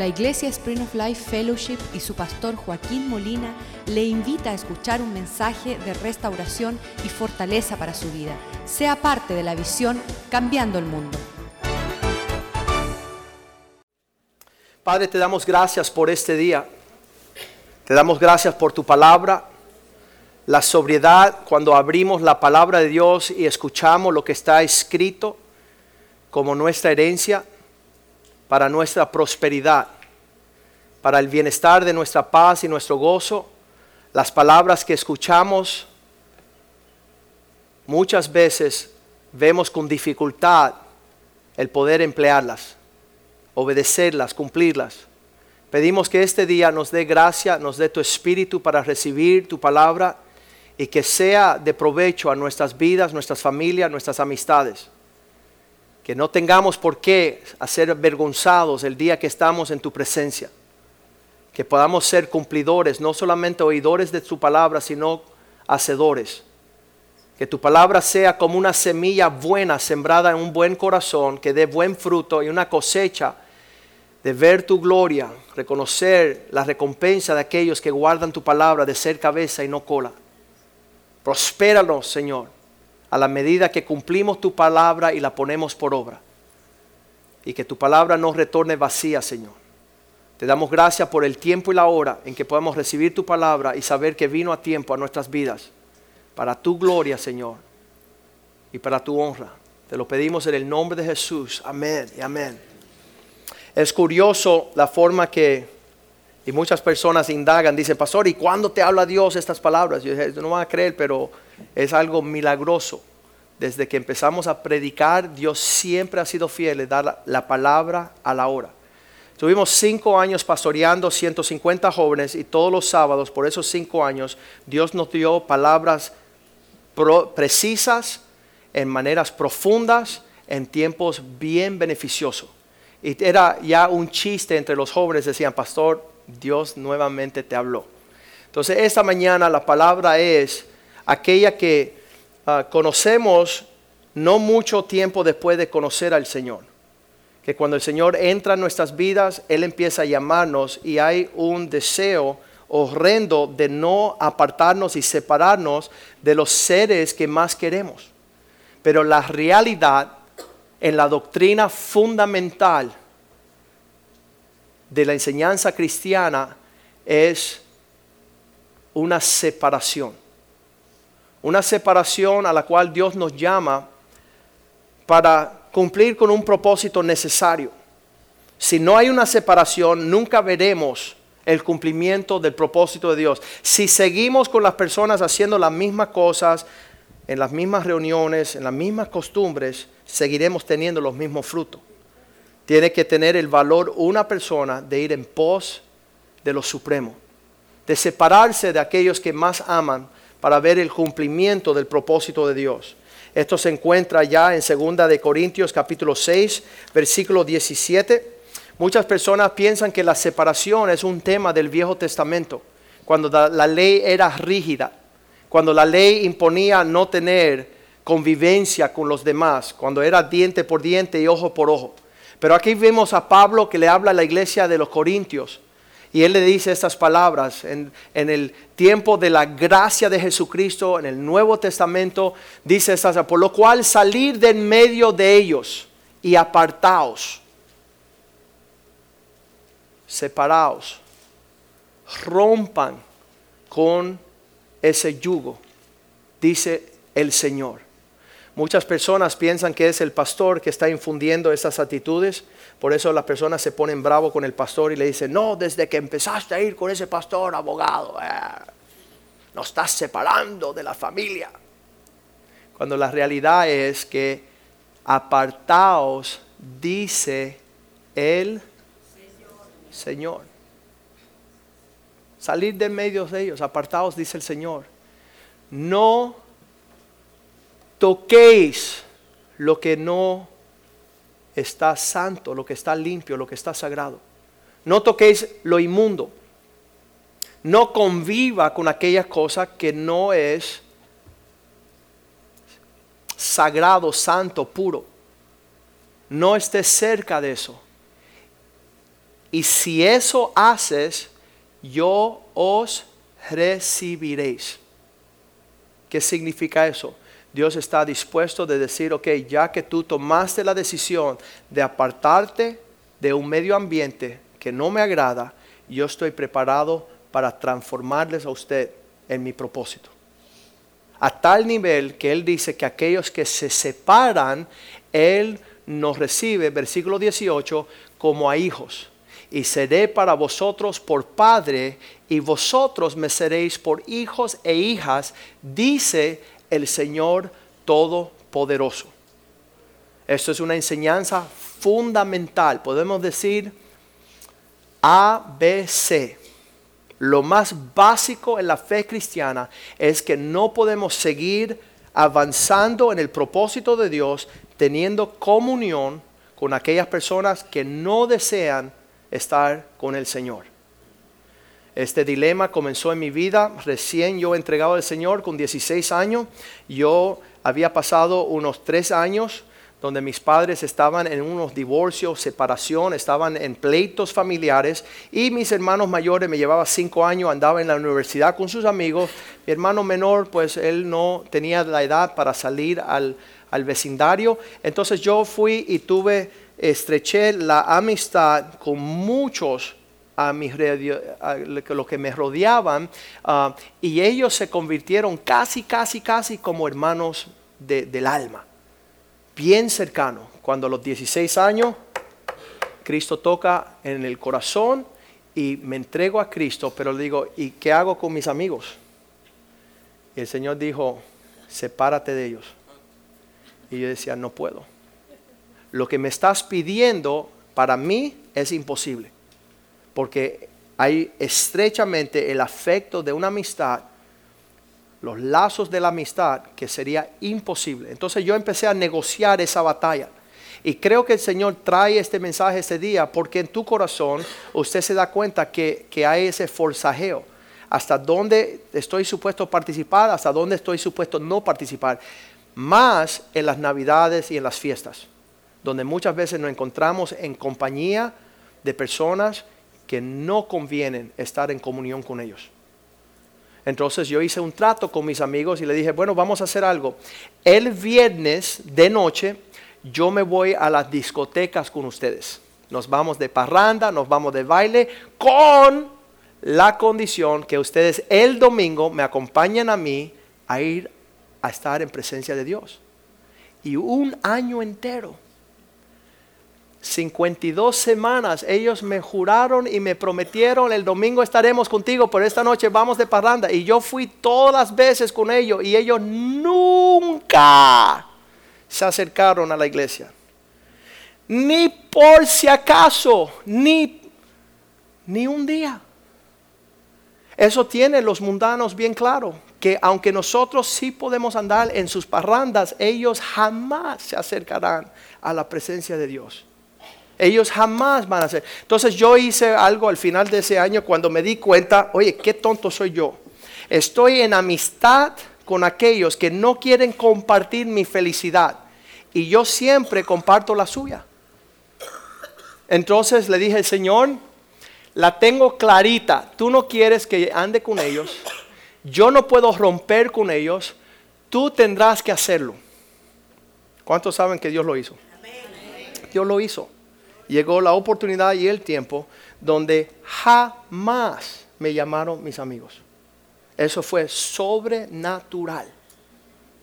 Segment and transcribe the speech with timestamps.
[0.00, 3.52] La Iglesia Spring of Life Fellowship y su pastor Joaquín Molina
[3.84, 8.32] le invita a escuchar un mensaje de restauración y fortaleza para su vida.
[8.64, 10.00] Sea parte de la visión
[10.30, 11.18] Cambiando el Mundo.
[14.82, 16.66] Padre, te damos gracias por este día.
[17.84, 19.44] Te damos gracias por tu palabra.
[20.46, 25.36] La sobriedad cuando abrimos la palabra de Dios y escuchamos lo que está escrito
[26.30, 27.44] como nuestra herencia
[28.50, 29.86] para nuestra prosperidad,
[31.00, 33.48] para el bienestar de nuestra paz y nuestro gozo.
[34.12, 35.86] Las palabras que escuchamos
[37.86, 38.90] muchas veces
[39.30, 40.74] vemos con dificultad
[41.56, 42.74] el poder emplearlas,
[43.54, 44.98] obedecerlas, cumplirlas.
[45.70, 50.16] Pedimos que este día nos dé gracia, nos dé tu espíritu para recibir tu palabra
[50.76, 54.90] y que sea de provecho a nuestras vidas, nuestras familias, nuestras amistades
[56.10, 60.50] que no tengamos por qué hacer avergonzados el día que estamos en tu presencia,
[61.52, 65.22] que podamos ser cumplidores, no solamente oidores de tu palabra, sino
[65.68, 66.42] hacedores.
[67.38, 71.66] Que tu palabra sea como una semilla buena sembrada en un buen corazón, que dé
[71.66, 73.36] buen fruto y una cosecha
[74.24, 79.20] de ver tu gloria, reconocer la recompensa de aquellos que guardan tu palabra de ser
[79.20, 80.10] cabeza y no cola.
[81.22, 82.59] Prospéranos, Señor
[83.10, 86.20] a la medida que cumplimos tu palabra y la ponemos por obra.
[87.44, 89.52] Y que tu palabra no retorne vacía, Señor.
[90.36, 93.76] Te damos gracias por el tiempo y la hora en que podemos recibir tu palabra
[93.76, 95.70] y saber que vino a tiempo a nuestras vidas.
[96.34, 97.56] Para tu gloria, Señor.
[98.72, 99.52] Y para tu honra.
[99.88, 101.60] Te lo pedimos en el nombre de Jesús.
[101.64, 102.58] Amén y amén.
[103.74, 105.68] Es curioso la forma que,
[106.46, 110.02] y muchas personas indagan, dicen, pastor, ¿y cuándo te habla Dios estas palabras?
[110.02, 111.30] Yo dije, no van a creer, pero
[111.74, 113.02] es algo milagroso.
[113.58, 118.32] Desde que empezamos a predicar, Dios siempre ha sido fiel de dar la palabra a
[118.32, 118.70] la hora.
[119.36, 124.94] Tuvimos cinco años pastoreando 150 jóvenes y todos los sábados, por esos cinco años, Dios
[124.94, 126.12] nos dio palabras
[127.34, 128.22] precisas,
[128.72, 132.48] en maneras profundas, en tiempos bien beneficiosos.
[133.02, 136.04] Y era ya un chiste entre los jóvenes, decían, pastor,
[136.38, 137.86] Dios nuevamente te habló.
[138.46, 140.66] Entonces, esta mañana la palabra es
[141.06, 141.94] aquella que
[142.46, 143.64] ah, conocemos
[144.14, 146.64] no mucho tiempo después de conocer al Señor.
[147.44, 151.70] Que cuando el Señor entra en nuestras vidas, Él empieza a llamarnos y hay un
[151.70, 155.90] deseo horrendo de no apartarnos y separarnos
[156.22, 158.10] de los seres que más queremos.
[158.82, 160.12] Pero la realidad
[160.80, 162.92] en la doctrina fundamental
[164.90, 166.56] de la enseñanza cristiana
[167.06, 167.62] es
[168.92, 170.12] una separación.
[171.42, 173.88] Una separación a la cual Dios nos llama
[175.06, 177.70] para cumplir con un propósito necesario.
[178.58, 183.40] Si no hay una separación, nunca veremos el cumplimiento del propósito de Dios.
[183.62, 186.66] Si seguimos con las personas haciendo las mismas cosas,
[187.26, 191.80] en las mismas reuniones, en las mismas costumbres, seguiremos teniendo los mismos frutos.
[192.70, 195.82] Tiene que tener el valor una persona de ir en pos
[196.44, 197.16] de lo supremo,
[197.84, 200.08] de separarse de aquellos que más aman
[200.40, 202.94] para ver el cumplimiento del propósito de Dios.
[203.34, 206.62] Esto se encuentra ya en 2 de Corintios capítulo 6,
[206.94, 208.38] versículo 17.
[208.78, 212.62] Muchas personas piensan que la separación es un tema del Viejo Testamento,
[213.04, 214.92] cuando la ley era rígida,
[215.48, 217.68] cuando la ley imponía no tener
[218.04, 221.96] convivencia con los demás, cuando era diente por diente y ojo por ojo.
[222.40, 225.60] Pero aquí vemos a Pablo que le habla a la iglesia de los Corintios
[226.12, 231.06] y él le dice estas palabras en, el tiempo de la gracia de Jesucristo, en
[231.06, 232.34] el Nuevo Testamento,
[232.64, 235.86] dice estas, por lo cual salir de en medio de ellos
[236.20, 237.40] y apartaos,
[240.04, 240.98] separaos,
[242.24, 243.00] rompan
[243.68, 244.18] con
[244.82, 245.58] ese yugo,
[246.40, 247.89] dice el Señor.
[248.56, 252.44] Muchas personas piensan que es el pastor que está infundiendo esas actitudes,
[252.80, 255.88] por eso las personas se ponen bravo con el pastor y le dicen, no, desde
[255.88, 258.26] que empezaste a ir con ese pastor abogado, eh,
[259.54, 261.50] nos estás separando de la familia.
[262.76, 264.42] Cuando la realidad es que
[265.04, 266.40] apartaos,
[266.80, 267.58] dice
[268.14, 268.60] el
[269.90, 270.42] Señor.
[272.38, 274.84] Salir de medio de ellos, apartaos, dice el Señor.
[275.70, 276.36] No
[278.00, 279.04] toquéis
[279.58, 280.48] lo que no
[281.54, 284.18] está santo, lo que está limpio, lo que está sagrado.
[284.84, 286.30] No toquéis lo inmundo.
[287.62, 290.80] No conviva con aquella cosa que no es
[293.36, 295.04] sagrado, santo, puro.
[296.30, 297.80] No esté cerca de eso.
[299.52, 301.28] y si eso haces,
[301.82, 303.04] yo os
[303.50, 304.78] recibiréis.
[306.08, 307.14] ¿Qué significa eso?
[307.52, 311.36] Dios está dispuesto de decir, ok, ya que tú tomaste la decisión
[311.68, 312.78] de apartarte
[313.18, 315.52] de un medio ambiente que no me agrada,
[315.88, 318.90] yo estoy preparado para transformarles a usted
[319.28, 320.10] en mi propósito.
[321.18, 324.66] A tal nivel que Él dice que aquellos que se separan,
[325.12, 327.86] Él nos recibe, versículo 18,
[328.16, 329.08] como a hijos.
[329.50, 331.98] Y seré para vosotros por padre,
[332.28, 336.40] y vosotros me seréis por hijos e hijas, dice
[336.70, 337.50] el Señor
[337.84, 339.08] Todopoderoso.
[340.26, 343.72] Esto es una enseñanza fundamental, podemos decir
[345.02, 346.38] ABC.
[347.18, 349.68] Lo más básico en la fe cristiana
[349.98, 351.78] es que no podemos seguir
[352.14, 356.22] avanzando en el propósito de Dios teniendo comunión
[356.54, 358.92] con aquellas personas que no desean
[359.30, 360.69] estar con el Señor.
[362.00, 366.46] Este dilema comenzó en mi vida recién yo entregado al Señor con 16 años.
[366.88, 369.64] Yo había pasado unos tres años
[370.00, 376.08] donde mis padres estaban en unos divorcios, separación, estaban en pleitos familiares y mis hermanos
[376.08, 379.28] mayores me llevaba cinco años, andaba en la universidad con sus amigos.
[379.66, 383.36] Mi hermano menor, pues él no tenía la edad para salir al,
[383.70, 384.58] al vecindario.
[384.82, 389.99] Entonces yo fui y tuve, estreché la amistad con muchos
[390.48, 390.72] a, mis,
[391.88, 393.10] los que me rodeaban
[393.44, 397.48] ah, y ellos se convirtieron casi, casi, casi como hermanos
[397.78, 398.64] del alma,
[399.54, 400.48] bien cercano.
[400.62, 401.94] Cuando a los 16 años
[403.02, 405.06] Cristo toca en el corazón
[405.54, 408.96] y me entrego a Cristo, pero le digo, ¿y qué hago con mis amigos?
[410.36, 411.20] Y el Señor dijo,
[411.68, 412.64] sepárate de ellos.
[413.90, 414.84] Y yo decía, no puedo.
[415.90, 419.32] Lo que me estás pidiendo para mí es imposible
[420.20, 420.68] porque
[420.98, 424.00] hay estrechamente el afecto de una amistad,
[425.22, 428.10] los lazos de la amistad, que sería imposible.
[428.10, 430.28] Entonces yo empecé a negociar esa batalla.
[430.84, 434.44] Y creo que el Señor trae este mensaje este día porque en tu corazón
[434.74, 437.44] usted se da cuenta que, que hay ese forzajeo.
[437.88, 442.20] Hasta dónde estoy supuesto participar, hasta dónde estoy supuesto no participar.
[442.74, 445.28] Más en las navidades y en las fiestas,
[445.82, 448.34] donde muchas veces nos encontramos en compañía
[448.82, 449.64] de personas
[450.10, 452.68] que no convienen estar en comunión con ellos.
[453.84, 456.82] Entonces yo hice un trato con mis amigos y le dije, bueno, vamos a hacer
[456.82, 457.16] algo.
[457.62, 459.54] El viernes de noche
[460.02, 462.60] yo me voy a las discotecas con ustedes.
[462.90, 465.08] Nos vamos de parranda, nos vamos de baile,
[465.38, 466.08] con
[466.62, 470.34] la condición que ustedes el domingo me acompañen a mí
[470.66, 471.08] a ir
[471.62, 472.98] a estar en presencia de Dios.
[473.84, 475.36] Y un año entero
[477.02, 482.90] 52 semanas ellos me juraron y me prometieron, el domingo estaremos contigo, pero esta noche
[482.90, 483.72] vamos de parranda.
[483.72, 487.50] Y yo fui todas las veces con ellos y ellos nunca
[488.86, 490.30] se acercaron a la iglesia.
[491.48, 494.20] Ni por si acaso, ni,
[495.26, 496.00] ni un día.
[497.56, 502.94] Eso tiene los mundanos bien claro, que aunque nosotros sí podemos andar en sus parrandas,
[502.98, 505.10] ellos jamás se acercarán
[505.40, 506.66] a la presencia de Dios.
[507.40, 508.62] Ellos jamás van a hacer.
[508.82, 512.52] Entonces yo hice algo al final de ese año cuando me di cuenta, oye, qué
[512.52, 513.34] tonto soy yo.
[513.88, 515.32] Estoy en amistad
[515.64, 518.76] con aquellos que no quieren compartir mi felicidad
[519.32, 521.24] y yo siempre comparto la suya.
[522.88, 524.28] Entonces le dije, Señor,
[525.14, 528.36] la tengo clarita, tú no quieres que ande con ellos,
[529.02, 530.94] yo no puedo romper con ellos,
[531.48, 532.74] tú tendrás que hacerlo.
[534.04, 535.16] ¿Cuántos saben que Dios lo hizo?
[536.32, 536.99] Dios lo hizo
[537.50, 539.26] llegó la oportunidad y el tiempo
[539.60, 543.00] donde jamás me llamaron mis amigos.
[543.76, 545.86] Eso fue sobrenatural.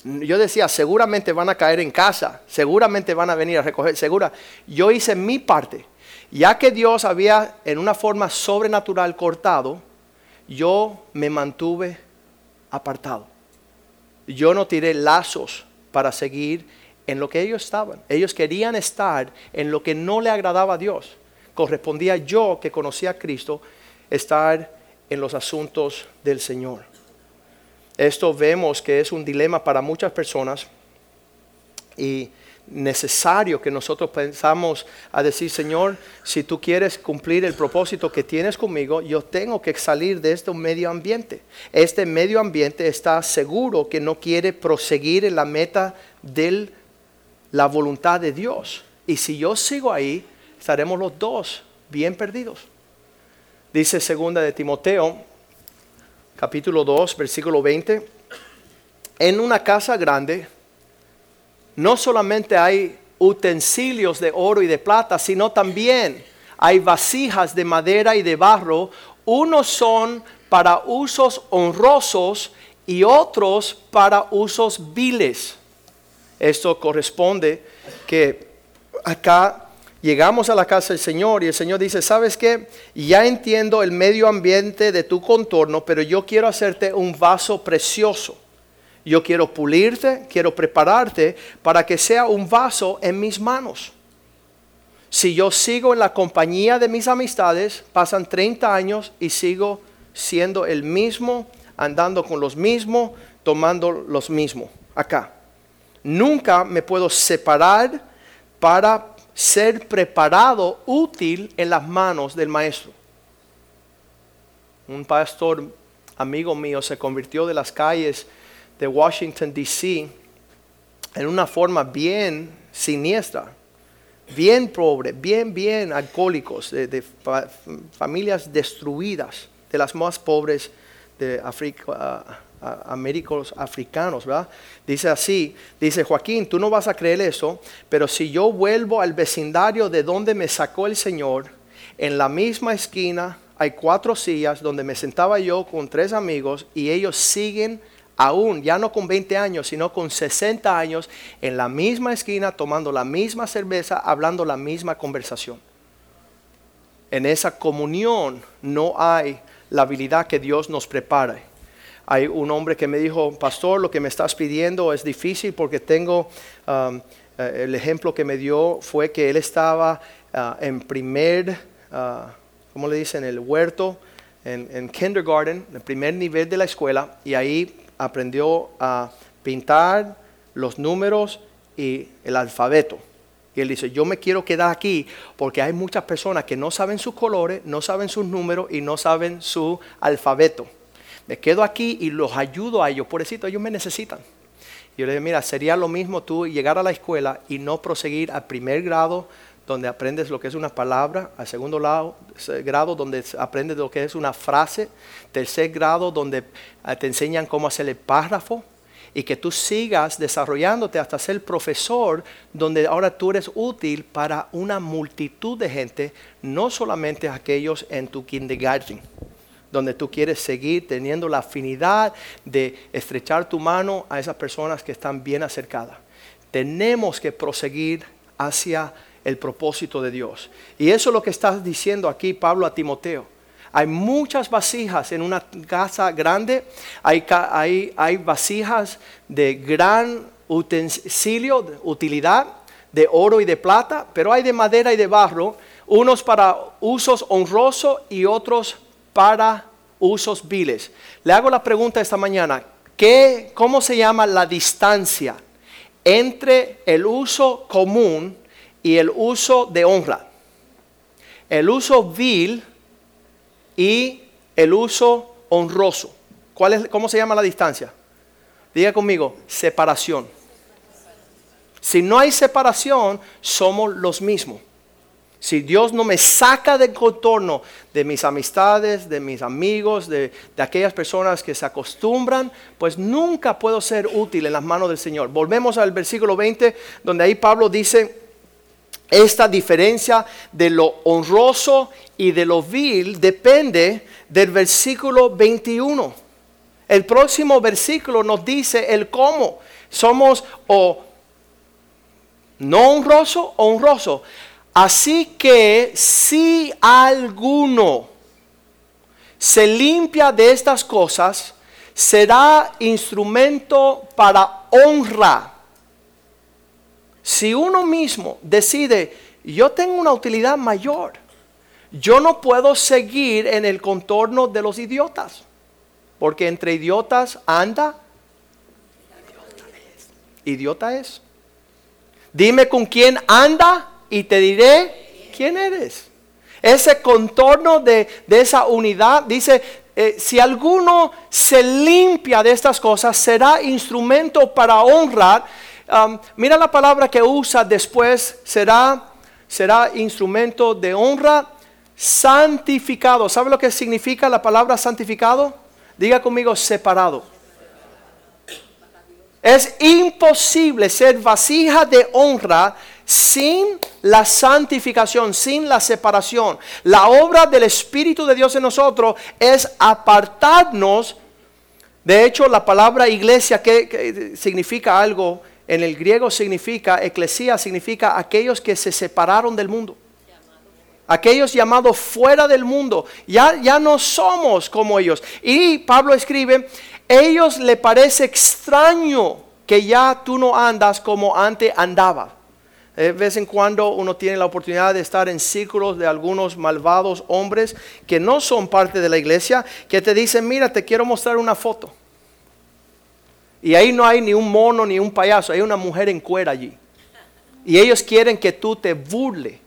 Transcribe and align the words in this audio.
Yo 0.03 0.38
decía, 0.38 0.67
seguramente 0.67 1.33
van 1.33 1.50
a 1.50 1.55
caer 1.55 1.79
en 1.79 1.91
casa, 1.91 2.41
seguramente 2.47 3.13
van 3.13 3.29
a 3.29 3.36
venir 3.36 3.57
a 3.57 3.62
recoger, 3.62 3.95
segura. 3.95 4.31
Yo 4.65 4.91
hice 4.91 5.15
mi 5.15 5.39
parte. 5.39 5.86
Ya 6.29 6.57
que 6.57 6.71
Dios 6.71 7.05
había 7.05 7.55
en 7.63 7.77
una 7.77 7.93
forma 7.93 8.29
sobrenatural 8.29 9.15
cortado, 9.15 9.81
yo 10.47 11.05
me 11.13 11.29
mantuve 11.29 11.97
apartado. 12.69 13.27
Yo 14.27 14.53
no 14.53 14.67
tiré 14.67 14.93
lazos 14.93 15.65
para 15.91 16.12
seguir 16.12 16.65
en 17.07 17.19
lo 17.19 17.29
que 17.29 17.41
ellos 17.41 17.63
estaban. 17.63 18.01
Ellos 18.09 18.33
querían 18.33 18.75
estar 18.75 19.31
en 19.53 19.71
lo 19.71 19.81
que 19.81 19.95
no 19.95 20.21
le 20.21 20.29
agradaba 20.29 20.75
a 20.75 20.77
Dios. 20.77 21.15
Correspondía 21.55 22.17
yo, 22.17 22.59
que 22.61 22.69
conocía 22.69 23.11
a 23.11 23.13
Cristo, 23.17 23.61
estar 24.09 24.69
en 25.09 25.19
los 25.19 25.33
asuntos 25.33 26.05
del 26.23 26.39
Señor. 26.39 26.83
Esto 27.97 28.33
vemos 28.33 28.81
que 28.81 28.99
es 28.99 29.11
un 29.11 29.25
dilema 29.25 29.63
para 29.63 29.81
muchas 29.81 30.11
personas 30.11 30.67
y 31.95 32.29
necesario 32.67 33.61
que 33.61 33.71
nosotros 33.71 34.09
pensamos 34.09 34.85
a 35.11 35.23
decir, 35.23 35.49
Señor, 35.49 35.97
si 36.23 36.43
tú 36.43 36.59
quieres 36.59 36.97
cumplir 36.97 37.45
el 37.45 37.53
propósito 37.53 38.11
que 38.11 38.23
tienes 38.23 38.57
conmigo, 38.57 39.01
yo 39.01 39.21
tengo 39.21 39.61
que 39.61 39.73
salir 39.75 40.21
de 40.21 40.33
este 40.33 40.53
medio 40.53 40.89
ambiente. 40.89 41.41
Este 41.71 42.05
medio 42.05 42.39
ambiente 42.39 42.87
está 42.87 43.21
seguro 43.23 43.87
que 43.87 44.01
no 44.01 44.19
quiere 44.19 44.53
proseguir 44.53 45.25
en 45.25 45.35
la 45.35 45.45
meta 45.45 45.95
del 46.21 46.73
la 47.51 47.68
voluntad 47.68 48.20
de 48.20 48.32
Dios. 48.32 48.84
Y 49.06 49.18
si 49.18 49.38
yo 49.38 49.56
sigo 49.56 49.92
ahí, 49.92 50.25
estaremos 50.60 51.00
los 51.00 51.18
dos 51.18 51.63
bien 51.89 52.16
perdidos. 52.16 52.60
Dice 53.74 54.00
segunda 54.00 54.42
de 54.42 54.51
Timoteo, 54.51 55.18
capítulo 56.36 56.84
2, 56.84 57.18
versículo 57.18 57.62
20. 57.62 58.08
En 59.20 59.39
una 59.39 59.63
casa 59.63 59.98
grande 59.98 60.48
no 61.75 61.96
solamente 61.96 62.58
hay 62.58 62.98
utensilios 63.20 64.20
de 64.20 64.32
oro 64.34 64.62
y 64.62 64.68
de 64.68 64.77
plata, 64.77 65.18
sino 65.20 65.51
también 65.51 66.24
hay 66.58 66.80
vasijas 66.80 67.54
de 67.54 67.66
madera 67.66 68.16
y 68.16 68.24
de 68.24 68.36
barro. 68.36 68.89
Unos 69.25 69.68
son 69.68 70.24
para 70.50 70.84
usos 70.86 71.42
honrosos 71.50 72.51
y 72.86 73.04
otros 73.04 73.75
para 73.92 74.27
usos 74.32 74.94
viles. 74.94 75.56
Esto 76.39 76.79
corresponde 76.79 77.63
que 78.06 78.48
acá 79.03 79.65
llegamos 80.01 80.50
a 80.50 80.56
la 80.56 80.65
casa 80.65 80.94
del 80.94 81.00
Señor 81.00 81.44
y 81.44 81.48
el 81.48 81.53
Señor 81.53 81.79
dice, 81.79 82.01
¿sabes 82.01 82.38
qué? 82.38 82.67
Ya 82.94 83.25
entiendo 83.25 83.82
el 83.82 83.91
medio 83.91 84.27
ambiente 84.27 84.91
de 84.91 85.03
tu 85.03 85.22
contorno, 85.22 85.84
pero 85.86 86.01
yo 86.01 86.25
quiero 86.25 86.48
hacerte 86.48 86.94
un 86.94 87.17
vaso 87.17 87.63
precioso. 87.63 88.38
Yo 89.03 89.24
quiero 89.24 89.53
pulirte, 89.53 90.27
quiero 90.29 90.53
prepararte 90.53 91.36
para 91.62 91.86
que 91.86 91.98
sea 91.98 92.27
un 92.27 92.48
vaso 92.50 93.00
en 93.01 93.20
mis 93.20 93.39
manos. 93.39 93.94
Si 95.10 95.34
yo 95.34 95.50
sigo 95.50 95.94
en 95.94 96.00
la 96.00 96.13
compañía 96.13 96.77
de 96.77 96.89
mis 96.89 97.08
amistades, 97.08 97.84
pasan 97.94 98.27
30 98.27 98.75
años 98.75 99.13
y 99.20 99.29
sigo 99.29 99.82
siendo 100.13 100.65
el 100.65 100.84
mismo, 100.84 101.48
andando 101.77 102.24
con 102.24 102.41
los 102.41 102.58
mismos, 102.58 103.12
tomando 103.44 103.91
los 103.91 104.29
mismos. 104.29 104.70
Acá. 104.94 105.37
Nunca 106.07 106.63
me 106.63 106.81
puedo 106.81 107.09
separar 107.09 108.01
para 108.61 109.13
ser 109.33 109.89
preparado, 109.89 110.79
útil 110.85 111.53
en 111.57 111.69
las 111.69 111.85
manos 111.85 112.33
del 112.33 112.47
maestro. 112.47 112.93
Un 114.87 115.03
pastor 115.03 115.65
amigo 116.15 116.55
mío 116.55 116.81
se 116.81 116.97
convirtió 116.97 117.45
de 117.45 117.53
las 117.53 117.73
calles 117.73 118.25
de 118.79 118.87
Washington, 118.87 119.53
D.C. 119.53 120.07
en 121.13 121.27
una 121.27 121.45
forma 121.45 121.83
bien 121.83 122.51
siniestra, 122.71 123.51
bien 124.33 124.69
pobre, 124.69 125.11
bien, 125.11 125.53
bien 125.53 125.91
alcohólicos, 125.91 126.71
de, 126.71 127.03
familias 127.97 128.53
destruidas, 128.53 129.49
de 129.69 129.77
las 129.77 129.93
más 129.93 130.17
pobres 130.17 130.71
de 131.19 131.41
África 131.43 132.39
américos 132.61 133.53
africanos, 133.57 134.25
¿verdad? 134.25 134.47
Dice 134.85 135.09
así, 135.09 135.55
dice 135.79 136.03
Joaquín, 136.03 136.47
tú 136.47 136.59
no 136.59 136.69
vas 136.69 136.87
a 136.87 136.93
creer 136.93 137.21
eso, 137.21 137.59
pero 137.89 138.07
si 138.07 138.31
yo 138.31 138.51
vuelvo 138.51 139.01
al 139.01 139.13
vecindario 139.13 139.89
de 139.89 140.03
donde 140.03 140.33
me 140.33 140.47
sacó 140.47 140.87
el 140.87 140.95
Señor, 140.95 141.45
en 141.97 142.17
la 142.17 142.29
misma 142.29 142.73
esquina 142.73 143.37
hay 143.57 143.71
cuatro 143.71 144.15
sillas 144.15 144.61
donde 144.61 144.83
me 144.83 144.95
sentaba 144.95 145.39
yo 145.39 145.65
con 145.65 145.87
tres 145.87 146.13
amigos 146.13 146.67
y 146.75 146.89
ellos 146.89 147.15
siguen 147.15 147.81
aún, 148.17 148.63
ya 148.63 148.77
no 148.79 148.91
con 148.91 149.07
20 149.07 149.37
años, 149.37 149.67
sino 149.67 149.93
con 149.93 150.09
60 150.09 150.77
años, 150.77 151.09
en 151.41 151.55
la 151.55 151.69
misma 151.69 152.13
esquina, 152.13 152.51
tomando 152.51 152.91
la 152.91 153.05
misma 153.05 153.47
cerveza, 153.47 153.97
hablando 153.97 154.43
la 154.43 154.57
misma 154.57 154.97
conversación. 154.97 155.59
En 157.11 157.25
esa 157.25 157.57
comunión 157.57 158.41
no 158.61 158.95
hay 158.97 159.39
la 159.69 159.83
habilidad 159.83 160.27
que 160.27 160.39
Dios 160.39 160.69
nos 160.69 160.87
prepara. 160.87 161.39
Hay 162.09 162.25
un 162.25 162.49
hombre 162.51 162.77
que 162.77 162.87
me 162.87 162.99
dijo, 162.99 163.37
pastor, 163.37 163.81
lo 163.81 163.91
que 163.91 163.99
me 163.99 164.07
estás 164.07 164.33
pidiendo 164.33 164.93
es 164.93 165.03
difícil 165.03 165.51
porque 165.51 165.81
tengo, 165.81 166.29
um, 166.65 167.01
eh, 167.37 167.63
el 167.65 167.75
ejemplo 167.75 168.15
que 168.15 168.23
me 168.23 168.37
dio 168.37 168.79
fue 168.81 169.11
que 169.11 169.29
él 169.29 169.35
estaba 169.35 169.99
uh, 170.33 170.63
en 170.63 170.79
primer, 170.79 171.57
uh, 171.91 172.29
¿cómo 172.71 172.87
le 172.87 172.95
dicen? 172.95 173.25
El 173.25 173.39
huerto, 173.39 173.97
en, 174.45 174.69
en 174.71 174.87
kindergarten, 174.87 175.65
el 175.73 175.81
primer 175.81 176.13
nivel 176.13 176.47
de 176.47 176.55
la 176.55 176.63
escuela, 176.63 177.17
y 177.25 177.33
ahí 177.33 177.75
aprendió 177.97 178.69
a 178.79 179.11
pintar 179.43 180.15
los 180.53 180.79
números 180.79 181.41
y 181.75 182.07
el 182.23 182.37
alfabeto. 182.37 182.99
Y 183.53 183.59
él 183.59 183.67
dice, 183.67 183.91
yo 183.91 184.05
me 184.05 184.15
quiero 184.15 184.45
quedar 184.45 184.71
aquí 184.71 185.07
porque 185.35 185.61
hay 185.61 185.73
muchas 185.73 186.05
personas 186.05 186.45
que 186.45 186.55
no 186.55 186.71
saben 186.71 186.99
sus 186.99 187.15
colores, 187.15 187.63
no 187.65 187.81
saben 187.81 188.07
sus 188.07 188.25
números 188.25 188.67
y 188.69 188.79
no 188.79 188.95
saben 188.95 189.41
su 189.41 189.77
alfabeto 189.99 190.67
me 191.27 191.38
quedo 191.38 191.62
aquí 191.62 191.98
y 192.01 192.10
los 192.10 192.36
ayudo 192.36 192.81
a 192.81 192.89
ellos, 192.89 193.05
pobrecito, 193.05 193.48
ellos 193.48 193.62
me 193.62 193.69
necesitan. 193.69 194.19
Y 194.96 195.01
yo 195.01 195.05
le 195.05 195.13
dije, 195.13 195.22
mira, 195.22 195.41
sería 195.41 195.75
lo 195.75 195.88
mismo 195.88 196.24
tú 196.24 196.48
llegar 196.48 196.77
a 196.77 196.84
la 196.84 196.91
escuela 196.91 197.41
y 197.50 197.60
no 197.60 197.81
proseguir 197.81 198.31
al 198.31 198.46
primer 198.46 198.81
grado 198.81 199.27
donde 199.67 199.89
aprendes 199.89 200.29
lo 200.29 200.39
que 200.39 200.48
es 200.48 200.55
una 200.55 200.69
palabra, 200.69 201.31
al 201.38 201.46
segundo 201.46 201.77
grado 201.77 202.96
donde 202.96 203.24
aprendes 203.38 203.75
lo 203.75 203.91
que 203.91 204.05
es 204.05 204.15
una 204.15 204.31
frase, 204.31 204.88
tercer 205.34 205.69
grado 205.69 206.10
donde 206.10 206.46
ah, 206.84 206.96
te 206.96 207.05
enseñan 207.05 207.46
cómo 207.46 207.67
hacer 207.67 207.89
el 207.89 207.98
párrafo 207.98 208.63
y 209.13 209.24
que 209.24 209.36
tú 209.36 209.51
sigas 209.51 210.17
desarrollándote 210.17 211.00
hasta 211.00 211.19
ser 211.19 211.43
profesor 211.43 212.24
donde 212.53 212.88
ahora 212.88 213.15
tú 213.15 213.31
eres 213.31 213.51
útil 213.53 214.05
para 214.05 214.48
una 214.53 214.79
multitud 214.79 215.57
de 215.57 215.69
gente, 215.69 216.13
no 216.41 216.69
solamente 216.69 217.27
aquellos 217.27 217.86
en 217.89 218.07
tu 218.07 218.25
kindergarten 218.25 219.01
donde 219.77 219.93
tú 219.93 220.10
quieres 220.10 220.39
seguir 220.39 220.88
teniendo 220.88 221.29
la 221.29 221.38
afinidad 221.38 222.13
de 222.43 222.89
estrechar 222.91 223.48
tu 223.48 223.60
mano 223.60 224.07
a 224.10 224.19
esas 224.19 224.36
personas 224.36 224.81
que 224.81 224.91
están 224.91 225.24
bien 225.24 225.43
acercadas. 225.43 225.98
Tenemos 226.50 227.22
que 227.22 227.31
proseguir 227.31 228.03
hacia 228.39 228.91
el 229.24 229.38
propósito 229.38 230.01
de 230.01 230.10
Dios. 230.10 230.50
Y 230.79 230.89
eso 230.89 231.12
es 231.12 231.13
lo 231.13 231.22
que 231.22 231.29
está 231.29 231.60
diciendo 231.60 232.10
aquí 232.10 232.34
Pablo 232.34 232.65
a 232.65 232.74
Timoteo. 232.74 233.27
Hay 233.72 233.86
muchas 233.86 234.50
vasijas 234.50 235.12
en 235.12 235.22
una 235.22 235.43
casa 235.67 236.12
grande, 236.12 236.63
hay, 237.03 237.24
hay, 237.29 237.93
hay 237.96 238.17
vasijas 238.17 238.98
de 239.27 239.53
gran 239.53 240.25
utensilio, 240.48 241.79
utilidad, 241.84 242.48
de 242.91 243.07
oro 243.12 243.39
y 243.41 243.46
de 243.46 243.57
plata, 243.57 244.07
pero 244.12 244.34
hay 244.34 244.41
de 244.41 244.53
madera 244.53 244.91
y 244.91 244.98
de 244.98 245.05
barro, 245.05 245.55
unos 245.86 246.24
para 246.24 246.57
usos 246.79 247.24
honrosos 247.29 248.01
y 248.10 248.25
otros 248.25 248.77
para 249.13 249.66
usos 250.00 250.48
viles. 250.48 250.92
Le 251.24 251.34
hago 251.34 251.50
la 251.50 251.63
pregunta 251.63 252.01
esta 252.01 252.18
mañana, 252.18 252.63
¿qué, 252.96 253.51
¿cómo 253.54 253.82
se 253.82 253.98
llama 253.98 254.25
la 254.25 254.46
distancia 254.46 255.36
entre 256.04 256.82
el 256.86 257.06
uso 257.06 257.66
común 257.68 258.38
y 258.84 258.98
el 258.98 259.12
uso 259.13 259.66
de 259.66 259.86
honra? 259.86 260.27
El 261.50 261.70
uso 261.70 262.04
vil 262.04 262.63
y 263.75 264.24
el 264.56 264.74
uso 264.74 265.36
honroso. 265.50 266.13
¿Cuál 266.54 266.74
es, 266.74 266.88
¿Cómo 266.89 267.08
se 267.08 267.18
llama 267.18 267.36
la 267.36 267.42
distancia? 267.42 267.94
Diga 268.74 268.92
conmigo, 268.92 269.36
separación. 269.48 270.27
Si 271.80 272.01
no 272.01 272.20
hay 272.20 272.32
separación, 272.32 273.20
somos 273.39 273.96
los 273.96 274.22
mismos. 274.22 274.62
Si 275.39 275.62
Dios 275.62 275.94
no 275.94 276.03
me 276.03 276.17
saca 276.17 276.77
del 276.77 276.94
contorno 276.94 277.62
de 277.94 278.03
mis 278.03 278.24
amistades, 278.24 279.08
de 279.08 279.20
mis 279.20 279.41
amigos, 279.41 280.08
de, 280.08 280.32
aquellas 280.58 280.94
personas 280.94 281.44
que 281.44 281.53
se 281.53 281.65
acostumbran, 281.65 282.51
pues 282.77 282.98
nunca 282.98 283.58
puedo 283.60 283.79
ser 283.79 284.08
útil 284.08 284.48
en 284.48 284.53
las 284.53 284.63
manos 284.63 284.89
del 284.89 284.98
Señor. 284.98 285.29
Volvemos 285.29 285.77
al 285.77 285.91
versículo 285.91 286.36
20, 286.36 286.75
donde 287.03 287.24
ahí 287.24 287.36
Pablo 287.36 287.70
dice, 287.70 288.27
esta 289.10 289.48
diferencia 289.48 290.25
de 290.51 290.70
lo 290.70 290.96
honroso 291.06 291.91
y 292.17 292.32
de 292.32 292.46
lo 292.46 292.62
vil 292.62 293.22
depende 293.22 294.06
del 294.27 294.51
versículo 294.51 295.29
21. 295.29 296.13
El 296.88 297.06
próximo 297.06 297.62
versículo 297.62 298.24
nos 298.24 298.44
dice 298.44 298.94
el 298.94 299.10
cómo. 299.10 299.60
Somos 299.89 300.44
o 300.67 301.03
no 302.60 302.91
honroso 302.91 303.53
o 303.56 303.65
honroso. 303.67 304.24
Así 304.79 305.25
que 305.39 305.91
si 305.96 306.72
alguno 306.79 308.07
se 309.39 309.65
limpia 309.65 310.31
de 310.31 310.51
estas 310.51 310.86
cosas, 310.86 311.55
será 311.96 312.74
instrumento 312.77 314.07
para 314.15 314.67
honra. 314.69 315.51
Si 317.24 317.55
uno 317.55 317.88
mismo 317.88 318.38
decide, 318.43 319.17
yo 319.43 319.72
tengo 319.72 319.96
una 319.96 320.13
utilidad 320.13 320.57
mayor, 320.57 321.13
yo 321.91 322.19
no 322.19 322.39
puedo 322.39 322.75
seguir 322.75 323.48
en 323.48 323.65
el 323.65 323.81
contorno 323.81 324.48
de 324.48 324.62
los 324.62 324.77
idiotas, 324.77 325.41
porque 326.19 326.48
entre 326.48 326.75
idiotas 326.75 327.39
anda, 327.48 327.96
idiota 330.46 330.96
es. 330.96 331.19
Dime 332.31 332.69
con 332.69 332.86
quién 332.86 333.17
anda 333.25 333.96
y 334.09 334.23
te 334.23 334.39
diré 334.39 335.29
quién 335.35 335.57
eres. 335.57 336.07
Ese 336.61 337.01
contorno 337.01 337.79
de, 337.79 338.07
esa 338.27 338.65
unidad 338.65 339.23
dice, 339.23 339.61
eh, 339.95 340.15
si 340.19 340.39
alguno 340.39 341.11
se 341.29 341.61
limpia 341.61 342.43
de 342.43 342.51
estas 342.51 342.79
cosas, 342.79 343.15
será 343.15 343.61
instrumento 343.61 344.53
para 344.53 344.81
honrar. 344.81 345.45
Um, 345.89 346.19
mira 346.35 346.57
la 346.57 346.69
palabra 346.69 347.07
que 347.07 347.21
usa 347.21 347.63
después, 347.63 348.39
será, 348.43 349.03
será 349.47 349.91
instrumento 349.93 350.73
de 350.73 350.93
honra. 350.93 351.47
santificado. 351.95 353.27
¿Sabe 353.27 353.49
lo 353.49 353.57
que 353.57 353.71
significa 353.71 354.29
la 354.29 354.39
palabra 354.39 354.77
santificado? 354.77 355.51
Diga 355.97 356.21
conmigo 356.21 356.55
separado. 356.55 357.23
Es 359.41 359.75
imposible 359.79 360.89
ser 360.89 361.17
vasija 361.17 361.85
de 361.85 362.07
honra 362.13 362.75
sin 363.07 363.79
la 364.01 364.25
santificación, 364.25 365.33
sin 365.33 365.69
la 365.69 365.79
separación. 365.79 366.59
La 366.83 367.07
obra 367.07 367.45
del 367.45 367.63
Espíritu 367.63 368.25
de 368.25 368.35
Dios 368.35 368.53
en 368.57 368.63
nosotros 368.63 369.15
es 369.39 369.71
apartarnos. 369.79 371.15
De 372.03 372.25
hecho, 372.25 372.49
la 372.49 372.65
palabra 372.65 373.07
iglesia 373.07 373.63
que, 373.63 374.33
significa 374.35 374.99
algo, 374.99 375.41
en 375.69 375.83
el 375.83 375.95
griego 375.95 376.29
significa, 376.29 377.01
eclesía 377.01 377.57
significa 377.57 378.19
aquellos 378.19 378.59
que 378.59 378.75
se 378.75 378.91
separaron 378.91 379.55
del 379.55 379.69
mundo. 379.69 379.97
Aquellos 381.07 381.53
llamados 381.53 381.97
fuera 381.97 382.45
del 382.45 382.65
mundo, 382.65 383.05
ya, 383.25 383.57
ya 383.61 383.79
no 383.79 383.97
somos 383.97 384.69
como 384.69 384.99
ellos. 384.99 385.23
Y 385.41 385.77
Pablo 385.77 386.13
escribe, 386.13 386.67
ellos 387.07 387.57
le 387.57 387.77
parece 387.77 388.25
extraño 388.25 389.37
que 389.65 389.85
ya 389.85 390.23
tú 390.25 390.37
no 390.37 390.53
andas 390.53 390.99
como 390.99 391.37
antes 391.37 391.71
andabas. 391.77 392.37
De 392.98 393.12
vez 393.12 393.38
en 393.38 393.46
cuando 393.46 393.89
uno 393.89 394.16
tiene 394.16 394.38
la 394.38 394.46
oportunidad 394.46 394.96
de 394.96 395.01
estar 395.01 395.30
en 395.30 395.39
círculos 395.39 396.00
de 396.00 396.08
algunos 396.08 396.58
malvados 396.58 397.24
hombres 397.27 397.75
que 398.08 398.20
no 398.20 398.42
son 398.42 398.68
parte 398.68 399.00
de 399.00 399.08
la 399.08 399.20
iglesia, 399.20 399.63
que 399.88 400.01
te 400.01 400.16
dicen, 400.16 400.48
mira, 400.48 400.74
te 400.74 400.84
quiero 400.84 401.06
mostrar 401.06 401.38
una 401.38 401.54
foto. 401.54 401.94
Y 403.62 403.75
ahí 403.75 403.92
no 403.92 404.04
hay 404.04 404.20
ni 404.20 404.34
un 404.34 404.51
mono 404.51 404.84
ni 404.84 405.00
un 405.00 405.12
payaso, 405.12 405.54
hay 405.54 405.62
una 405.62 405.75
mujer 405.75 406.10
en 406.10 406.20
cuera 406.20 406.51
allí. 406.54 406.74
Y 407.63 407.77
ellos 407.77 408.01
quieren 408.01 408.36
que 408.36 408.51
tú 408.51 408.75
te 408.75 408.94
burle, 408.94 409.60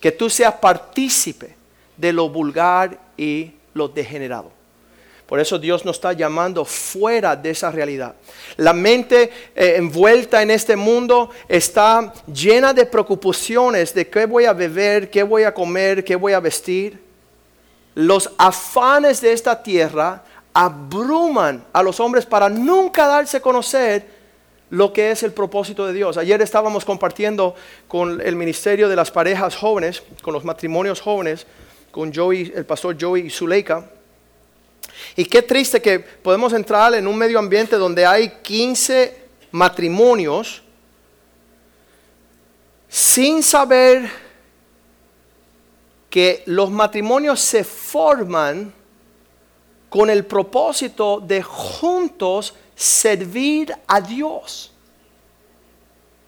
que 0.00 0.10
tú 0.10 0.30
seas 0.30 0.54
partícipe 0.54 1.54
de 1.98 2.14
lo 2.14 2.30
vulgar 2.30 2.98
y 3.14 3.52
lo 3.74 3.88
degenerado. 3.88 4.50
Por 5.30 5.38
eso 5.38 5.60
Dios 5.60 5.84
nos 5.84 5.94
está 5.94 6.12
llamando 6.12 6.64
fuera 6.64 7.36
de 7.36 7.50
esa 7.50 7.70
realidad. 7.70 8.16
La 8.56 8.72
mente 8.72 9.30
eh, 9.54 9.74
envuelta 9.76 10.42
en 10.42 10.50
este 10.50 10.74
mundo 10.74 11.30
está 11.48 12.12
llena 12.26 12.74
de 12.74 12.84
preocupaciones 12.84 13.94
de 13.94 14.08
qué 14.08 14.26
voy 14.26 14.46
a 14.46 14.52
beber, 14.52 15.08
qué 15.08 15.22
voy 15.22 15.44
a 15.44 15.54
comer, 15.54 16.02
qué 16.02 16.16
voy 16.16 16.32
a 16.32 16.40
vestir. 16.40 17.00
Los 17.94 18.32
afanes 18.38 19.20
de 19.20 19.32
esta 19.32 19.62
tierra 19.62 20.24
abruman 20.52 21.64
a 21.72 21.84
los 21.84 22.00
hombres 22.00 22.26
para 22.26 22.48
nunca 22.48 23.06
darse 23.06 23.36
a 23.36 23.40
conocer 23.40 24.04
lo 24.68 24.92
que 24.92 25.12
es 25.12 25.22
el 25.22 25.30
propósito 25.32 25.86
de 25.86 25.92
Dios. 25.92 26.16
Ayer 26.16 26.42
estábamos 26.42 26.84
compartiendo 26.84 27.54
con 27.86 28.20
el 28.20 28.34
ministerio 28.34 28.88
de 28.88 28.96
las 28.96 29.12
parejas 29.12 29.54
jóvenes, 29.54 30.02
con 30.22 30.34
los 30.34 30.44
matrimonios 30.44 31.00
jóvenes, 31.00 31.46
con 31.92 32.12
Joey, 32.12 32.52
el 32.52 32.66
pastor 32.66 32.96
Joey 33.00 33.28
y 33.28 33.30
Zuleika 33.30 33.90
y 35.16 35.24
qué 35.24 35.42
triste 35.42 35.80
que 35.80 36.00
podemos 36.00 36.52
entrar 36.52 36.94
en 36.94 37.06
un 37.06 37.16
medio 37.16 37.38
ambiente 37.38 37.76
donde 37.76 38.06
hay 38.06 38.30
15 38.42 39.18
matrimonios 39.52 40.62
sin 42.88 43.42
saber 43.42 44.10
que 46.08 46.42
los 46.46 46.70
matrimonios 46.70 47.40
se 47.40 47.62
forman 47.62 48.74
con 49.88 50.10
el 50.10 50.24
propósito 50.24 51.20
de 51.20 51.42
juntos 51.42 52.54
servir 52.74 53.74
a 53.86 54.00
Dios. 54.00 54.72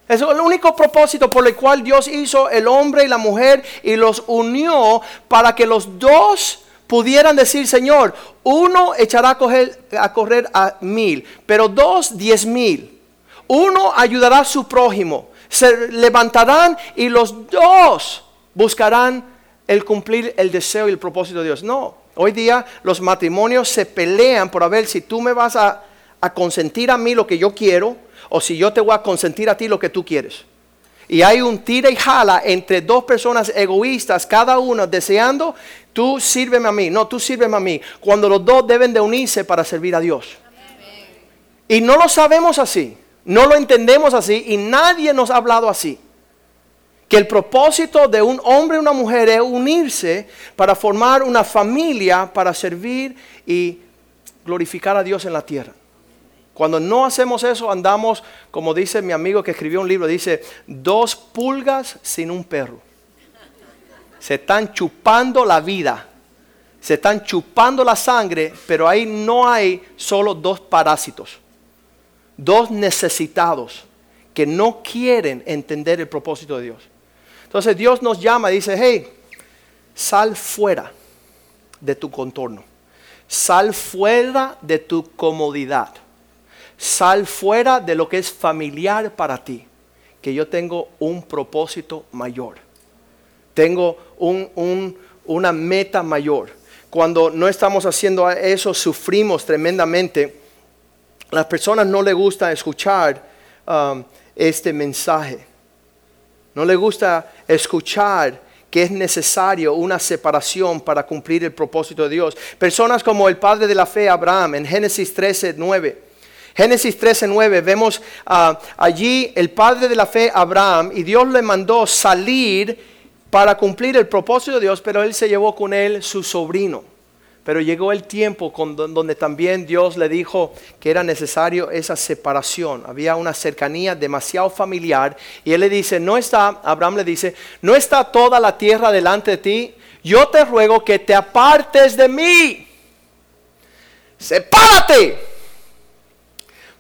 Es 0.09 0.21
el 0.21 0.41
único 0.41 0.75
propósito 0.77 1.31
por 1.31 1.47
el 1.47 1.57
cual 1.57 1.83
Dios 1.83 2.07
hizo 2.07 2.51
el 2.51 2.67
hombre 2.69 3.05
y 3.05 3.09
la 3.09 3.19
mujer 3.19 3.65
y 3.83 3.97
los 3.97 4.23
unió 4.27 5.01
para 5.29 5.55
que 5.55 5.65
los 5.65 5.99
dos 5.99 6.62
pudieran 6.93 7.35
decir, 7.35 7.67
Señor, 7.67 8.15
uno 8.43 8.93
echará 8.95 9.31
a, 9.31 10.13
correr 10.13 10.51
a 10.53 10.77
mil, 10.83 11.25
pero 11.47 11.67
dos, 11.67 12.19
diez 12.19 12.45
mil. 12.45 13.01
Uno 13.47 13.95
ayudará 13.97 14.41
a 14.41 14.45
su 14.45 14.69
prójimo. 14.69 15.31
Se 15.49 15.91
levantarán 15.91 16.77
y 16.95 17.09
los 17.09 17.49
dos 17.49 18.23
buscarán 18.53 19.25
el 19.67 19.87
cumplir 19.87 20.35
el 20.37 20.53
deseo 20.53 20.87
y 20.87 20.93
el 20.93 20.99
propósito 20.99 21.39
de 21.39 21.47
Dios. 21.47 21.63
No, 21.63 21.95
hoy 22.15 22.33
día 22.33 22.67
los 22.83 23.01
matrimonios 23.01 23.71
se 23.71 23.87
pelean 23.87 24.51
por 24.51 24.63
a 24.63 24.69
ver 24.69 24.87
si 24.87 25.01
tú 25.01 25.23
me 25.23 25.33
vas 25.33 25.57
a, 25.57 25.83
a 26.21 26.35
consentir 26.35 26.91
a 26.91 26.99
mí 26.99 27.15
lo 27.15 27.27
que 27.27 27.39
yo 27.39 27.55
quiero 27.55 27.97
o 28.29 28.39
si 28.39 28.59
yo 28.59 28.71
te 28.71 28.83
voy 28.83 28.95
a 28.95 29.01
consentir 29.01 29.49
a 29.49 29.57
ti 29.57 29.67
lo 29.67 29.79
que 29.79 29.89
tú 29.89 30.05
quieres 30.05 30.45
y 31.13 31.21
hay 31.21 31.43
un 31.43 31.59
tira 31.59 31.91
y 31.91 31.97
jala 31.97 32.41
entre 32.43 32.81
dos 32.81 33.05
personas 33.05 33.53
egoístas, 33.55 34.27
cada 34.27 34.59
uno 34.59 34.87
deseando, 34.87 35.55
tú 35.93 36.21
sírveme 36.21 36.69
a 36.69 36.73
mí, 36.73 36.91
no, 36.91 37.07
tú 37.07 37.19
sírveme 37.21 37.57
a 37.57 37.61
mí, 37.61 37.81
cuando 38.01 38.29
los 38.29 38.45
dos 38.45 38.67
deben 38.67 38.93
de 38.93 39.01
unirse 39.01 39.45
para 39.45 39.65
servir 39.65 39.95
a 39.95 40.01
Dios. 40.01 40.37
Y 41.69 41.81
no 41.81 41.97
lo 41.97 42.09
sabemos 42.09 42.59
así, 42.59 42.97
no 43.25 43.47
lo 43.47 43.55
entendemos 43.55 44.15
así 44.15 44.45
y 44.49 44.57
nadie 44.57 45.13
nos 45.15 45.31
ha 45.31 45.37
hablado 45.37 45.69
así. 45.69 45.99
Que 47.09 47.19
el 47.19 47.27
propósito 47.27 48.09
de 48.09 48.23
un 48.23 48.41
hombre 48.43 48.79
y 48.79 48.81
una 48.81 48.93
mujer 48.93 49.29
es 49.29 49.41
unirse 49.41 50.29
para 50.57 50.75
formar 50.75 51.23
una 51.23 51.45
familia, 51.45 52.31
para 52.33 52.55
servir 52.55 53.15
y 53.47 53.81
glorificar 54.45 54.97
a 54.97 55.03
Dios 55.03 55.25
en 55.25 55.35
la 55.35 55.45
tierra. 55.45 55.73
Cuando 56.55 56.81
no 56.81 57.05
hacemos 57.05 57.43
eso, 57.45 57.71
andamos, 57.71 58.23
como 58.51 58.75
dice 58.75 59.01
mi 59.03 59.13
amigo 59.13 59.43
que 59.43 59.53
escribió 59.53 59.81
un 59.81 59.89
libro, 59.89 60.07
dice, 60.07 60.43
dos 60.67 61.17
pulgas 61.17 61.99
sin 62.03 62.31
un 62.31 62.45
perro. 62.45 62.81
Se 64.23 64.35
están 64.35 64.73
chupando 64.73 65.45
la 65.45 65.61
vida, 65.61 66.07
se 66.81 66.95
están 66.95 67.25
chupando 67.25 67.83
la 67.83 67.97
sangre, 67.97 68.55
pero 68.67 68.89
ahí 68.89 69.05
no 69.05 69.49
hay 69.49 69.83
solo 69.97 70.35
dos 70.35 70.61
parásitos, 70.61 71.39
dos 72.37 72.71
necesitados 72.71 73.83
que 74.33 74.47
no 74.47 74.83
quieren 74.83 75.43
entender 75.47 76.01
el 76.01 76.09
propósito 76.09 76.59
de 76.59 76.65
Dios. 76.65 76.83
Entonces 77.45 77.77
Dios 77.77 78.01
nos 78.01 78.21
llama 78.21 78.53
y 78.53 78.57
dice, 78.57 78.77
hey, 78.79 79.09
sal 79.95 80.37
fuera 80.37 80.93
de 81.81 81.97
tu 81.97 82.11
contorno, 82.11 82.63
sal 83.27 83.75
fuera 83.75 84.57
de 84.63 84.79
tu 84.79 85.11
comodidad 85.17 85.93
Sal 86.83 87.29
fuera 87.29 87.79
de 87.79 87.95
lo 87.95 88.09
que 88.09 88.19
es 88.19 88.33
familiar 88.33 89.15
para 89.15 89.45
ti, 89.45 89.65
que 90.21 90.35
yo 90.35 90.49
tengo 90.49 90.89
un 90.99 91.23
propósito 91.23 92.07
mayor. 92.11 92.57
Tengo 93.55 93.97
una 95.27 95.53
meta 95.53 96.03
mayor. 96.03 96.51
Cuando 96.91 97.31
no 97.31 97.49
estamos 97.49 97.87
haciendo 97.87 98.31
eso, 98.31 98.75
sufrimos 98.75 99.45
tremendamente. 99.45 100.37
Las 101.31 101.47
personas 101.47 101.87
no 101.87 102.03
les 102.03 102.15
gusta 102.15 102.53
escuchar 102.53 103.23
um, 103.67 104.05
este 104.37 104.73
mensaje. 104.73 105.47
No 106.55 106.65
les 106.65 106.77
gusta 106.77 107.33
escuchar 107.49 108.41
que 108.71 108.83
es 108.83 108.91
necesario 108.91 109.75
una 109.75 109.99
separación 109.99 110.81
para 110.81 111.07
cumplir 111.07 111.45
el 111.45 111.53
propósito 111.53 112.05
de 112.05 112.11
Dios. 112.11 112.37
Personas 112.59 113.03
como 113.03 113.29
el 113.29 113.37
padre 113.37 113.67
de 113.67 113.75
la 113.75 113.87
fe, 113.87 114.09
Abraham, 114.09 114.57
en 114.57 114.67
Génesis 114.67 115.13
13, 115.15 115.55
9 115.57 116.13
Génesis 116.55 117.01
13:9 117.01 117.63
vemos 117.63 118.03
ah, 118.27 118.59
allí 118.77 119.33
el 119.35 119.51
padre 119.51 119.89
de 119.89 119.97
la 119.97 120.07
fe, 120.07 120.31
Abraham, 120.33 120.93
y 120.95 121.03
Dios 121.03 121.27
le 121.29 121.43
mandó 121.43 121.87
salir 121.87 122.79
para 123.33 123.57
cumplir 123.57 123.97
el 123.97 124.07
propósito 124.07 124.57
de 124.57 124.67
Dios, 124.67 124.83
pero 124.83 125.03
él 125.03 125.15
se 125.15 125.27
llevó 125.27 125.55
con 125.55 125.73
él 125.73 126.03
su 126.03 126.23
sobrino. 126.23 126.85
Pero 127.43 127.63
llegó 127.63 127.91
el 127.91 128.05
tiempo 128.05 128.53
con, 128.53 128.77
donde 128.77 129.15
también 129.15 129.65
Dios 129.65 129.97
le 129.97 130.11
dijo 130.11 130.53
que 130.79 130.91
era 130.91 131.03
necesario 131.03 131.71
esa 131.71 131.97
separación. 131.97 132.85
Había 132.87 133.17
una 133.17 133.33
cercanía 133.33 133.95
demasiado 133.95 134.51
familiar. 134.51 135.17
Y 135.45 135.55
él 135.55 135.61
le 135.63 135.71
dice, 135.71 135.99
no 135.99 136.19
está, 136.19 136.61
Abraham 136.63 136.97
le 136.97 137.05
dice, 137.05 137.35
no 137.63 137.75
está 137.75 138.05
toda 138.05 138.39
la 138.39 138.59
tierra 138.59 138.93
delante 138.93 139.31
de 139.31 139.39
ti. 139.39 139.75
Yo 140.05 140.29
te 140.29 140.45
ruego 140.45 140.85
que 140.85 140.99
te 140.99 141.15
apartes 141.15 141.97
de 141.97 142.09
mí. 142.09 142.69
Sepárate 144.19 145.33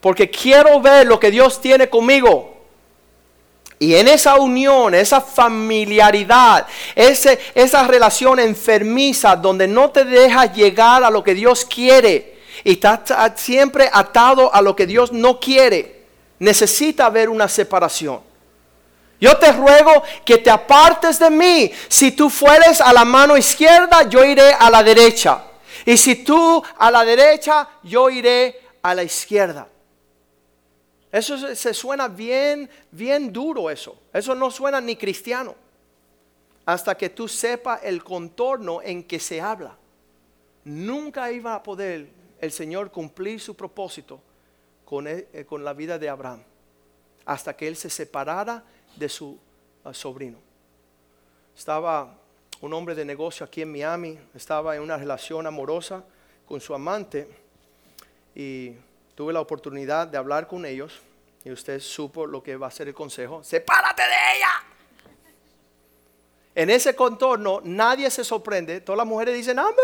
porque 0.03 0.29
quiero 0.29 0.81
ver 0.81 1.07
lo 1.07 1.19
que 1.19 1.31
Dios 1.31 1.61
tiene 1.61 1.89
conmigo. 1.89 2.52
Y 3.83 3.97
en 3.97 4.07
esa 4.07 4.37
unión, 4.37 4.95
esa 4.95 5.21
familiaridad, 5.21 6.69
ese, 6.95 7.41
esa 7.53 7.83
relación 7.83 8.39
enfermiza 8.39 9.35
donde 9.35 9.67
no 9.67 9.91
te 9.91 10.05
deja 10.05 10.47
llegar 10.47 11.03
a 11.03 11.11
lo 11.11 11.25
que 11.25 11.35
Dios 11.35 11.65
quiere 11.65 12.39
y 12.63 12.75
estás 12.75 13.33
siempre 13.35 13.91
atado 13.93 14.55
a 14.55 14.63
lo 14.63 14.77
que 14.77 14.87
Dios 14.87 15.11
no 15.11 15.41
quiere, 15.41 16.05
necesita 16.39 17.07
haber 17.07 17.29
una 17.29 17.49
separación. 17.49 18.21
Yo 19.21 19.37
te 19.39 19.51
ruego 19.51 20.05
que 20.25 20.39
te 20.39 20.51
apartes 20.51 21.19
de 21.19 21.31
mí. 21.31 21.73
Si 21.89 22.13
tú 22.13 22.31
fueres 22.31 22.81
a 22.81 22.93
la 22.93 23.05
mano 23.05 23.37
izquierda, 23.37 24.09
yo 24.09 24.25
iré 24.25 24.53
a 24.53 24.71
la 24.71 24.85
derecha. 24.85 25.43
Y 25.85 25.97
si 25.97 26.23
tú 26.23 26.63
a 26.79 26.89
la 26.89 27.05
derecha, 27.05 27.69
yo 27.83 28.09
iré 28.11 28.61
a 28.81 28.95
la 28.95 29.03
izquierda. 29.03 29.67
Eso 31.13 31.55
se, 31.55 31.75
suena 31.75 32.09
bien, 32.09 32.71
bien 32.91 33.31
duro 33.31 33.69
eso. 33.69 33.97
Eso 34.15 34.35
no 34.35 34.51
suena 34.51 34.81
ni 34.81 34.97
cristiano. 34.97 35.55
hasta 36.65 36.97
que 36.97 37.11
tú 37.11 37.27
sepas 37.27 37.81
el 37.83 38.05
contorno 38.05 38.81
en 38.83 39.03
que 39.03 39.19
se 39.19 39.41
habla. 39.41 39.77
Nunca 40.65 41.31
iba 41.33 41.57
a 41.57 41.63
poder 41.63 42.09
el 42.41 42.53
Señor 42.53 42.93
cumplir 42.93 43.41
su 43.41 43.57
propósito 43.57 44.21
con, 44.85 45.09
eh, 45.09 45.45
con 45.49 45.65
la 45.65 45.73
vida 45.73 45.99
de 45.99 46.09
Abraham, 46.09 46.41
hasta 47.25 47.57
que 47.57 47.67
él 47.67 47.75
se 47.75 47.91
separara 47.91 48.63
de 48.95 49.09
su 49.09 49.39
uh, 49.85 49.93
sobrino. 49.93 50.39
Estaba 51.57 52.17
un 52.61 52.73
hombre 52.73 52.95
de 52.95 53.05
negocio 53.05 53.45
aquí 53.45 53.63
en 53.63 53.73
Miami, 53.73 54.19
estaba 54.33 54.77
en 54.77 54.83
una 54.83 54.97
relación 54.97 55.47
amorosa 55.49 56.05
con 56.47 56.61
su 56.61 56.75
amante 56.75 57.29
y 58.37 58.73
tuve 59.15 59.33
la 59.33 59.41
oportunidad 59.41 60.07
de 60.07 60.19
hablar 60.19 60.47
con 60.47 60.65
ellos 60.65 61.01
y 61.45 61.51
usted 61.51 61.81
supo 61.81 62.27
lo 62.27 62.43
que 62.43 62.57
va 62.57 62.69
a 62.69 62.71
ser 62.71 62.89
el 62.89 62.95
consejo, 62.95 63.43
sepárate 63.43 64.03
de 64.03 64.37
ella. 64.37 64.73
En 66.55 66.71
ese 66.71 66.95
contorno 66.95 67.61
nadie 67.65 68.11
se 68.11 68.25
sorprende, 68.25 68.81
todas 68.81 68.99
las 68.99 69.07
mujeres 69.07 69.35
dicen, 69.35 69.59
amén. 69.59 69.77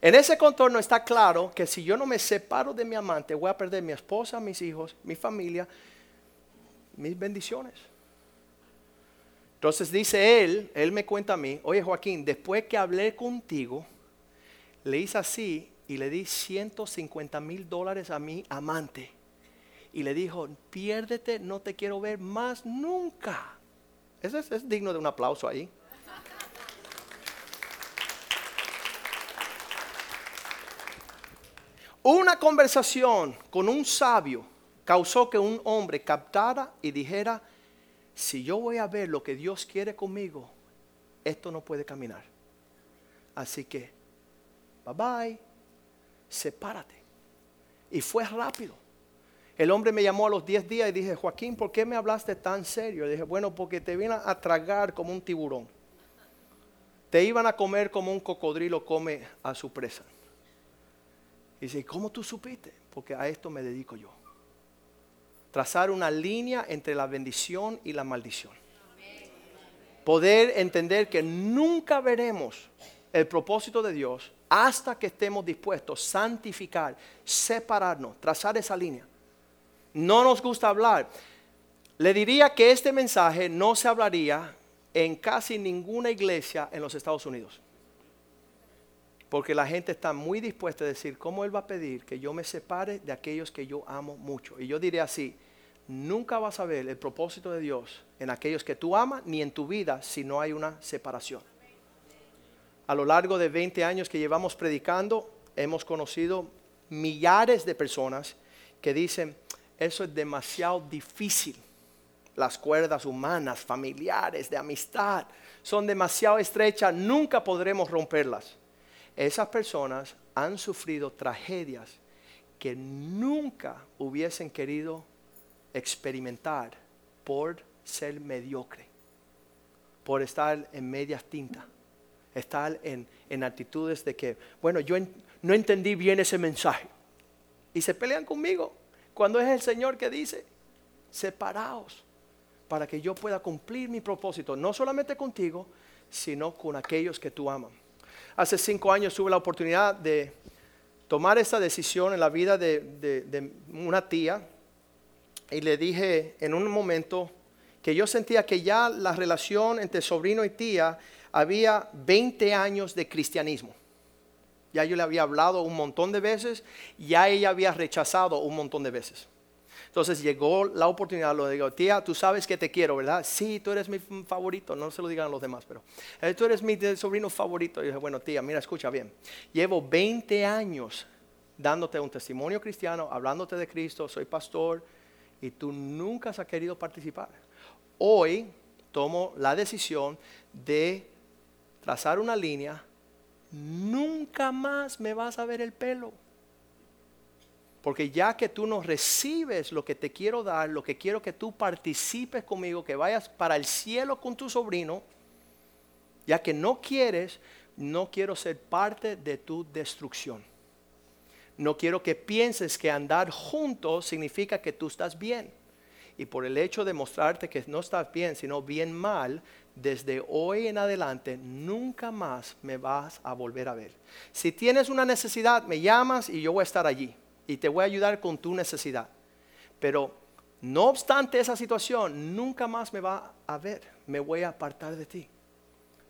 En 0.00 0.14
ese 0.14 0.38
contorno 0.38 0.78
está 0.78 1.02
claro 1.02 1.50
que 1.54 1.66
si 1.66 1.82
yo 1.82 1.96
no 1.96 2.06
me 2.06 2.18
separo 2.18 2.72
de 2.72 2.84
mi 2.84 2.94
amante, 2.94 3.34
voy 3.34 3.50
a 3.50 3.56
perder 3.56 3.82
mi 3.82 3.92
esposa, 3.92 4.38
mis 4.38 4.62
hijos, 4.62 4.94
mi 5.02 5.16
familia, 5.16 5.66
mis 6.96 7.18
bendiciones. 7.18 7.74
Entonces 9.54 9.90
dice 9.90 10.44
él, 10.44 10.70
él 10.72 10.92
me 10.92 11.04
cuenta 11.04 11.32
a 11.34 11.36
mí, 11.36 11.60
oye 11.64 11.82
Joaquín, 11.82 12.24
después 12.24 12.64
que 12.64 12.78
hablé 12.78 13.16
contigo, 13.16 13.84
le 14.84 14.98
hice 14.98 15.18
así 15.18 15.68
y 15.88 15.96
le 15.96 16.10
di 16.10 16.26
150 16.26 17.40
mil 17.40 17.68
dólares 17.68 18.10
a 18.10 18.18
mi 18.18 18.44
amante. 18.50 19.10
Y 19.92 20.02
le 20.02 20.12
dijo, 20.12 20.46
piérdete, 20.70 21.38
no 21.38 21.60
te 21.60 21.74
quiero 21.74 21.98
ver 21.98 22.18
más 22.18 22.66
nunca. 22.66 23.58
Eso 24.20 24.38
es, 24.38 24.68
digno 24.68 24.92
de 24.92 24.98
un 24.98 25.06
aplauso 25.06 25.48
ahí. 25.48 25.68
Una 32.02 32.38
conversación 32.38 33.36
con 33.50 33.68
un 33.68 33.84
sabio 33.84 34.44
causó 34.84 35.28
que 35.28 35.38
un 35.38 35.60
hombre 35.64 36.04
captara 36.04 36.72
y 36.82 36.90
dijera, 36.90 37.42
si 38.14 38.44
yo 38.44 38.58
voy 38.58 38.76
a 38.76 38.86
ver 38.86 39.08
lo 39.08 39.22
que 39.22 39.34
Dios 39.34 39.64
quiere 39.64 39.96
conmigo, 39.96 40.50
esto 41.24 41.50
no 41.50 41.62
puede 41.62 41.84
caminar. 41.84 42.24
Así 43.34 43.64
que, 43.64 43.90
bye 44.84 44.94
bye, 44.94 45.47
sepárate. 46.28 46.94
Y 47.90 48.00
fue 48.00 48.24
rápido. 48.24 48.74
El 49.56 49.72
hombre 49.72 49.90
me 49.90 50.02
llamó 50.02 50.26
a 50.26 50.30
los 50.30 50.46
10 50.46 50.68
días 50.68 50.88
y 50.88 50.92
dije, 50.92 51.16
Joaquín, 51.16 51.56
¿por 51.56 51.72
qué 51.72 51.84
me 51.84 51.96
hablaste 51.96 52.36
tan 52.36 52.64
serio? 52.64 53.06
Y 53.06 53.10
dije, 53.10 53.24
bueno, 53.24 53.52
porque 53.52 53.80
te 53.80 53.96
viene 53.96 54.16
a 54.24 54.40
tragar 54.40 54.94
como 54.94 55.12
un 55.12 55.20
tiburón. 55.20 55.68
Te 57.10 57.24
iban 57.24 57.46
a 57.46 57.54
comer 57.54 57.90
como 57.90 58.12
un 58.12 58.20
cocodrilo 58.20 58.84
come 58.84 59.26
a 59.42 59.54
su 59.54 59.72
presa. 59.72 60.04
Y 61.60 61.66
dice, 61.66 61.84
¿cómo 61.84 62.10
tú 62.10 62.22
supiste? 62.22 62.72
Porque 62.94 63.14
a 63.14 63.26
esto 63.26 63.50
me 63.50 63.62
dedico 63.62 63.96
yo. 63.96 64.10
Trazar 65.50 65.90
una 65.90 66.10
línea 66.10 66.64
entre 66.68 66.94
la 66.94 67.06
bendición 67.06 67.80
y 67.82 67.94
la 67.94 68.04
maldición. 68.04 68.52
Poder 70.04 70.52
entender 70.56 71.08
que 71.08 71.22
nunca 71.22 72.00
veremos 72.00 72.70
el 73.12 73.26
propósito 73.26 73.82
de 73.82 73.92
Dios 73.92 74.30
hasta 74.48 74.98
que 74.98 75.08
estemos 75.08 75.44
dispuestos 75.44 76.00
a 76.00 76.10
santificar, 76.10 76.96
separarnos, 77.24 78.20
trazar 78.20 78.56
esa 78.56 78.76
línea 78.76 79.04
no 79.98 80.22
nos 80.22 80.40
gusta 80.40 80.68
hablar. 80.68 81.08
Le 81.98 82.14
diría 82.14 82.54
que 82.54 82.70
este 82.70 82.92
mensaje 82.92 83.48
no 83.48 83.74
se 83.74 83.88
hablaría 83.88 84.54
en 84.94 85.16
casi 85.16 85.58
ninguna 85.58 86.10
iglesia 86.10 86.68
en 86.72 86.80
los 86.80 86.94
Estados 86.94 87.26
Unidos. 87.26 87.60
Porque 89.28 89.54
la 89.54 89.66
gente 89.66 89.92
está 89.92 90.12
muy 90.12 90.40
dispuesta 90.40 90.84
a 90.84 90.86
decir, 90.86 91.18
¿cómo 91.18 91.44
Él 91.44 91.54
va 91.54 91.60
a 91.60 91.66
pedir 91.66 92.04
que 92.04 92.18
yo 92.18 92.32
me 92.32 92.44
separe 92.44 93.00
de 93.00 93.12
aquellos 93.12 93.50
que 93.50 93.66
yo 93.66 93.84
amo 93.86 94.16
mucho? 94.16 94.58
Y 94.58 94.66
yo 94.66 94.78
diré 94.78 95.00
así, 95.00 95.36
nunca 95.86 96.38
vas 96.38 96.60
a 96.60 96.64
ver 96.64 96.88
el 96.88 96.96
propósito 96.96 97.50
de 97.50 97.60
Dios 97.60 98.02
en 98.18 98.30
aquellos 98.30 98.64
que 98.64 98.76
tú 98.76 98.96
amas 98.96 99.26
ni 99.26 99.42
en 99.42 99.50
tu 99.50 99.66
vida 99.66 100.00
si 100.00 100.24
no 100.24 100.40
hay 100.40 100.52
una 100.52 100.80
separación. 100.80 101.42
A 102.88 102.94
lo 102.94 103.04
largo 103.04 103.36
de 103.36 103.50
20 103.50 103.84
años 103.84 104.08
que 104.08 104.18
llevamos 104.18 104.56
predicando, 104.56 105.30
hemos 105.54 105.84
conocido 105.84 106.50
millares 106.88 107.66
de 107.66 107.74
personas 107.74 108.34
que 108.80 108.94
dicen, 108.94 109.36
eso 109.78 110.04
es 110.04 110.14
demasiado 110.14 110.80
difícil. 110.80 111.54
Las 112.34 112.56
cuerdas 112.56 113.04
humanas, 113.04 113.60
familiares, 113.60 114.48
de 114.48 114.56
amistad, 114.56 115.26
son 115.62 115.86
demasiado 115.86 116.38
estrechas, 116.38 116.94
nunca 116.94 117.44
podremos 117.44 117.90
romperlas. 117.90 118.56
Esas 119.14 119.48
personas 119.48 120.14
han 120.34 120.56
sufrido 120.56 121.12
tragedias 121.12 121.90
que 122.58 122.74
nunca 122.74 123.84
hubiesen 123.98 124.48
querido 124.48 125.04
experimentar 125.74 126.70
por 127.22 127.62
ser 127.84 128.18
mediocre, 128.18 128.86
por 130.04 130.22
estar 130.22 130.66
en 130.72 130.90
medias 130.90 131.22
tintas, 131.24 131.64
estar 132.34 132.78
en, 132.82 133.06
en 133.28 133.44
actitudes 133.44 134.04
de 134.04 134.14
que, 134.14 134.36
bueno, 134.60 134.80
yo 134.80 134.96
no 135.42 135.54
entendí 135.54 135.94
bien 135.94 136.20
ese 136.20 136.38
mensaje. 136.38 136.88
Y 137.74 137.80
se 137.80 137.94
pelean 137.94 138.24
conmigo. 138.24 138.74
Cuando 139.14 139.40
es 139.40 139.48
el 139.48 139.60
Señor 139.60 139.96
que 139.96 140.10
dice, 140.10 140.44
separaos 141.10 142.04
para 142.68 142.86
que 142.86 143.00
yo 143.00 143.14
pueda 143.14 143.38
cumplir 143.38 143.88
mi 143.88 144.00
propósito, 144.00 144.54
no 144.54 144.72
solamente 144.72 145.16
contigo, 145.16 145.66
sino 146.10 146.54
con 146.54 146.76
aquellos 146.76 147.18
que 147.18 147.30
tú 147.30 147.50
amas. 147.50 147.70
Hace 148.36 148.58
cinco 148.58 148.92
años 148.92 149.14
tuve 149.14 149.30
la 149.30 149.38
oportunidad 149.38 149.94
de 149.94 150.32
tomar 151.08 151.38
esta 151.38 151.58
decisión 151.58 152.12
en 152.12 152.20
la 152.20 152.28
vida 152.28 152.58
de, 152.58 152.80
de 153.00 153.52
una 153.72 154.06
tía 154.06 154.46
y 155.50 155.60
le 155.62 155.78
dije 155.78 156.36
en 156.40 156.52
un 156.52 156.68
momento 156.68 157.30
que 157.82 157.94
yo 157.94 158.06
sentía 158.06 158.44
que 158.44 158.60
ya 158.60 158.90
la 158.90 159.12
relación 159.12 159.80
entre 159.80 160.02
sobrino 160.02 160.44
y 160.44 160.50
tía 160.50 160.98
había 161.32 161.88
20 161.92 162.54
años 162.54 162.94
de 162.94 163.08
cristianismo. 163.08 163.74
Ya 164.72 164.84
yo 164.84 164.96
le 164.96 165.02
había 165.02 165.22
hablado 165.22 165.62
un 165.62 165.74
montón 165.74 166.12
de 166.12 166.20
veces, 166.20 166.62
ya 166.98 167.28
ella 167.28 167.50
había 167.50 167.72
rechazado 167.72 168.38
un 168.38 168.54
montón 168.54 168.82
de 168.82 168.90
veces. 168.90 169.28
Entonces 169.86 170.20
llegó 170.22 170.64
la 170.66 170.86
oportunidad, 170.86 171.34
lo 171.34 171.48
digo, 171.48 171.72
tía, 171.72 172.02
tú 172.02 172.14
sabes 172.14 172.46
que 172.46 172.56
te 172.56 172.70
quiero, 172.70 172.96
¿verdad? 172.96 173.24
Sí, 173.24 173.60
tú 173.60 173.70
eres 173.70 173.88
mi 173.88 173.98
favorito, 173.98 174.76
no 174.76 174.90
se 174.90 175.00
lo 175.00 175.08
digan 175.08 175.26
a 175.26 175.30
los 175.30 175.40
demás, 175.40 175.64
pero 175.66 175.82
eh, 176.20 176.34
tú 176.34 176.44
eres 176.44 176.62
mi 176.62 176.78
sobrino 176.96 177.30
favorito. 177.30 177.82
Y 177.82 177.86
dije, 177.86 177.98
bueno, 177.98 178.20
tía, 178.20 178.42
mira, 178.42 178.58
escucha 178.58 178.90
bien. 178.90 179.12
Llevo 179.52 179.80
20 179.80 180.44
años 180.44 181.06
dándote 181.56 181.98
un 181.98 182.10
testimonio 182.10 182.60
cristiano, 182.60 183.08
hablándote 183.10 183.56
de 183.56 183.66
Cristo, 183.66 184.08
soy 184.08 184.24
pastor, 184.24 184.84
y 185.40 185.50
tú 185.50 185.72
nunca 185.72 186.30
has 186.30 186.38
querido 186.46 186.78
participar. 186.78 187.30
Hoy 187.98 188.46
tomo 188.92 189.32
la 189.36 189.56
decisión 189.56 190.18
de 190.52 191.08
trazar 191.88 192.18
una 192.18 192.36
línea 192.36 192.84
nunca 193.50 194.52
más 194.52 195.00
me 195.00 195.14
vas 195.14 195.38
a 195.38 195.46
ver 195.46 195.62
el 195.62 195.72
pelo. 195.72 196.12
Porque 197.80 198.10
ya 198.10 198.36
que 198.36 198.50
tú 198.50 198.66
no 198.66 198.82
recibes 198.82 199.72
lo 199.72 199.82
que 199.82 199.94
te 199.94 200.12
quiero 200.12 200.42
dar, 200.42 200.68
lo 200.68 200.82
que 200.82 200.98
quiero 200.98 201.22
que 201.22 201.32
tú 201.32 201.50
participes 201.50 202.44
conmigo, 202.44 202.84
que 202.84 202.94
vayas 202.94 203.30
para 203.30 203.56
el 203.56 203.64
cielo 203.64 204.20
con 204.20 204.36
tu 204.36 204.50
sobrino, 204.50 205.02
ya 206.26 206.42
que 206.42 206.52
no 206.52 206.78
quieres, 206.78 207.40
no 207.78 208.10
quiero 208.10 208.36
ser 208.36 208.58
parte 208.58 209.16
de 209.16 209.38
tu 209.38 209.64
destrucción. 209.72 210.44
No 211.56 211.78
quiero 211.78 212.02
que 212.02 212.14
pienses 212.14 212.76
que 212.76 212.90
andar 212.90 213.30
juntos 213.30 214.04
significa 214.04 214.60
que 214.60 214.74
tú 214.74 214.88
estás 214.88 215.18
bien. 215.18 215.50
Y 216.18 216.26
por 216.26 216.44
el 216.44 216.58
hecho 216.58 216.84
de 216.84 216.92
mostrarte 216.92 217.48
que 217.48 217.64
no 217.66 217.80
estás 217.80 218.12
bien, 218.12 218.36
sino 218.36 218.60
bien 218.60 218.92
mal, 218.92 219.42
desde 219.80 220.24
hoy 220.28 220.66
en 220.66 220.78
adelante 220.78 221.36
nunca 221.36 222.10
más 222.10 222.56
me 222.62 222.76
vas 222.76 223.20
a 223.22 223.32
volver 223.32 223.68
a 223.68 223.74
ver. 223.74 223.92
Si 224.32 224.52
tienes 224.52 224.88
una 224.88 225.04
necesidad, 225.04 225.62
me 225.64 225.80
llamas 225.80 226.28
y 226.28 226.40
yo 226.42 226.52
voy 226.52 226.62
a 226.62 226.64
estar 226.64 226.86
allí 226.86 227.14
y 227.46 227.56
te 227.56 227.68
voy 227.68 227.82
a 227.82 227.86
ayudar 227.86 228.20
con 228.20 228.38
tu 228.38 228.54
necesidad. 228.54 229.08
Pero 229.78 230.14
no 230.60 230.86
obstante 230.86 231.38
esa 231.38 231.56
situación, 231.56 232.34
nunca 232.34 232.66
más 232.66 232.92
me 232.92 233.00
va 233.00 233.32
a 233.46 233.58
ver, 233.58 233.82
me 234.06 234.20
voy 234.20 234.42
a 234.42 234.48
apartar 234.48 234.96
de 234.96 235.06
ti. 235.06 235.28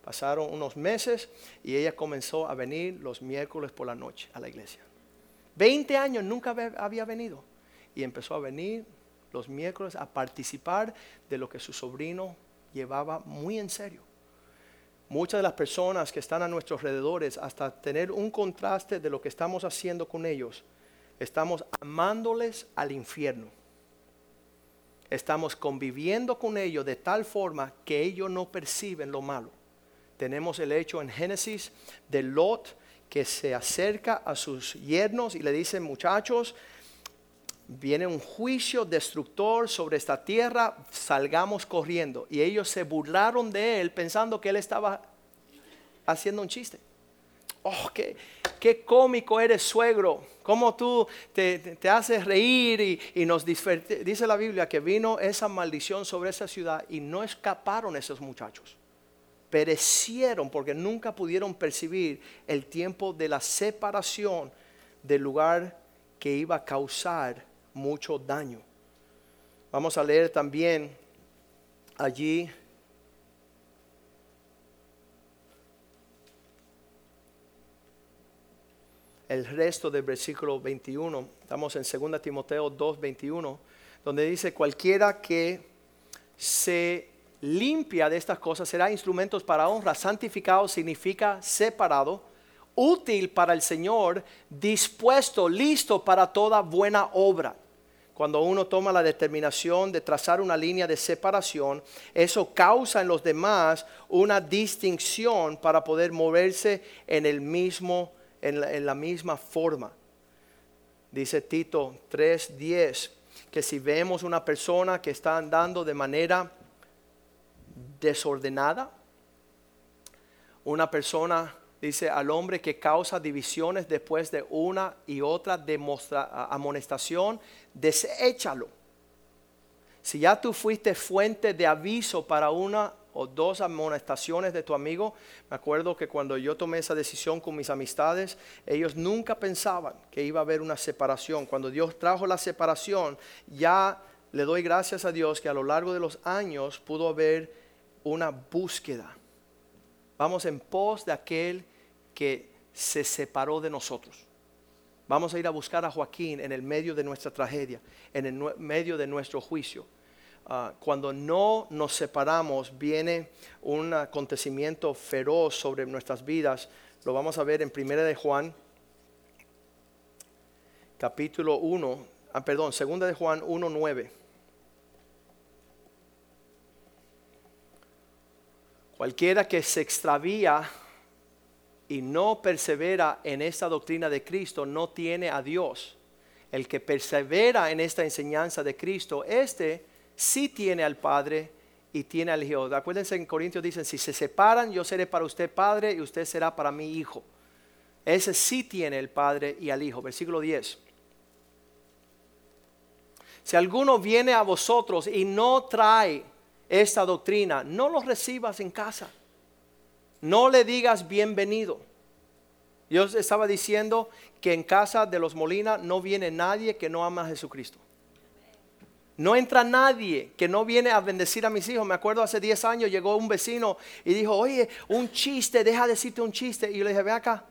Pasaron 0.03 0.53
unos 0.53 0.77
meses 0.77 1.29
y 1.63 1.77
ella 1.77 1.95
comenzó 1.95 2.49
a 2.49 2.55
venir 2.55 2.99
los 3.01 3.21
miércoles 3.21 3.73
por 3.73 3.87
la 3.87 3.95
noche 3.95 4.31
a 4.33 4.41
la 4.41 4.49
iglesia. 4.49 4.81
Veinte 5.55 5.97
años 5.97 6.25
nunca 6.25 6.55
había 6.79 7.05
venido 7.05 7.45
y 7.95 8.05
empezó 8.05 8.35
a 8.35 8.39
venir 8.39 8.87
los 9.33 9.49
miércoles 9.49 9.97
a 9.97 10.07
participar 10.07 10.95
de 11.29 11.37
lo 11.37 11.49
que 11.49 11.59
su 11.59 11.73
sobrino 11.73 12.37
llevaba 12.73 13.21
muy 13.21 13.59
en 13.59 13.69
serio. 13.71 14.03
Muchas 15.09 15.39
de 15.39 15.43
las 15.43 15.55
personas 15.55 16.13
que 16.13 16.21
están 16.21 16.43
a 16.43 16.49
nuestros 16.49 16.81
alrededores, 16.81 17.39
hasta 17.39 17.81
tener 17.81 18.13
un 18.13 18.31
contraste 18.31 19.01
de 19.01 19.09
lo 19.09 19.21
que 19.21 19.29
estamos 19.29 19.65
haciendo 19.65 20.07
con 20.07 20.27
ellos, 20.27 20.65
estamos 21.19 21.65
amándoles 21.81 22.67
al 22.77 22.93
infierno. 22.93 23.51
estamos 25.11 25.57
conviviendo 25.57 26.39
con 26.39 26.59
ellos 26.59 26.85
de 26.85 26.97
tal 26.97 27.25
forma 27.25 27.73
que 27.85 28.03
ellos 28.03 28.31
no 28.31 28.53
perciben 28.53 29.11
lo 29.11 29.23
malo. 29.23 29.51
Tenemos 30.19 30.59
el 30.59 30.71
hecho 30.73 31.01
en 31.01 31.09
Génesis 31.09 31.73
de 32.09 32.23
Lot 32.23 32.77
que 33.09 33.25
se 33.25 33.55
acerca 33.55 34.17
a 34.17 34.35
sus 34.35 34.75
yernos 34.75 35.35
y 35.35 35.41
le 35.41 35.51
dice, 35.53 35.81
muchachos, 35.81 36.55
viene 37.69 38.07
un 38.07 38.19
juicio 38.19 38.87
destructor 38.87 39.69
sobre 39.69 39.99
esta 39.99 40.25
tierra, 40.25 40.77
salgamos 40.91 41.67
corriendo. 41.67 42.27
Y 42.31 42.41
ellos 42.41 42.69
se 42.69 42.83
burlaron 42.83 43.51
de 43.53 43.81
él 43.81 43.93
pensando 43.93 44.41
que 44.41 44.49
él 44.49 44.57
estaba 44.57 45.03
haciendo 46.07 46.41
un 46.43 46.49
chiste. 46.49 46.81
Oh, 47.63 47.91
qué, 47.93 48.85
cómico 48.85 49.39
eres, 49.39 49.63
suegro. 49.63 50.25
Cómo 50.43 50.75
tú 50.75 51.07
te, 51.35 51.77
haces 51.89 52.25
reír 52.25 53.01
y, 53.15 53.27
nos 53.27 53.45
Dice 53.45 54.27
la 54.27 54.37
Biblia 54.37 54.67
que 54.67 54.81
vino 54.81 55.19
esa 55.19 55.49
maldición 55.49 56.07
sobre 56.07 56.31
esa 56.31 56.49
ciudad 56.49 56.85
y 56.89 57.01
no 57.01 57.23
escaparon 57.23 57.97
esos 57.97 58.21
muchachos. 58.21 58.77
Perecieron 59.51 60.49
porque 60.49 60.73
nunca 60.73 61.15
pudieron 61.15 61.55
percibir 61.55 62.21
el 62.47 62.65
tiempo 62.65 63.13
de 63.13 63.29
la 63.29 63.41
separación 63.41 64.51
del 65.03 65.23
lugar 65.23 65.79
que 66.19 66.33
iba 66.35 66.57
a 66.57 66.65
causar 66.65 67.48
mucho 67.79 68.19
daño. 68.19 68.61
Vamos 69.71 69.97
a 69.97 70.03
leer 70.03 70.29
también 70.31 70.91
allí 71.97 72.51
el 79.29 79.47
resto 79.47 79.91
del 79.91 80.03
versículo 80.03 80.61
21. 80.61 81.29
Estamos 81.43 81.77
en 81.77 81.83
2 81.83 82.21
Timoteo 82.21 82.69
2, 82.69 83.01
21, 83.01 83.59
donde 84.05 84.25
dice, 84.29 84.53
cualquiera 84.53 85.21
que 85.21 85.69
se 86.37 87.11
limpia 87.41 88.09
de 88.09 88.17
estas 88.17 88.39
cosas 88.39 88.69
será 88.69 88.91
instrumentos 88.91 89.45
para 89.45 89.69
honra. 89.69 89.95
Santificado 89.95 90.67
significa 90.67 91.41
separado, 91.43 92.23
útil 92.75 93.31
para 93.31 93.53
el 93.53 93.63
Señor, 93.63 94.25
dispuesto, 94.49 95.49
listo 95.49 96.05
para 96.05 96.27
toda 96.27 96.61
buena 96.61 97.11
obra. 97.13 97.55
Cuando 98.19 98.41
uno 98.41 98.67
toma 98.67 98.91
la 98.91 99.05
determinación 99.05 99.93
de 99.93 100.01
trazar 100.01 100.41
una 100.41 100.57
línea 100.57 100.89
de 100.89 100.97
separación, 100.97 101.81
eso 102.13 102.53
causa 102.53 103.01
en 103.01 103.07
los 103.07 103.23
demás 103.23 103.87
una 104.09 104.41
distinción 104.41 105.57
para 105.57 105.85
poder 105.85 106.11
moverse 106.11 106.83
en 107.07 107.27
el 107.27 107.41
mismo 107.41 108.11
en 108.43 108.85
la, 108.85 108.95
misma 108.97 109.37
forma. 109.37 109.93
Dice 111.13 111.41
Tito 111.43 111.95
3:10 112.11 113.13
que 113.53 113.63
si 113.63 113.79
vemos 113.79 114.25
una 114.25 114.45
persona 114.45 115.01
que 115.01 115.13
está 115.13 115.37
andando 115.37 115.85
de 115.85 115.95
manera 115.95 116.51
desordenada, 118.01 118.91
una 120.65 120.91
persona 120.91 121.55
dice 121.81 122.11
al 122.11 122.31
hombre 122.31 122.61
que 122.61 122.79
causa 122.79 123.21
divisiones 123.21 123.89
después 123.89 124.31
de 124.31 124.45
una 124.51 124.95
y 125.07 125.21
otra 125.21 125.65
amonestación, 126.51 127.41
deséchalo. 127.75 128.69
Si 130.03 130.21
ya 130.21 130.41
tú 130.41 130.53
fuiste 130.53 130.95
fuente 130.95 131.55
de 131.55 131.67
aviso 131.67 132.27
para 132.27 132.51
una 132.51 132.93
o 133.19 133.27
dos 133.27 133.61
amonestaciones 133.61 134.53
de 134.53 134.63
tu 134.63 134.75
amigo. 134.75 135.13
Me 135.51 135.57
acuerdo 135.57 135.97
que 135.97 136.07
cuando 136.07 136.37
yo 136.37 136.57
tomé 136.57 136.79
esa 136.79 136.95
decisión 136.95 137.41
con 137.41 137.57
mis 137.57 137.69
amistades, 137.69 138.39
ellos 138.65 138.95
nunca 138.95 139.35
pensaban 139.35 139.95
que 140.13 140.23
iba 140.23 140.39
a 140.39 140.45
haber 140.45 140.63
una 140.63 140.77
separación. 140.77 141.45
Cuando 141.45 141.69
Dios 141.69 141.99
trajo 141.99 142.29
la 142.29 142.39
separación, 142.39 143.19
ya 143.49 144.01
le 144.31 144.45
doy 144.45 144.63
gracias 144.63 145.05
a 145.05 145.11
Dios 145.11 145.41
que 145.41 145.49
a 145.49 145.53
lo 145.53 145.65
largo 145.65 145.93
de 145.93 145.99
los 145.99 146.21
años 146.23 146.79
pudo 146.79 147.09
haber 147.09 147.53
una 148.05 148.31
búsqueda. 148.31 149.18
Vamos 150.19 150.45
en 150.45 150.61
pos 150.61 151.05
de 151.05 151.13
aquel 151.13 151.65
que 152.15 152.51
se 152.73 153.05
separó 153.05 153.61
de 153.61 153.71
nosotros. 153.71 154.27
Vamos 155.07 155.33
a 155.33 155.39
ir 155.39 155.47
a 155.47 155.51
buscar 155.51 155.85
a 155.85 155.91
Joaquín 155.91 156.41
en 156.41 156.53
el 156.53 156.61
medio 156.61 156.95
de 156.95 157.05
nuestra 157.05 157.31
tragedia, 157.31 157.81
en 158.13 158.27
el 158.27 158.35
medio 158.59 158.99
de 158.99 159.07
nuestro 159.07 159.41
juicio 159.41 159.87
Ah, 160.51 160.73
cuando 160.81 161.13
no 161.13 161.67
nos 161.69 161.95
separamos, 161.95 162.79
viene 162.79 163.29
un 163.61 163.93
acontecimiento 163.93 164.95
feroz 164.95 165.55
sobre 165.55 165.85
nuestras 165.85 166.25
vidas. 166.25 166.71
Lo 167.05 167.13
vamos 167.13 167.37
a 167.37 167.45
ver 167.45 167.61
en 167.61 167.69
Primera 167.69 168.03
de 168.03 168.15
Juan, 168.15 168.55
capítulo 170.97 171.57
1, 171.57 172.07
ah, 172.33 172.43
perdón, 172.43 172.73
Segunda 172.73 173.07
de 173.07 173.13
Juan 173.13 173.43
1, 173.47 173.69
9. 173.69 174.18
Cualquiera 178.99 179.47
que 179.47 179.63
se 179.63 179.81
extravía 179.81 180.69
y 181.87 182.03
no 182.03 182.43
persevera 182.43 183.21
en 183.23 183.43
esta 183.43 183.69
doctrina 183.69 184.11
de 184.11 184.25
Cristo 184.25 184.67
no 184.67 184.89
tiene 184.89 185.31
a 185.31 185.41
Dios. 185.41 185.97
El 186.51 186.67
que 186.67 186.81
persevera 186.81 187.71
en 187.71 187.79
esta 187.79 188.03
enseñanza 188.03 188.65
de 188.65 188.75
Cristo, 188.75 189.23
este 189.23 189.87
sí 190.17 190.49
tiene 190.49 190.83
al 190.83 190.97
Padre 190.97 191.49
y 191.93 192.03
tiene 192.03 192.33
al 192.33 192.43
Hijo. 192.43 192.65
Acuérdense 192.75 193.15
en 193.15 193.25
Corintios 193.25 193.63
dicen, 193.63 193.85
si 193.85 193.99
se 193.99 194.13
separan, 194.13 194.73
yo 194.73 194.83
seré 194.83 195.07
para 195.07 195.25
usted 195.25 195.49
Padre 195.49 195.93
y 195.93 196.01
usted 196.01 196.25
será 196.25 196.57
para 196.57 196.73
mí 196.73 196.91
Hijo. 196.99 197.23
Ese 198.05 198.35
sí 198.35 198.65
tiene 198.65 198.99
el 198.99 199.11
Padre 199.11 199.57
y 199.61 199.71
al 199.71 199.81
Hijo. 199.81 200.03
Versículo 200.03 200.41
10. 200.41 200.77
Si 203.45 203.55
alguno 203.55 204.01
viene 204.01 204.33
a 204.33 204.43
vosotros 204.43 205.07
y 205.07 205.25
no 205.25 205.67
trae 205.67 206.25
esta 206.69 207.05
doctrina, 207.05 207.65
no 207.65 207.89
lo 207.89 208.01
recibas 208.01 208.61
en 208.61 208.71
casa. 208.71 209.11
No 210.21 210.49
le 210.49 210.65
digas 210.65 211.09
bienvenido. 211.09 211.81
Yo 212.91 213.05
estaba 213.05 213.47
diciendo 213.47 214.09
que 214.41 214.53
en 214.53 214.63
casa 214.63 215.07
de 215.07 215.19
los 215.19 215.35
Molina 215.35 215.79
no 215.79 216.01
viene 216.01 216.31
nadie 216.31 216.77
que 216.77 216.89
no 216.89 217.05
ama 217.05 217.23
a 217.23 217.29
Jesucristo. 217.29 217.79
No 219.17 219.35
entra 219.35 219.65
nadie 219.65 220.33
que 220.37 220.47
no 220.47 220.65
viene 220.65 220.91
a 220.91 221.01
bendecir 221.01 221.45
a 221.45 221.51
mis 221.51 221.69
hijos. 221.69 221.87
Me 221.87 221.95
acuerdo 221.95 222.23
hace 222.23 222.39
10 222.39 222.65
años 222.65 222.91
llegó 222.91 223.17
un 223.17 223.29
vecino 223.29 223.77
y 224.05 224.15
dijo, 224.15 224.35
oye, 224.35 224.69
un 224.87 225.11
chiste, 225.11 225.65
deja 225.65 225.87
decirte 225.87 226.23
un 226.23 226.33
chiste. 226.33 226.71
Y 226.71 226.79
yo 226.79 226.85
le 226.85 226.91
dije, 226.91 227.03
ve 227.03 227.11
acá. 227.11 227.45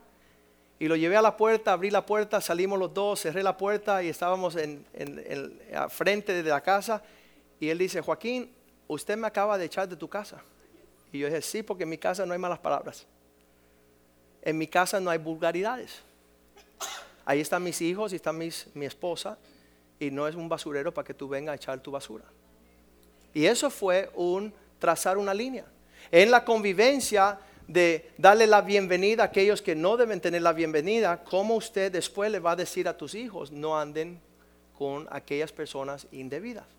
Y 0.78 0.88
lo 0.88 0.96
llevé 0.96 1.16
a 1.16 1.22
la 1.22 1.36
puerta, 1.36 1.72
abrí 1.72 1.90
la 1.90 2.06
puerta, 2.06 2.40
salimos 2.40 2.78
los 2.78 2.94
dos, 2.94 3.20
cerré 3.20 3.42
la 3.42 3.56
puerta 3.56 4.02
y 4.02 4.08
estábamos 4.08 4.56
en, 4.56 4.84
en, 4.94 5.60
frente 5.90 6.42
de 6.42 6.48
la 6.48 6.62
casa. 6.62 7.02
Y 7.60 7.68
él 7.68 7.78
dice, 7.78 8.00
Joaquín, 8.00 8.50
usted 8.88 9.16
me 9.16 9.26
acaba 9.26 9.56
de 9.56 9.66
echar 9.66 9.88
de 9.88 9.96
tu 9.96 10.08
casa. 10.08 10.42
Y 11.12 11.20
yo 11.20 11.28
dije, 11.28 11.40
sí, 11.42 11.62
porque 11.62 11.84
en 11.84 11.90
mi 11.90 11.98
casa 11.98 12.26
no 12.26 12.32
hay 12.32 12.38
malas 12.38 12.58
palabras. 12.58 13.06
En 14.42 14.58
mi 14.58 14.66
casa 14.66 14.98
no 14.98 15.10
hay 15.10 15.18
vulgaridades. 15.18 16.00
Ahí 17.24 17.40
están 17.40 17.62
mis 17.62 17.80
hijos 17.82 18.12
y 18.12 18.16
está 18.16 18.32
mis, 18.32 18.66
mi 18.74 18.86
esposa 18.86 19.38
y 20.00 20.10
no 20.10 20.26
es 20.26 20.34
un 20.34 20.48
basurero 20.48 20.92
para 20.92 21.06
que 21.06 21.14
tú 21.14 21.28
vengas 21.28 21.52
a 21.52 21.56
echar 21.56 21.80
tu 21.80 21.90
basura. 21.90 22.24
Y 23.34 23.46
eso 23.46 23.70
fue 23.70 24.10
un 24.14 24.52
trazar 24.78 25.18
una 25.18 25.34
línea. 25.34 25.66
En 26.10 26.30
la 26.30 26.44
convivencia 26.44 27.38
de 27.66 28.10
darle 28.16 28.46
la 28.46 28.62
bienvenida 28.62 29.24
a 29.24 29.26
aquellos 29.26 29.60
que 29.60 29.74
no 29.74 29.98
deben 29.98 30.20
tener 30.20 30.40
la 30.40 30.54
bienvenida, 30.54 31.22
¿cómo 31.22 31.54
usted 31.56 31.92
después 31.92 32.30
le 32.30 32.38
va 32.38 32.52
a 32.52 32.56
decir 32.56 32.88
a 32.88 32.96
tus 32.96 33.14
hijos 33.14 33.52
no 33.52 33.78
anden 33.78 34.20
con 34.78 35.06
aquellas 35.10 35.52
personas 35.52 36.06
indebidas? 36.10 36.77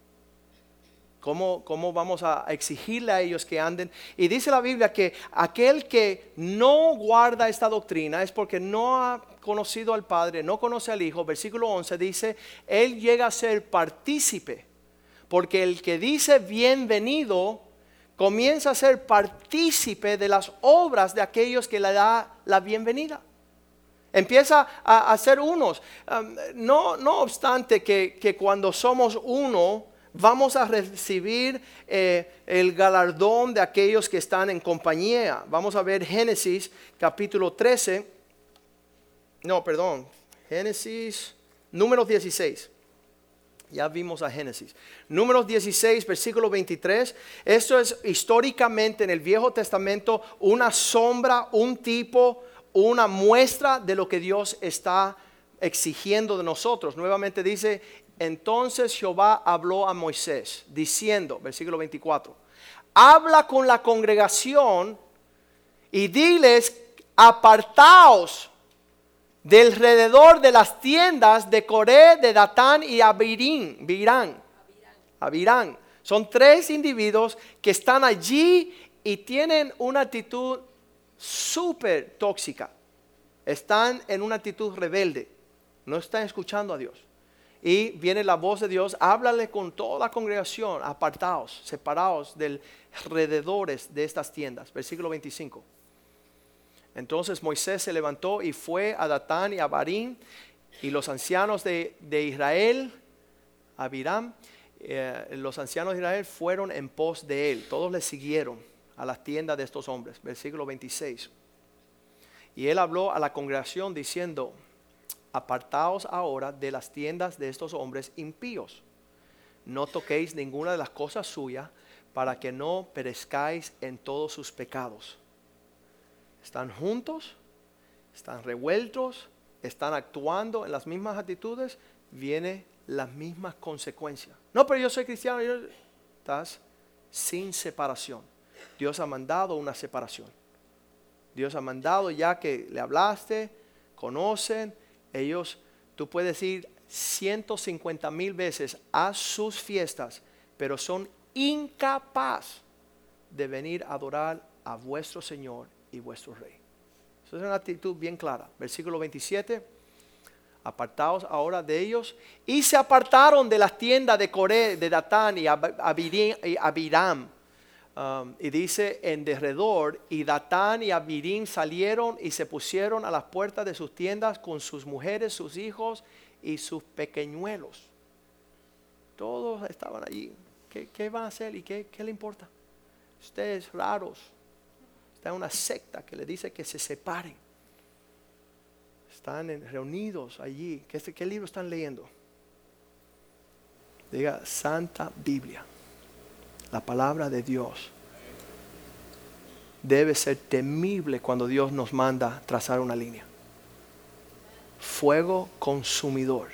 ¿Cómo, 1.19 1.65
¿Cómo, 1.65 1.91
vamos 1.91 2.23
a 2.23 2.45
exigirle 2.47 3.11
a 3.11 3.19
ellos 3.19 3.45
que 3.45 3.59
anden? 3.59 3.91
Y 4.15 4.29
dice 4.29 4.49
la 4.49 4.61
Biblia 4.61 4.93
que 4.93 5.13
aquel 5.31 5.85
que 5.85 6.31
no 6.37 6.95
guarda 6.95 7.49
esta 7.49 7.67
doctrina 7.67 8.23
es 8.23 8.31
porque 8.31 8.57
no 8.59 9.03
ha 9.03 9.21
conocido 9.41 9.93
al 9.93 10.05
Padre, 10.05 10.43
no 10.43 10.57
conoce 10.57 10.93
al 10.93 11.01
Hijo. 11.01 11.25
Versículo 11.25 11.67
11 11.69 11.97
dice, 11.97 12.37
Él 12.65 12.99
llega 13.01 13.25
a 13.25 13.31
ser 13.31 13.69
partícipe. 13.69 14.65
Porque 15.27 15.61
el 15.61 15.81
que 15.81 15.99
dice 15.99 16.39
bienvenido 16.39 17.61
comienza 18.15 18.71
a 18.71 18.75
ser 18.75 19.05
partícipe 19.05 20.17
de 20.17 20.29
las 20.29 20.53
obras 20.61 21.13
de 21.13 21.21
aquellos 21.21 21.67
que 21.67 21.81
le 21.81 21.91
da 21.91 22.33
la 22.45 22.61
bienvenida. 22.61 23.21
Empieza 24.11 24.67
a, 24.83 25.15
ser 25.17 25.39
unos. 25.39 25.81
No, 26.55 26.97
no 26.97 27.19
obstante 27.19 27.83
que, 27.83 28.17
que 28.19 28.35
cuando 28.35 28.73
somos 28.73 29.19
uno, 29.21 29.85
vamos 30.13 30.55
a 30.55 30.65
recibir 30.65 31.61
eh, 31.87 32.29
el 32.45 32.73
galardón 32.73 33.53
de 33.53 33.61
aquellos 33.61 34.09
que 34.09 34.17
están 34.17 34.49
en 34.49 34.59
compañía. 34.59 35.43
Vamos 35.47 35.75
a 35.75 35.83
ver 35.83 36.05
Génesis 36.05 36.71
capítulo 36.97 37.53
13. 37.53 38.05
No, 39.43 39.63
perdón. 39.63 40.07
Génesis 40.49 41.35
número 41.71 42.05
16. 42.05 42.69
Ya 43.71 43.87
vimos 43.87 44.23
a 44.23 44.31
Génesis. 44.31 44.75
Números 45.07 45.45
16, 45.45 46.05
versículo 46.07 46.49
23. 46.49 47.15
Esto 47.45 47.79
es 47.79 47.97
históricamente 48.03 49.03
en 49.03 49.11
el 49.11 49.19
Viejo 49.19 49.53
Testamento 49.53 50.23
una 50.39 50.71
sombra, 50.71 51.49
un 51.51 51.77
tipo, 51.77 52.43
una 52.73 53.05
muestra 53.05 53.79
de 53.79 53.93
lo 53.93 54.09
que 54.09 54.19
Dios 54.19 54.57
está 54.59 55.15
exigiendo 55.61 56.35
de 56.35 56.43
nosotros. 56.43 56.97
Nuevamente 56.97 57.43
dice, 57.43 57.81
Entonces 58.19 58.93
Jehová 58.93 59.41
habló 59.45 59.87
a 59.87 59.93
Moisés, 59.93 60.65
diciendo, 60.67 61.39
versículo 61.41 61.77
24, 61.77 62.35
habla 62.93 63.47
con 63.47 63.65
la 63.65 63.81
congregación 63.81 64.99
y 65.89 66.09
diles, 66.09 66.75
apartaos 67.15 68.49
del 69.41 69.67
alrededor 69.67 70.41
de 70.41 70.51
las 70.51 70.81
tiendas 70.81 71.49
de 71.49 71.65
Coré, 71.65 72.17
de 72.17 72.33
Datán 72.33 72.83
y 72.83 72.99
Abirín, 72.99 73.77
Virán, 73.87 74.41
Abirán. 75.21 75.77
Son 76.03 76.29
tres 76.29 76.69
individuos 76.69 77.37
que 77.61 77.71
están 77.71 78.03
allí 78.03 78.73
y 79.03 79.17
tienen 79.17 79.73
una 79.77 80.01
actitud 80.01 80.59
súper 81.17 82.15
tóxica. 82.17 82.69
Están 83.45 84.01
en 84.07 84.21
una 84.21 84.35
actitud 84.35 84.75
rebelde. 84.75 85.27
No 85.85 85.97
están 85.97 86.23
escuchando 86.23 86.73
a 86.73 86.77
Dios. 86.77 87.08
Y 87.61 87.91
viene 87.91 88.23
la 88.23 88.35
voz 88.35 88.61
de 88.61 88.69
Dios, 88.69 88.95
háblale 88.99 89.49
con 89.49 89.73
toda 89.73 89.99
la 89.99 90.11
congregación, 90.11 90.81
apartados, 90.81 91.61
separados 91.65 92.37
del 92.37 92.61
alrededores 93.05 93.93
de 93.93 94.03
estas 94.03 94.31
tiendas. 94.31 94.71
Versículo 94.73 95.09
25. 95.09 95.63
Entonces 96.95 97.43
Moisés 97.43 97.83
se 97.83 97.93
levantó 97.93 98.41
y 98.41 98.53
fue 98.53 98.95
a 98.97 99.07
Datán 99.07 99.53
y 99.53 99.59
a 99.59 99.67
Barín 99.67 100.17
y 100.81 100.89
los 100.89 101.09
ancianos 101.09 101.63
de, 101.63 101.95
Israel, 102.11 102.93
a 103.77 103.89
eh, 104.81 105.27
los 105.31 105.59
ancianos 105.59 105.93
de 105.93 105.99
Israel 105.99 106.25
fueron 106.25 106.71
en 106.71 106.87
pos 106.87 107.27
de 107.27 107.51
él. 107.51 107.67
Todos 107.69 107.91
le 107.91 108.01
siguieron 108.01 108.59
a 108.95 109.05
las 109.05 109.23
tiendas 109.23 109.57
de 109.57 109.63
estos 109.63 109.89
hombres. 109.89 110.19
Versículo 110.23 110.65
26. 110.65 111.29
Y 112.55 112.67
él 112.67 112.79
habló 112.79 113.13
a 113.13 113.19
la 113.19 113.33
congregación 113.33 113.93
diciendo, 113.93 114.53
apartaos 115.31 116.05
ahora 116.05 116.51
de 116.51 116.71
las 116.71 116.91
tiendas 116.91 117.37
de 117.37 117.49
estos 117.49 117.73
hombres 117.73 118.11
impíos. 118.15 118.81
No 119.65 119.87
toquéis 119.87 120.35
ninguna 120.35 120.71
de 120.71 120.77
las 120.77 120.89
cosas 120.89 121.27
suyas 121.27 121.69
para 122.13 122.39
que 122.39 122.51
no 122.51 122.87
perezcáis 122.93 123.73
en 123.81 123.97
todos 123.97 124.33
sus 124.33 124.51
pecados. 124.51 125.17
Están 126.43 126.71
juntos, 126.71 127.35
están 128.15 128.43
revueltos, 128.43 129.27
están 129.61 129.93
actuando 129.93 130.65
en 130.65 130.71
las 130.71 130.87
mismas 130.87 131.17
actitudes, 131.17 131.77
viene 132.11 132.65
las 132.87 133.11
mismas 133.11 133.55
consecuencias. 133.55 134.35
No, 134.53 134.65
pero 134.65 134.79
yo 134.79 134.89
soy 134.89 135.05
cristiano, 135.05 135.39
estás 136.19 136.59
sin 137.11 137.53
separación. 137.53 138.21
Dios 138.77 138.99
ha 138.99 139.05
mandado 139.05 139.55
una 139.55 139.73
separación. 139.73 140.27
Dios 141.35 141.55
ha 141.55 141.61
mandado 141.61 142.09
ya 142.11 142.39
que 142.39 142.67
le 142.69 142.79
hablaste, 142.79 143.49
conocen, 143.95 144.73
ellos, 145.13 145.57
tú 145.95 146.09
puedes 146.09 146.41
ir 146.43 146.69
150 146.87 148.09
mil 148.11 148.33
veces 148.33 148.77
a 148.91 149.13
sus 149.13 149.59
fiestas, 149.59 150.21
pero 150.57 150.77
son 150.77 151.07
incapaz 151.33 152.61
de 153.29 153.47
venir 153.47 153.83
a 153.83 153.93
adorar 153.93 154.45
a 154.63 154.75
vuestro 154.75 155.21
Señor 155.21 155.67
y 155.91 155.99
vuestro 155.99 156.33
Rey. 156.33 156.53
Esa 157.25 157.37
es 157.37 157.43
una 157.43 157.55
actitud 157.55 157.95
bien 157.95 158.17
clara. 158.17 158.49
Versículo 158.57 158.97
27. 158.97 159.63
Apartaos 160.63 161.23
ahora 161.29 161.61
de 161.61 161.79
ellos. 161.79 162.15
Y 162.45 162.63
se 162.63 162.75
apartaron 162.75 163.47
de 163.47 163.59
las 163.59 163.77
tiendas 163.77 164.17
de 164.17 164.31
Coré, 164.31 164.77
de 164.77 164.89
Datán 164.89 165.37
y 165.37 165.45
Abiram. 165.47 167.29
Um, 167.95 168.35
y 168.39 168.49
dice 168.49 168.99
en 169.03 169.25
derredor, 169.25 169.99
y 170.09 170.23
Datán 170.23 170.83
y 170.83 170.91
Abirim 170.91 171.45
salieron 171.45 172.17
y 172.21 172.31
se 172.31 172.45
pusieron 172.45 173.03
a 173.03 173.11
las 173.11 173.23
puertas 173.23 173.65
de 173.65 173.73
sus 173.73 173.93
tiendas 173.93 174.39
con 174.39 174.59
sus 174.59 174.85
mujeres, 174.85 175.33
sus 175.33 175.57
hijos 175.57 176.03
y 176.41 176.57
sus 176.57 176.83
pequeñuelos. 176.83 177.89
Todos 179.17 179.69
estaban 179.69 180.03
allí. 180.07 180.31
¿Qué, 180.69 181.09
van 181.09 181.23
a 181.23 181.27
hacer 181.27 181.55
y 181.55 181.63
qué, 181.63 181.87
le 181.97 182.11
importa? 182.11 182.47
Ustedes 183.19 183.69
raros. 183.73 184.19
Está 185.15 185.33
una 185.33 185.49
secta 185.49 186.05
que 186.05 186.15
le 186.15 186.25
dice 186.25 186.53
que 186.53 186.63
se 186.63 186.79
separen. 186.79 187.35
Están 189.11 189.49
reunidos 189.69 190.39
allí. 190.39 190.85
¿Qué, 190.87 190.99
¿Qué 190.99 191.25
libro 191.25 191.45
están 191.45 191.69
leyendo? 191.69 192.07
Diga 194.09 194.45
Santa 194.45 195.11
Biblia 195.17 195.65
la 196.71 196.79
palabra 196.81 197.29
de 197.29 197.41
Dios 197.41 197.91
debe 199.81 200.13
ser 200.15 200.37
temible 200.37 201.19
cuando 201.19 201.47
Dios 201.47 201.71
nos 201.71 201.93
manda 201.93 202.41
trazar 202.45 202.79
una 202.79 202.95
línea. 202.95 203.23
Fuego 204.79 205.49
consumidor. 205.59 206.49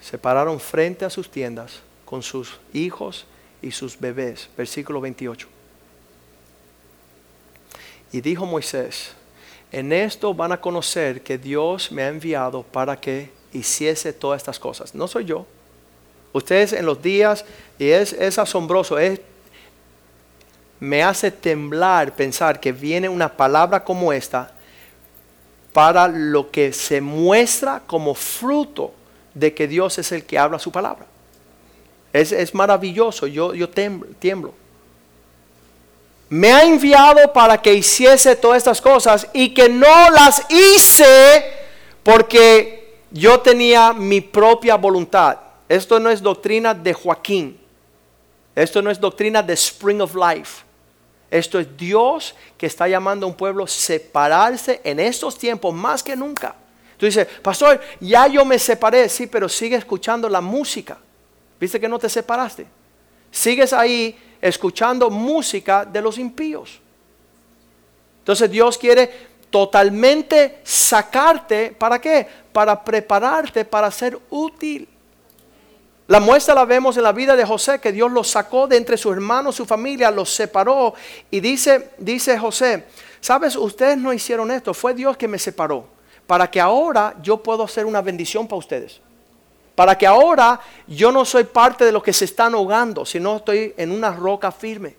Se 0.00 0.18
pararon 0.18 0.60
frente 0.60 1.04
a 1.04 1.10
sus 1.10 1.30
tiendas 1.30 1.80
con 2.04 2.22
sus 2.22 2.58
hijos 2.72 3.26
y 3.62 3.70
sus 3.70 3.98
bebés. 3.98 4.48
Versículo 4.56 5.00
28. 5.00 5.48
Y 8.12 8.20
dijo 8.20 8.46
Moisés, 8.46 9.12
en 9.72 9.92
esto 9.92 10.34
van 10.34 10.52
a 10.52 10.60
conocer 10.60 11.22
que 11.22 11.36
Dios 11.36 11.90
me 11.90 12.02
ha 12.02 12.08
enviado 12.08 12.62
para 12.62 13.00
que 13.00 13.32
hiciese 13.52 14.12
todas 14.12 14.40
estas 14.40 14.60
cosas. 14.60 14.94
No 14.94 15.08
soy 15.08 15.24
yo, 15.24 15.46
Ustedes 16.34 16.74
en 16.74 16.84
los 16.84 17.00
días, 17.00 17.46
y 17.78 17.88
es, 17.88 18.12
es 18.12 18.38
asombroso, 18.38 18.98
es, 18.98 19.20
me 20.80 21.02
hace 21.02 21.30
temblar 21.30 22.14
pensar 22.14 22.60
que 22.60 22.72
viene 22.72 23.08
una 23.08 23.34
palabra 23.34 23.82
como 23.82 24.12
esta 24.12 24.52
para 25.72 26.08
lo 26.08 26.50
que 26.50 26.72
se 26.72 27.00
muestra 27.00 27.82
como 27.86 28.14
fruto 28.14 28.92
de 29.32 29.54
que 29.54 29.66
Dios 29.66 29.98
es 29.98 30.12
el 30.12 30.24
que 30.24 30.38
habla 30.38 30.58
su 30.58 30.70
palabra. 30.70 31.06
Es, 32.12 32.54
maravilloso, 32.54 33.26
yo, 33.26 33.54
yo 33.54 33.68
tiemblo. 33.68 34.54
Me 36.28 36.52
ha 36.52 36.62
enviado 36.62 37.32
para 37.32 37.60
que 37.60 37.74
hiciese 37.74 38.36
todas 38.36 38.58
estas 38.58 38.80
cosas 38.80 39.26
y 39.32 39.52
que 39.52 39.68
no 39.68 40.10
las 40.10 40.46
hice 40.48 41.44
porque 42.04 42.98
yo 43.10 43.40
tenía 43.40 43.92
mi 43.92 44.20
propia 44.20 44.76
voluntad. 44.76 45.38
Esto 45.74 45.98
no 45.98 46.08
es 46.08 46.22
doctrina 46.22 46.72
de 46.72 46.94
Joaquín. 46.94 47.58
Esto 48.54 48.80
no 48.80 48.92
es 48.92 49.00
doctrina 49.00 49.42
de 49.42 49.54
Spring 49.54 50.00
of 50.00 50.14
Life. 50.14 50.62
Esto 51.28 51.58
es 51.58 51.76
Dios 51.76 52.32
que 52.56 52.66
está 52.66 52.86
llamando 52.86 53.26
a 53.26 53.28
un 53.28 53.34
pueblo 53.34 53.64
a 53.64 53.66
separarse 53.66 54.80
en 54.84 55.00
estos 55.00 55.36
tiempos 55.36 55.74
más 55.74 56.00
que 56.00 56.14
nunca. 56.14 56.54
Tú 56.96 57.06
dices, 57.06 57.26
pastor, 57.42 57.80
ya 57.98 58.28
yo 58.28 58.44
me 58.44 58.56
separé, 58.56 59.08
sí, 59.08 59.26
pero 59.26 59.48
sigue 59.48 59.74
escuchando 59.74 60.28
la 60.28 60.40
música. 60.40 60.96
¿Viste 61.58 61.80
que 61.80 61.88
no 61.88 61.98
te 61.98 62.08
separaste? 62.08 62.68
Sigues 63.32 63.72
ahí 63.72 64.16
escuchando 64.40 65.10
música 65.10 65.84
de 65.84 66.00
los 66.00 66.18
impíos. 66.18 66.78
Entonces 68.20 68.48
Dios 68.48 68.78
quiere 68.78 69.10
totalmente 69.50 70.60
sacarte, 70.62 71.74
¿para 71.76 72.00
qué? 72.00 72.28
Para 72.52 72.84
prepararte 72.84 73.64
para 73.64 73.90
ser 73.90 74.16
útil. 74.30 74.88
La 76.06 76.20
muestra 76.20 76.54
la 76.54 76.66
vemos 76.66 76.96
en 76.98 77.02
la 77.02 77.12
vida 77.12 77.34
de 77.34 77.46
José, 77.46 77.80
que 77.80 77.90
Dios 77.90 78.12
lo 78.12 78.22
sacó 78.22 78.66
de 78.66 78.76
entre 78.76 78.98
sus 78.98 79.12
hermanos, 79.12 79.56
su 79.56 79.64
familia, 79.64 80.10
los 80.10 80.34
separó. 80.34 80.94
Y 81.30 81.40
dice, 81.40 81.90
dice 81.96 82.38
José, 82.38 82.84
sabes, 83.20 83.56
ustedes 83.56 83.96
no 83.96 84.12
hicieron 84.12 84.50
esto, 84.50 84.74
fue 84.74 84.92
Dios 84.92 85.16
que 85.16 85.26
me 85.26 85.38
separó, 85.38 85.86
para 86.26 86.50
que 86.50 86.60
ahora 86.60 87.14
yo 87.22 87.42
pueda 87.42 87.66
ser 87.68 87.86
una 87.86 88.02
bendición 88.02 88.46
para 88.46 88.58
ustedes. 88.58 89.00
Para 89.74 89.96
que 89.96 90.06
ahora 90.06 90.60
yo 90.86 91.10
no 91.10 91.24
soy 91.24 91.44
parte 91.44 91.84
de 91.84 91.90
los 91.90 92.02
que 92.02 92.12
se 92.12 92.26
están 92.26 92.54
ahogando, 92.54 93.04
sino 93.06 93.38
estoy 93.38 93.74
en 93.76 93.90
una 93.90 94.10
roca 94.12 94.52
firme. 94.52 94.94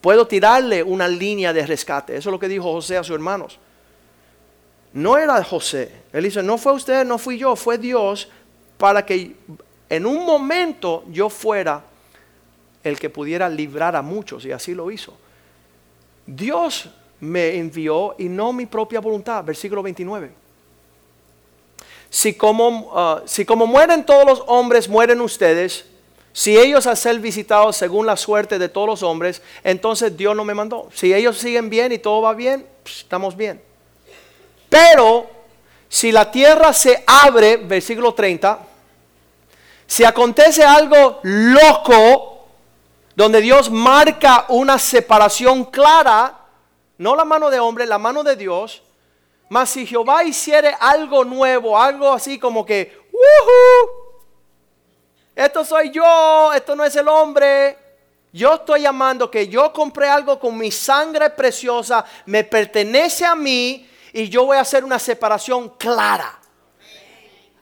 Puedo 0.00 0.26
tirarle 0.26 0.82
una 0.82 1.08
línea 1.08 1.52
de 1.52 1.64
rescate. 1.64 2.16
Eso 2.16 2.28
es 2.28 2.32
lo 2.32 2.38
que 2.38 2.48
dijo 2.48 2.70
José 2.70 2.98
a 2.98 3.04
sus 3.04 3.14
hermanos. 3.14 3.58
No 4.92 5.16
era 5.16 5.42
José. 5.42 5.90
Él 6.12 6.24
dice, 6.24 6.42
no 6.42 6.58
fue 6.58 6.72
usted, 6.72 7.04
no 7.04 7.18
fui 7.18 7.38
yo, 7.38 7.56
fue 7.56 7.78
Dios 7.78 8.28
para 8.76 9.04
que 9.06 9.34
en 9.88 10.06
un 10.06 10.24
momento 10.24 11.04
yo 11.10 11.30
fuera 11.30 11.84
el 12.84 12.98
que 12.98 13.10
pudiera 13.10 13.48
librar 13.48 13.96
a 13.96 14.02
muchos, 14.02 14.44
y 14.44 14.52
así 14.52 14.74
lo 14.74 14.90
hizo. 14.90 15.16
Dios 16.26 16.88
me 17.20 17.56
envió 17.56 18.14
y 18.18 18.28
no 18.28 18.52
mi 18.52 18.66
propia 18.66 19.00
voluntad, 19.00 19.42
versículo 19.44 19.82
29. 19.82 20.30
Si 22.10 22.34
como, 22.34 22.90
ah, 22.94 23.22
si 23.26 23.44
como 23.44 23.66
mueren 23.66 24.04
todos 24.04 24.24
los 24.24 24.42
hombres, 24.46 24.88
mueren 24.88 25.20
ustedes, 25.20 25.86
si 26.32 26.56
ellos 26.56 26.86
al 26.86 26.96
ser 26.96 27.18
visitados 27.18 27.76
según 27.76 28.06
la 28.06 28.16
suerte 28.16 28.58
de 28.58 28.68
todos 28.68 28.86
los 28.86 29.02
hombres, 29.02 29.42
entonces 29.64 30.16
Dios 30.16 30.36
no 30.36 30.44
me 30.44 30.54
mandó. 30.54 30.88
Si 30.94 31.12
ellos 31.12 31.38
siguen 31.38 31.68
bien 31.68 31.92
y 31.92 31.98
todo 31.98 32.22
va 32.22 32.34
bien, 32.34 32.64
pues, 32.82 32.98
estamos 32.98 33.36
bien. 33.36 33.60
Pero 34.68 35.26
si 35.88 36.12
la 36.12 36.30
tierra 36.30 36.72
se 36.72 37.02
abre, 37.06 37.56
versículo 37.56 38.14
30, 38.14 38.67
si 39.88 40.04
acontece 40.04 40.62
algo 40.62 41.18
loco, 41.22 42.46
donde 43.16 43.40
Dios 43.40 43.70
marca 43.70 44.44
una 44.50 44.78
separación 44.78 45.64
clara, 45.64 46.38
no 46.98 47.16
la 47.16 47.24
mano 47.24 47.50
de 47.50 47.58
hombre, 47.58 47.86
la 47.86 47.98
mano 47.98 48.22
de 48.22 48.36
Dios, 48.36 48.82
Mas 49.48 49.70
si 49.70 49.86
Jehová 49.86 50.24
hiciere 50.24 50.76
algo 50.78 51.24
nuevo, 51.24 51.78
algo 51.78 52.12
así 52.12 52.38
como 52.38 52.66
que, 52.66 53.00
¡Woohoo! 53.10 54.22
Esto 55.34 55.64
soy 55.64 55.90
yo, 55.90 56.52
esto 56.52 56.76
no 56.76 56.84
es 56.84 56.94
el 56.96 57.08
hombre. 57.08 57.78
Yo 58.30 58.56
estoy 58.56 58.82
llamando 58.82 59.30
que 59.30 59.48
yo 59.48 59.72
compré 59.72 60.06
algo 60.06 60.38
con 60.38 60.58
mi 60.58 60.70
sangre 60.70 61.30
preciosa, 61.30 62.04
me 62.26 62.44
pertenece 62.44 63.24
a 63.24 63.34
mí 63.34 63.88
y 64.12 64.28
yo 64.28 64.44
voy 64.44 64.58
a 64.58 64.60
hacer 64.60 64.84
una 64.84 64.98
separación 64.98 65.70
clara. 65.78 66.38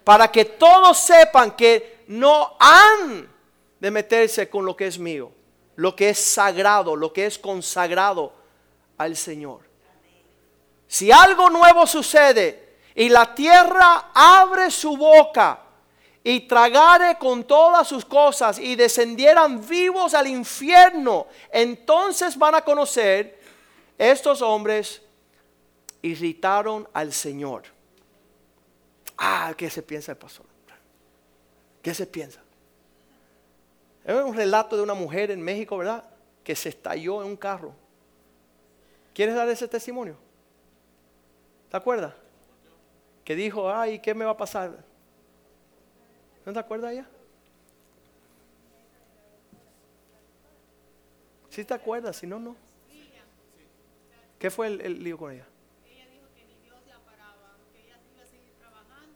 Para 0.03 0.27
que 0.27 0.45
todos 0.45 0.99
sepan 0.99 1.53
que 1.53 1.96
no 2.07 2.57
han 2.59 3.29
de 3.81 3.91
meterse 3.91 4.49
con 4.49 4.65
lo 4.65 4.77
que 4.77 4.87
es 4.87 4.99
mío, 4.99 5.33
lo 5.77 5.95
que 5.95 6.11
es 6.11 6.19
sagrado, 6.19 6.97
lo 6.97 7.13
que 7.13 7.27
es 7.27 7.39
consagrado 7.39 8.33
al 8.99 9.17
Señor. 9.17 9.61
Si 10.89 11.11
algo 11.11 11.51
nuevo 11.51 11.87
sucede 11.87 12.79
y 12.95 13.09
la 13.09 13.35
tierra 13.35 14.11
abre 14.15 14.71
su 14.71 14.97
boca 14.97 15.61
y 16.23 16.41
tragare 16.41 17.19
con 17.19 17.45
todas 17.45 17.87
sus 17.87 18.05
cosas 18.05 18.59
y 18.59 18.75
descendieran 18.77 19.67
vivos 19.67 20.15
al 20.15 20.27
infierno, 20.27 21.27
entonces 21.51 22.37
van 22.37 22.55
a 22.55 22.63
conocer, 22.63 23.41
estos 23.99 24.43
hombres 24.43 25.03
irritaron 26.03 26.89
al 26.93 27.13
Señor. 27.13 27.65
Ah, 29.19 29.55
¿qué 29.57 29.71
se 29.71 29.83
piensa 29.83 30.13
el 30.13 30.19
pastor? 30.19 30.46
¿Qué 31.87 31.95
se 31.95 32.05
piensa? 32.05 32.41
Es 34.05 34.13
un 34.13 34.35
relato 34.35 34.77
de 34.77 34.83
una 34.83 34.95
mujer 34.95 35.31
en 35.31 35.41
México, 35.41 35.79
¿verdad? 35.79 36.03
Que 36.43 36.57
se 36.57 36.71
estalló 36.71 37.23
en 37.23 37.29
un 37.29 37.37
carro. 37.37 37.75
¿Quieres 39.15 39.37
dar 39.37 39.49
ese 39.49 39.69
testimonio? 39.69 40.17
¿Te 41.71 41.77
acuerdas? 41.77 42.13
Que 43.25 43.37
dijo, 43.37 43.71
ay, 43.71 44.01
¿qué 44.01 44.15
me 44.17 44.25
va 44.25 44.33
a 44.33 44.37
pasar? 44.37 44.83
¿No 46.45 46.53
te 46.53 46.59
acuerdas 46.59 46.93
ya? 46.93 47.07
¿Sí 51.51 51.65
te 51.65 51.75
acuerdas? 51.75 52.17
Si 52.17 52.27
no, 52.27 52.41
no. 52.41 52.57
¿Qué 54.41 54.51
fue 54.51 54.67
el, 54.67 55.05
lío 55.05 55.17
con 55.17 55.31
ella? 55.31 55.47
Ella 55.89 56.07
dijo 56.11 56.27
que 56.35 56.47
ni 56.47 56.65
Dios 56.65 56.79
la 56.89 56.99
paraba, 56.99 57.55
que 57.73 57.79
ella 57.79 58.01
iba 58.13 58.25
a 58.25 58.27
seguir 58.27 58.55
trabajando. 58.59 59.16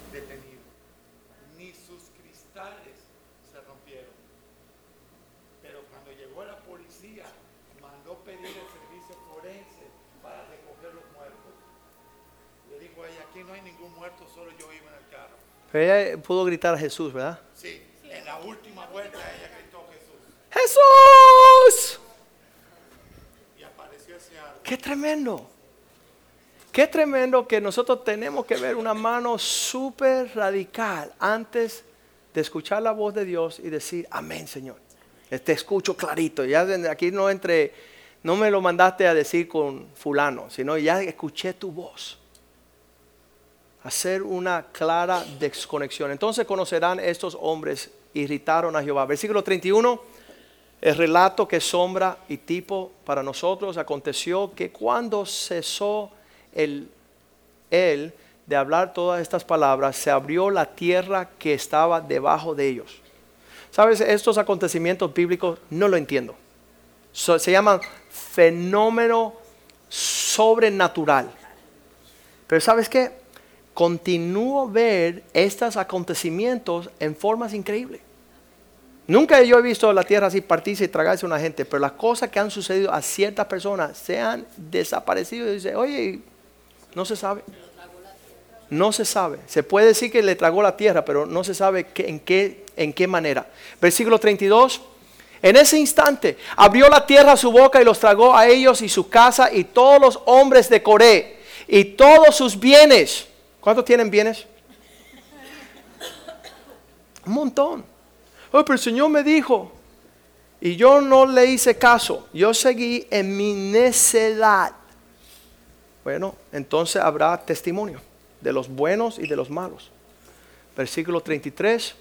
aquí 13.91 13.99
no 13.99 13.99
hay 13.99 13.99
ningún 13.99 13.99
muerto, 13.99 14.27
solo 14.33 14.51
yo 14.51 14.71
iba 14.71 14.89
en 14.89 15.03
el 15.03 15.09
carro. 15.09 15.35
Pero 15.71 15.83
ella 15.83 16.21
pudo 16.21 16.45
gritar 16.45 16.73
a 16.73 16.77
Jesús, 16.77 17.13
¿verdad? 17.13 17.39
Sí, 17.55 17.81
en 18.03 18.25
la 18.25 18.39
última 18.39 18.85
vuelta 18.87 19.17
ella 19.17 19.51
gritó 19.57 19.85
Jesús. 19.91 20.79
Jesús. 21.71 21.99
Y 23.59 23.63
apareció 23.63 24.15
ese 24.15 24.37
árbol. 24.39 24.61
Qué 24.63 24.77
tremendo. 24.77 25.47
Qué 26.71 26.87
tremendo 26.87 27.45
que 27.47 27.59
nosotros 27.59 28.03
tenemos 28.05 28.45
que 28.45 28.55
ver 28.55 28.77
una 28.77 28.93
mano 28.93 29.37
súper 29.37 30.33
radical 30.33 31.13
antes 31.19 31.83
de 32.33 32.39
escuchar 32.39 32.81
la 32.81 32.93
voz 32.93 33.13
de 33.13 33.25
Dios 33.25 33.59
y 33.59 33.69
decir, 33.69 34.07
amén 34.09 34.47
Señor. 34.47 34.77
Te 35.29 35.51
escucho 35.51 35.97
clarito. 35.97 36.45
Ya 36.45 36.61
aquí 36.89 37.11
no 37.11 37.29
entre, 37.29 37.73
no 38.23 38.37
me 38.37 38.49
lo 38.49 38.61
mandaste 38.61 39.05
a 39.05 39.13
decir 39.13 39.49
con 39.49 39.89
fulano, 39.95 40.49
sino 40.49 40.77
ya 40.77 41.01
escuché 41.01 41.53
tu 41.53 41.71
voz. 41.71 42.20
Hacer 43.83 44.21
una 44.21 44.65
clara 44.71 45.25
desconexión. 45.39 46.11
Entonces 46.11 46.45
conocerán 46.45 46.99
estos 46.99 47.37
hombres, 47.39 47.89
irritaron 48.13 48.75
a 48.75 48.83
Jehová. 48.83 49.05
Versículo 49.05 49.43
31, 49.43 50.01
el 50.81 50.95
relato 50.95 51.47
que 51.47 51.59
sombra 51.59 52.17
y 52.27 52.37
tipo 52.37 52.91
para 53.05 53.21
nosotros 53.21 53.77
aconteció 53.77 54.53
que 54.53 54.71
cuando 54.71 55.25
cesó 55.25 56.11
el, 56.53 56.89
él 57.69 58.13
de 58.47 58.55
hablar 58.55 58.93
todas 58.93 59.21
estas 59.21 59.43
palabras, 59.43 59.95
se 59.95 60.11
abrió 60.11 60.49
la 60.49 60.65
tierra 60.65 61.29
que 61.37 61.53
estaba 61.53 62.01
debajo 62.01 62.55
de 62.55 62.67
ellos. 62.67 63.01
¿Sabes? 63.69 64.01
Estos 64.01 64.37
acontecimientos 64.37 65.13
bíblicos 65.13 65.59
no 65.69 65.87
lo 65.87 65.97
entiendo. 65.97 66.35
se 67.13 67.51
llaman 67.51 67.79
fenómeno 68.09 69.33
sobrenatural. 69.87 71.31
Pero 72.47 72.59
¿sabes 72.59 72.89
qué? 72.89 73.20
Continúo 73.81 74.69
ver 74.69 75.23
estos 75.33 75.75
acontecimientos 75.75 76.91
en 76.99 77.15
formas 77.15 77.51
increíbles. 77.51 77.99
Nunca 79.07 79.41
yo 79.41 79.57
he 79.57 79.61
visto 79.63 79.91
la 79.91 80.03
tierra 80.03 80.27
así 80.27 80.39
partirse 80.39 80.83
y 80.83 80.87
tragarse 80.87 81.25
a 81.25 81.27
una 81.27 81.39
gente, 81.39 81.65
pero 81.65 81.79
las 81.79 81.93
cosas 81.93 82.29
que 82.29 82.39
han 82.39 82.51
sucedido 82.51 82.93
a 82.93 83.01
ciertas 83.01 83.47
personas 83.47 83.97
se 83.97 84.19
han 84.19 84.45
desaparecido 84.55 85.49
y 85.49 85.53
dice, 85.55 85.75
oye, 85.75 86.19
no 86.93 87.05
se 87.05 87.15
sabe. 87.15 87.41
No 88.69 88.91
se 88.91 89.03
sabe. 89.03 89.39
Se 89.47 89.63
puede 89.63 89.87
decir 89.87 90.11
que 90.11 90.21
le 90.21 90.35
tragó 90.35 90.61
la 90.61 90.77
tierra, 90.77 91.03
pero 91.03 91.25
no 91.25 91.43
se 91.43 91.55
sabe 91.55 91.87
en, 91.95 92.19
qué, 92.19 92.63
en 92.75 92.93
qué 92.93 93.07
manera. 93.07 93.47
Versículo 93.81 94.19
32. 94.19 94.79
En 95.41 95.55
ese 95.55 95.79
instante 95.79 96.37
abrió 96.55 96.87
la 96.87 97.03
tierra 97.07 97.35
su 97.35 97.51
boca 97.51 97.81
y 97.81 97.85
los 97.85 97.97
tragó 97.97 98.37
a 98.37 98.45
ellos 98.45 98.83
y 98.83 98.89
su 98.89 99.09
casa 99.09 99.51
y 99.51 99.63
todos 99.63 99.99
los 99.99 100.19
hombres 100.25 100.69
de 100.69 100.83
Coré 100.83 101.39
y 101.67 101.83
todos 101.83 102.35
sus 102.35 102.59
bienes. 102.59 103.30
¿Cuántos 103.61 103.85
tienen 103.85 104.09
bienes? 104.09 104.45
Un 107.25 107.33
montón. 107.33 107.85
Oh, 108.51 108.65
pero 108.65 108.73
el 108.73 108.79
Señor 108.79 109.09
me 109.09 109.23
dijo, 109.23 109.71
y 110.59 110.75
yo 110.75 110.99
no 110.99 111.25
le 111.25 111.45
hice 111.45 111.77
caso, 111.77 112.27
yo 112.33 112.53
seguí 112.53 113.07
en 113.09 113.37
mi 113.37 113.53
necedad. 113.53 114.73
Bueno, 116.03 116.35
entonces 116.51 117.01
habrá 117.01 117.37
testimonio 117.37 118.01
de 118.41 118.51
los 118.51 118.67
buenos 118.67 119.19
y 119.19 119.27
de 119.27 119.35
los 119.35 119.49
malos. 119.49 119.91
Versículo 120.75 121.21
33. 121.21 121.95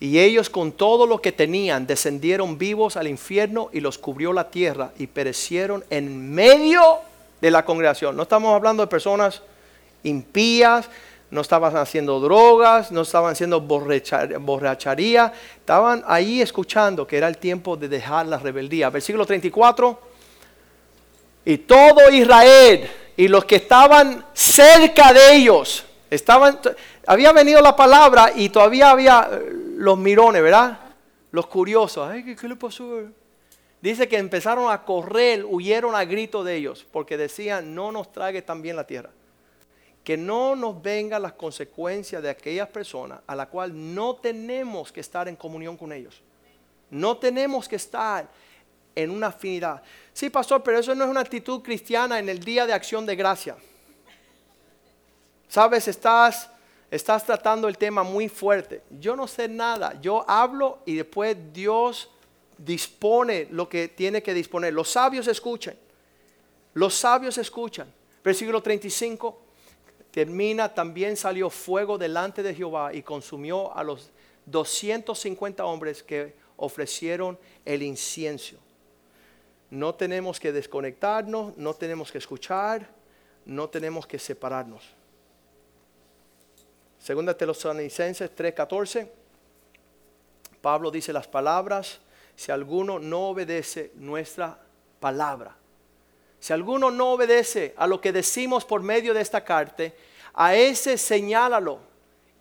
Y 0.00 0.20
ellos 0.20 0.48
con 0.48 0.70
todo 0.70 1.06
lo 1.06 1.20
que 1.20 1.32
tenían 1.32 1.84
descendieron 1.84 2.56
vivos 2.56 2.96
al 2.96 3.08
infierno 3.08 3.68
y 3.72 3.80
los 3.80 3.98
cubrió 3.98 4.32
la 4.32 4.48
tierra 4.48 4.92
y 4.96 5.08
perecieron 5.08 5.84
en 5.90 6.32
medio 6.32 6.80
de 7.40 7.50
la 7.50 7.64
congregación. 7.64 8.16
No 8.16 8.22
estamos 8.22 8.54
hablando 8.54 8.84
de 8.84 8.86
personas 8.86 9.42
impías, 10.02 10.88
no 11.30 11.42
estaban 11.42 11.76
haciendo 11.76 12.20
drogas, 12.20 12.90
no 12.90 13.02
estaban 13.02 13.32
haciendo 13.32 13.60
borracharía, 13.60 15.32
estaban 15.58 16.02
ahí 16.06 16.40
escuchando 16.40 17.06
que 17.06 17.18
era 17.18 17.28
el 17.28 17.38
tiempo 17.38 17.76
de 17.76 17.88
dejar 17.88 18.26
la 18.26 18.38
rebeldía. 18.38 18.88
Versículo 18.90 19.26
34. 19.26 20.00
Y 21.44 21.58
todo 21.58 22.10
Israel 22.10 22.88
y 23.16 23.28
los 23.28 23.44
que 23.44 23.56
estaban 23.56 24.24
cerca 24.32 25.12
de 25.12 25.34
ellos, 25.34 25.84
estaban, 26.08 26.60
había 27.06 27.32
venido 27.32 27.60
la 27.60 27.74
palabra 27.74 28.32
y 28.34 28.48
todavía 28.48 28.90
había 28.90 29.28
eh, 29.32 29.52
los 29.76 29.98
mirones, 29.98 30.40
¿verdad? 30.40 30.78
Los 31.32 31.46
curiosos. 31.46 32.08
Ay, 32.08 32.36
¿qué, 32.36 32.48
le 32.48 32.56
pasó? 32.56 33.02
Dice 33.82 34.08
que 34.08 34.18
empezaron 34.18 34.70
a 34.70 34.84
correr, 34.84 35.44
huyeron 35.44 35.94
a 35.94 36.04
grito 36.04 36.44
de 36.44 36.56
ellos, 36.56 36.86
porque 36.90 37.16
decían, 37.16 37.74
no 37.74 37.92
nos 37.92 38.12
trague 38.12 38.40
también 38.40 38.76
la 38.76 38.86
tierra. 38.86 39.10
Que 40.08 40.16
no 40.16 40.56
nos 40.56 40.80
vengan 40.80 41.20
las 41.20 41.34
consecuencias 41.34 42.22
de 42.22 42.30
aquellas 42.30 42.66
personas 42.70 43.20
a 43.26 43.36
la 43.36 43.44
cual 43.44 43.72
no 43.94 44.16
tenemos 44.16 44.90
que 44.90 45.00
estar 45.00 45.28
en 45.28 45.36
comunión 45.36 45.76
con 45.76 45.92
ellos. 45.92 46.22
No 46.88 47.18
tenemos 47.18 47.68
que 47.68 47.76
estar 47.76 48.26
en 48.94 49.10
una 49.10 49.26
afinidad. 49.26 49.82
Sí, 50.14 50.30
pastor, 50.30 50.62
pero 50.62 50.78
eso 50.78 50.94
no 50.94 51.04
es 51.04 51.10
una 51.10 51.20
actitud 51.20 51.60
cristiana 51.60 52.18
en 52.18 52.30
el 52.30 52.38
día 52.38 52.64
de 52.64 52.72
acción 52.72 53.04
de 53.04 53.16
gracia. 53.16 53.54
Sabes, 55.46 55.86
estás, 55.88 56.48
estás 56.90 57.26
tratando 57.26 57.68
el 57.68 57.76
tema 57.76 58.02
muy 58.02 58.30
fuerte. 58.30 58.80
Yo 58.98 59.14
no 59.14 59.26
sé 59.26 59.46
nada. 59.46 60.00
Yo 60.00 60.24
hablo 60.26 60.78
y 60.86 60.94
después 60.94 61.36
Dios 61.52 62.08
dispone 62.56 63.46
lo 63.50 63.68
que 63.68 63.88
tiene 63.88 64.22
que 64.22 64.32
disponer. 64.32 64.72
Los 64.72 64.90
sabios 64.90 65.28
escuchan. 65.28 65.76
Los 66.72 66.94
sabios 66.94 67.36
escuchan. 67.36 67.92
Versículo 68.24 68.62
35. 68.62 69.47
Termina, 70.10 70.72
también 70.74 71.16
salió 71.16 71.50
fuego 71.50 71.98
delante 71.98 72.42
de 72.42 72.54
Jehová 72.54 72.92
y 72.92 73.02
consumió 73.02 73.74
a 73.76 73.82
los 73.84 74.10
250 74.46 75.64
hombres 75.64 76.02
que 76.02 76.34
ofrecieron 76.56 77.38
el 77.64 77.82
incienso. 77.82 78.56
No 79.70 79.94
tenemos 79.94 80.40
que 80.40 80.52
desconectarnos, 80.52 81.56
no 81.56 81.74
tenemos 81.74 82.10
que 82.10 82.18
escuchar, 82.18 82.88
no 83.44 83.68
tenemos 83.68 84.06
que 84.06 84.18
separarnos. 84.18 84.82
Segunda 86.98 87.36
Tesalonicenses 87.36 88.34
3:14. 88.34 89.08
Pablo 90.60 90.90
dice 90.90 91.12
las 91.12 91.28
palabras, 91.28 92.00
si 92.34 92.50
alguno 92.50 92.98
no 92.98 93.28
obedece 93.28 93.92
nuestra 93.94 94.58
palabra, 95.00 95.56
si 96.40 96.52
alguno 96.52 96.90
no 96.90 97.12
obedece 97.12 97.74
a 97.76 97.86
lo 97.86 98.00
que 98.00 98.12
decimos 98.12 98.64
por 98.64 98.82
medio 98.82 99.12
de 99.12 99.20
esta 99.20 99.44
carta, 99.44 99.84
a 100.34 100.54
ese 100.54 100.96
señálalo 100.96 101.80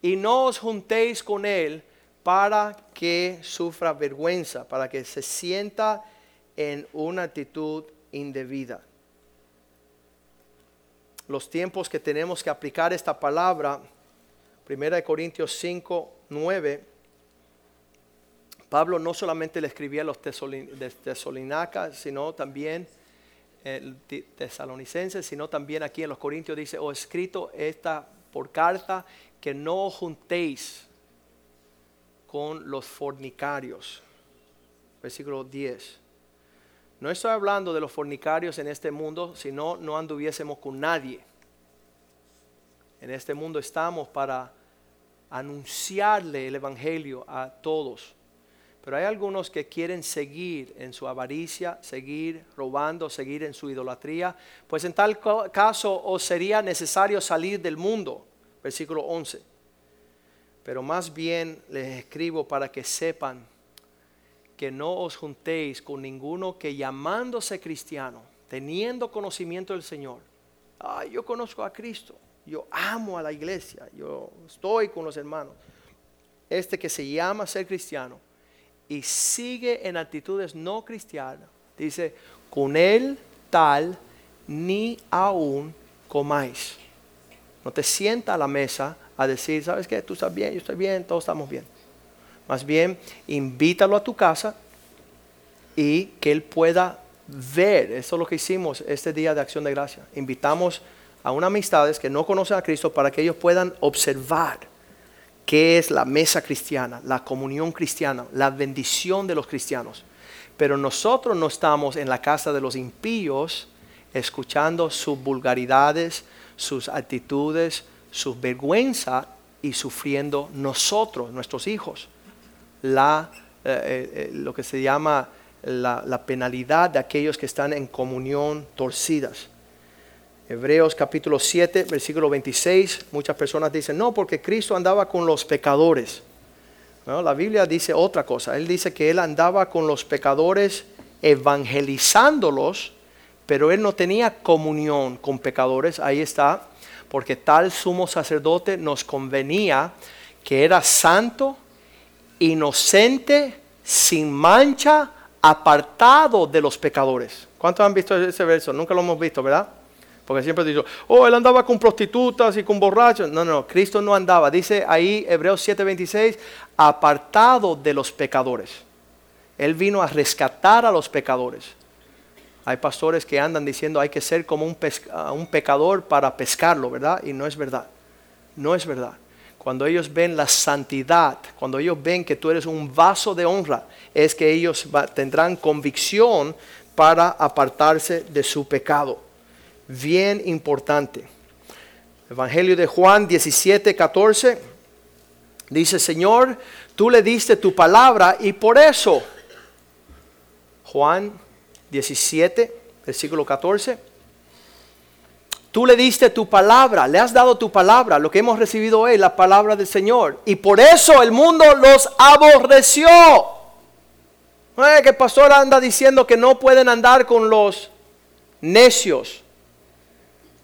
y 0.01 0.15
no 0.15 0.45
os 0.45 0.59
juntéis 0.59 1.23
con 1.23 1.45
él 1.45 1.83
para 2.23 2.75
que 2.93 3.39
sufra 3.41 3.93
vergüenza, 3.93 4.67
para 4.67 4.89
que 4.89 5.03
se 5.03 5.21
sienta 5.21 6.03
en 6.55 6.87
una 6.93 7.23
actitud 7.23 7.85
indebida. 8.11 8.83
Los 11.27 11.49
tiempos 11.49 11.89
que 11.89 11.99
tenemos 11.99 12.43
que 12.43 12.49
aplicar 12.49 12.93
esta 12.93 13.19
palabra, 13.19 13.81
1 14.69 15.03
Corintios 15.03 15.57
5, 15.57 16.11
9, 16.29 16.83
Pablo 18.69 18.99
no 18.99 19.13
solamente 19.13 19.61
le 19.61 19.67
escribía 19.67 20.01
a 20.01 20.05
los 20.05 20.21
tesolinacas, 20.21 21.97
sino 21.97 22.33
también 22.33 22.87
tesalonicenses, 24.35 25.25
sino 25.25 25.49
también 25.49 25.83
aquí 25.83 26.03
en 26.03 26.09
los 26.09 26.17
Corintios 26.17 26.57
dice, 26.57 26.77
o 26.77 26.91
escrito 26.91 27.51
esta 27.53 28.07
por 28.31 28.51
carta, 28.51 29.05
que 29.41 29.53
no 29.53 29.89
juntéis 29.89 30.87
con 32.27 32.69
los 32.69 32.85
fornicarios. 32.85 34.03
Versículo 35.01 35.43
10. 35.43 35.99
No 36.99 37.11
estoy 37.11 37.31
hablando 37.31 37.73
de 37.73 37.79
los 37.79 37.91
fornicarios 37.91 38.57
en 38.59 38.67
este 38.67 38.91
mundo, 38.91 39.35
sino 39.35 39.77
no 39.77 39.97
anduviésemos 39.97 40.57
con 40.57 40.79
nadie. 40.79 41.23
En 42.99 43.11
este 43.11 43.33
mundo 43.33 43.59
estamos 43.59 44.07
para 44.07 44.51
anunciarle 45.29 46.47
el 46.47 46.55
Evangelio 46.55 47.23
a 47.27 47.49
todos. 47.49 48.15
Pero 48.87 48.95
hay 48.95 49.03
algunos 49.03 49.49
que 49.49 49.67
quieren 49.67 50.01
seguir 50.01 50.73
en 50.77 50.93
su 50.93 51.09
avaricia, 51.09 51.77
seguir 51.81 52.45
robando, 52.55 53.09
seguir 53.09 53.43
en 53.43 53.53
su 53.53 53.69
idolatría. 53.69 54.33
Pues 54.65 54.85
en 54.85 54.93
tal 54.93 55.19
caso 55.51 56.01
os 56.05 56.23
sería 56.23 56.61
necesario 56.61 57.19
salir 57.19 57.61
del 57.61 57.75
mundo. 57.75 58.25
Versículo 58.63 59.01
11. 59.01 59.41
Pero 60.63 60.81
más 60.81 61.13
bien 61.13 61.61
les 61.67 61.97
escribo 61.99 62.47
para 62.47 62.71
que 62.71 62.85
sepan 62.85 63.45
que 64.55 64.71
no 64.71 64.93
os 64.93 65.17
juntéis 65.17 65.81
con 65.81 66.01
ninguno 66.01 66.57
que 66.57 66.73
llamándose 66.73 67.59
cristiano, 67.59 68.21
teniendo 68.47 69.11
conocimiento 69.11 69.73
del 69.73 69.83
Señor. 69.83 70.19
Yo 71.11 71.25
conozco 71.25 71.61
a 71.61 71.73
Cristo, 71.73 72.15
yo 72.45 72.67
amo 72.71 73.17
a 73.17 73.21
la 73.21 73.33
iglesia, 73.33 73.89
yo 73.93 74.31
estoy 74.45 74.87
con 74.87 75.03
los 75.03 75.17
hermanos. 75.17 75.55
Este 76.49 76.79
que 76.79 76.87
se 76.87 77.05
llama 77.05 77.45
ser 77.45 77.67
cristiano 77.67 78.25
y 78.89 79.01
sigue 79.01 79.87
en 79.87 79.97
actitudes 79.97 80.55
no 80.55 80.83
cristianas, 80.83 81.47
dice, 81.77 82.15
con 82.49 82.75
él 82.77 83.17
tal 83.49 83.97
ni 84.47 84.97
aún 85.11 85.73
comáis. 86.07 86.77
No 87.63 87.71
te 87.71 87.83
sienta 87.83 88.33
a 88.33 88.37
la 88.37 88.47
mesa 88.47 88.95
a 89.17 89.27
decir, 89.27 89.63
¿sabes 89.63 89.87
qué? 89.87 90.01
Tú 90.01 90.13
estás 90.13 90.33
bien, 90.33 90.53
yo 90.53 90.59
estoy 90.59 90.75
bien, 90.75 91.03
todos 91.03 91.23
estamos 91.23 91.49
bien. 91.49 91.65
Más 92.47 92.65
bien, 92.65 92.97
invítalo 93.27 93.95
a 93.95 94.03
tu 94.03 94.15
casa 94.15 94.55
y 95.75 96.05
que 96.21 96.31
él 96.31 96.43
pueda 96.43 96.99
ver. 97.27 97.91
Eso 97.91 98.15
es 98.15 98.19
lo 98.19 98.25
que 98.25 98.35
hicimos 98.35 98.81
este 98.87 99.11
día 99.11 99.35
de 99.35 99.41
acción 99.41 99.65
de 99.65 99.71
gracia. 99.71 100.03
Invitamos 100.15 100.81
a 101.23 101.31
unas 101.31 101.47
amistades 101.47 101.99
que 101.99 102.09
no 102.09 102.25
conocen 102.25 102.57
a 102.57 102.61
Cristo 102.61 102.93
para 102.93 103.11
que 103.11 103.21
ellos 103.21 103.35
puedan 103.35 103.73
observar 103.81 104.59
qué 105.47 105.77
es 105.77 105.89
la 105.91 106.03
mesa 106.03 106.41
cristiana, 106.41 107.01
la 107.05 107.23
comunión 107.23 107.71
cristiana, 107.71 108.25
la 108.33 108.49
bendición 108.49 109.25
de 109.25 109.33
los 109.33 109.47
cristianos. 109.47 110.03
Pero 110.57 110.75
nosotros 110.75 111.37
no 111.37 111.47
estamos 111.47 111.95
en 111.95 112.09
la 112.09 112.21
casa 112.21 112.51
de 112.51 112.59
los 112.59 112.75
impíos 112.75 113.69
escuchando 114.13 114.89
sus 114.89 115.17
vulgaridades, 115.17 116.25
sus 116.57 116.89
actitudes, 116.89 117.85
su 118.11 118.37
vergüenza 118.37 119.29
y 119.61 119.71
sufriendo 119.71 120.49
nosotros, 120.53 121.31
nuestros 121.31 121.65
hijos, 121.67 122.09
la, 122.81 123.31
eh, 123.63 123.81
eh, 123.83 124.11
eh, 124.13 124.29
lo 124.33 124.53
que 124.53 124.63
se 124.63 124.81
llama 124.81 125.29
la, 125.63 126.03
la 126.05 126.25
penalidad 126.25 126.89
de 126.89 126.99
aquellos 126.99 127.37
que 127.37 127.45
están 127.45 127.71
en 127.71 127.87
comunión 127.87 128.67
torcidas. 128.75 129.47
Hebreos 130.49 130.95
capítulo 130.95 131.39
7, 131.39 131.87
versículo 131.89 132.29
26, 132.29 133.07
muchas 133.11 133.35
personas 133.35 133.69
dicen, 133.69 133.97
no, 133.97 134.13
porque 134.13 134.41
Cristo 134.41 134.77
andaba 134.77 135.09
con 135.09 135.25
los 135.25 135.43
pecadores. 135.43 136.21
la 137.05 137.33
Biblia 137.33 137.65
dice 137.65 137.93
otra 137.93 138.25
cosa. 138.25 138.55
Él 138.55 138.65
dice 138.65 138.93
que 138.93 139.09
él 139.09 139.19
andaba 139.19 139.69
con 139.69 139.85
los 139.87 140.05
pecadores 140.05 140.85
evangelizándolos, 141.21 142.93
pero 143.45 143.73
él 143.73 143.81
no 143.81 143.93
tenía 143.93 144.35
comunión 144.35 145.17
con 145.17 145.37
pecadores. 145.37 145.99
Ahí 145.99 146.21
está, 146.21 146.61
porque 147.09 147.35
tal 147.35 147.69
sumo 147.69 148.07
sacerdote 148.07 148.77
nos 148.77 149.03
convenía 149.03 149.91
que 150.45 150.63
era 150.63 150.81
santo, 150.81 151.57
inocente, 152.39 153.53
sin 153.83 154.31
mancha, 154.31 155.11
apartado 155.41 156.47
de 156.47 156.61
los 156.61 156.77
pecadores. 156.77 157.49
¿Cuántos 157.57 157.85
han 157.85 157.93
visto 157.93 158.15
ese 158.15 158.45
verso? 158.45 158.71
Nunca 158.71 158.93
lo 158.93 159.01
hemos 159.01 159.19
visto, 159.19 159.43
¿verdad? 159.43 159.76
Porque 160.27 160.43
siempre 160.43 160.65
digo, 160.65 160.83
oh, 161.07 161.25
él 161.25 161.33
andaba 161.33 161.65
con 161.65 161.79
prostitutas 161.79 162.57
y 162.57 162.63
con 162.63 162.81
borrachos. 162.81 163.31
No, 163.31 163.45
no, 163.45 163.65
Cristo 163.65 164.01
no 164.01 164.13
andaba. 164.13 164.51
Dice 164.51 164.83
ahí 164.85 165.25
Hebreos 165.27 165.65
7:26, 165.65 166.37
apartado 166.75 167.77
de 167.77 167.93
los 167.93 168.11
pecadores. 168.11 168.69
Él 169.57 169.73
vino 169.73 170.01
a 170.01 170.07
rescatar 170.07 170.85
a 170.85 170.91
los 170.91 171.07
pecadores. 171.07 171.63
Hay 172.65 172.75
pastores 172.75 173.25
que 173.25 173.39
andan 173.39 173.63
diciendo 173.63 174.01
hay 174.01 174.09
que 174.09 174.19
ser 174.19 174.45
como 174.45 174.65
un, 174.65 174.75
un 175.31 175.47
pecador 175.47 176.03
para 176.03 176.35
pescarlo, 176.35 176.91
¿verdad? 176.91 177.23
Y 177.23 177.31
no 177.31 177.47
es 177.47 177.55
verdad. 177.55 177.87
No 178.57 178.75
es 178.75 178.85
verdad. 178.85 179.13
Cuando 179.57 179.85
ellos 179.85 180.13
ven 180.13 180.35
la 180.35 180.47
santidad, 180.49 181.37
cuando 181.57 181.79
ellos 181.79 181.97
ven 182.03 182.25
que 182.25 182.35
tú 182.35 182.51
eres 182.51 182.65
un 182.65 182.93
vaso 182.93 183.33
de 183.33 183.45
honra, 183.45 183.85
es 184.13 184.35
que 184.35 184.51
ellos 184.51 184.89
tendrán 185.13 185.55
convicción 185.55 186.53
para 186.95 187.29
apartarse 187.29 188.25
de 188.25 188.43
su 188.43 188.67
pecado 188.67 189.26
bien 189.87 190.41
importante. 190.45 191.27
Evangelio 192.29 192.75
de 192.75 192.87
Juan 192.87 193.27
17, 193.27 193.95
14. 193.95 194.61
Dice, 195.69 195.99
Señor, 195.99 196.57
tú 196.95 197.09
le 197.09 197.21
diste 197.21 197.55
tu 197.55 197.73
palabra 197.75 198.37
y 198.39 198.53
por 198.53 198.77
eso, 198.77 199.21
Juan 200.85 201.33
17, 201.89 202.73
versículo 203.05 203.45
14, 203.45 203.97
tú 205.71 205.85
le 205.85 205.97
diste 205.97 206.29
tu 206.29 206.47
palabra, 206.47 207.07
le 207.07 207.19
has 207.19 207.33
dado 207.33 207.57
tu 207.57 207.69
palabra, 207.69 208.17
lo 208.17 208.31
que 208.31 208.39
hemos 208.39 208.59
recibido 208.59 209.01
hoy, 209.01 209.17
la 209.17 209.35
palabra 209.35 209.75
del 209.75 209.87
Señor. 209.87 210.39
Y 210.45 210.55
por 210.55 210.79
eso 210.79 211.21
el 211.21 211.31
mundo 211.31 211.65
los 211.75 212.09
aborreció. 212.17 213.07
Es 214.77 215.01
que 215.01 215.09
el 215.09 215.15
pastor 215.17 215.51
anda 215.51 215.79
diciendo 215.79 216.25
que 216.25 216.37
no 216.37 216.59
pueden 216.59 216.87
andar 216.87 217.25
con 217.25 217.49
los 217.49 217.89
necios 218.61 219.43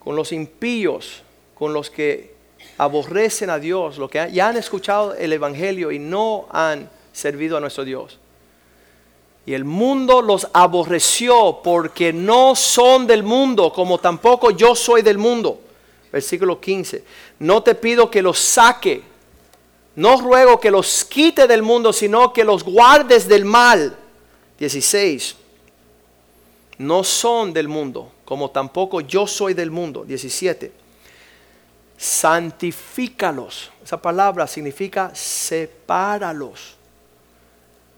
con 0.04 0.16
los 0.16 0.32
impíos, 0.32 1.24
con 1.56 1.74
los 1.74 1.90
que 1.90 2.34
aborrecen 2.78 3.50
a 3.50 3.60
Dios, 3.60 3.98
los 3.98 4.10
que 4.10 4.30
ya 4.32 4.50
han 4.50 4.58
escuchado 4.58 5.14
el 5.14 5.34
Evangelio 5.34 5.92
y 5.92 6.00
no 6.00 6.48
han 6.52 6.90
servido 7.12 7.58
a 7.58 7.60
nuestro 7.60 7.86
Dios. 7.86 8.20
Y 9.46 9.54
el 9.54 9.66
mundo 9.66 10.22
los 10.22 10.48
aborreció 10.54 11.60
porque 11.64 12.14
no 12.14 12.56
son 12.56 13.06
del 13.06 13.24
mundo, 13.24 13.74
como 13.74 14.00
tampoco 14.00 14.52
yo 14.52 14.74
soy 14.76 15.02
del 15.02 15.18
mundo. 15.18 15.60
Versículo 16.12 16.62
15. 16.62 17.04
No 17.40 17.62
te 17.62 17.76
pido 17.76 18.10
que 18.10 18.22
los 18.22 18.40
saque, 18.40 19.02
no 19.96 20.22
ruego 20.22 20.60
que 20.60 20.72
los 20.72 21.04
quite 21.06 21.48
del 21.48 21.62
mundo, 21.62 21.92
sino 21.92 22.32
que 22.32 22.44
los 22.44 22.64
guardes 22.64 23.28
del 23.28 23.46
mal. 23.46 23.98
16. 24.60 25.36
No 26.78 27.04
son 27.04 27.52
del 27.52 27.68
mundo, 27.68 28.12
como 28.34 28.50
tampoco 28.50 29.00
yo 29.00 29.28
soy 29.28 29.54
del 29.54 29.70
mundo. 29.70 30.04
17. 30.04 30.72
Santifícalos. 31.96 33.72
Esa 33.84 34.02
palabra 34.02 34.48
significa 34.48 35.14
sepáralos 35.14 36.76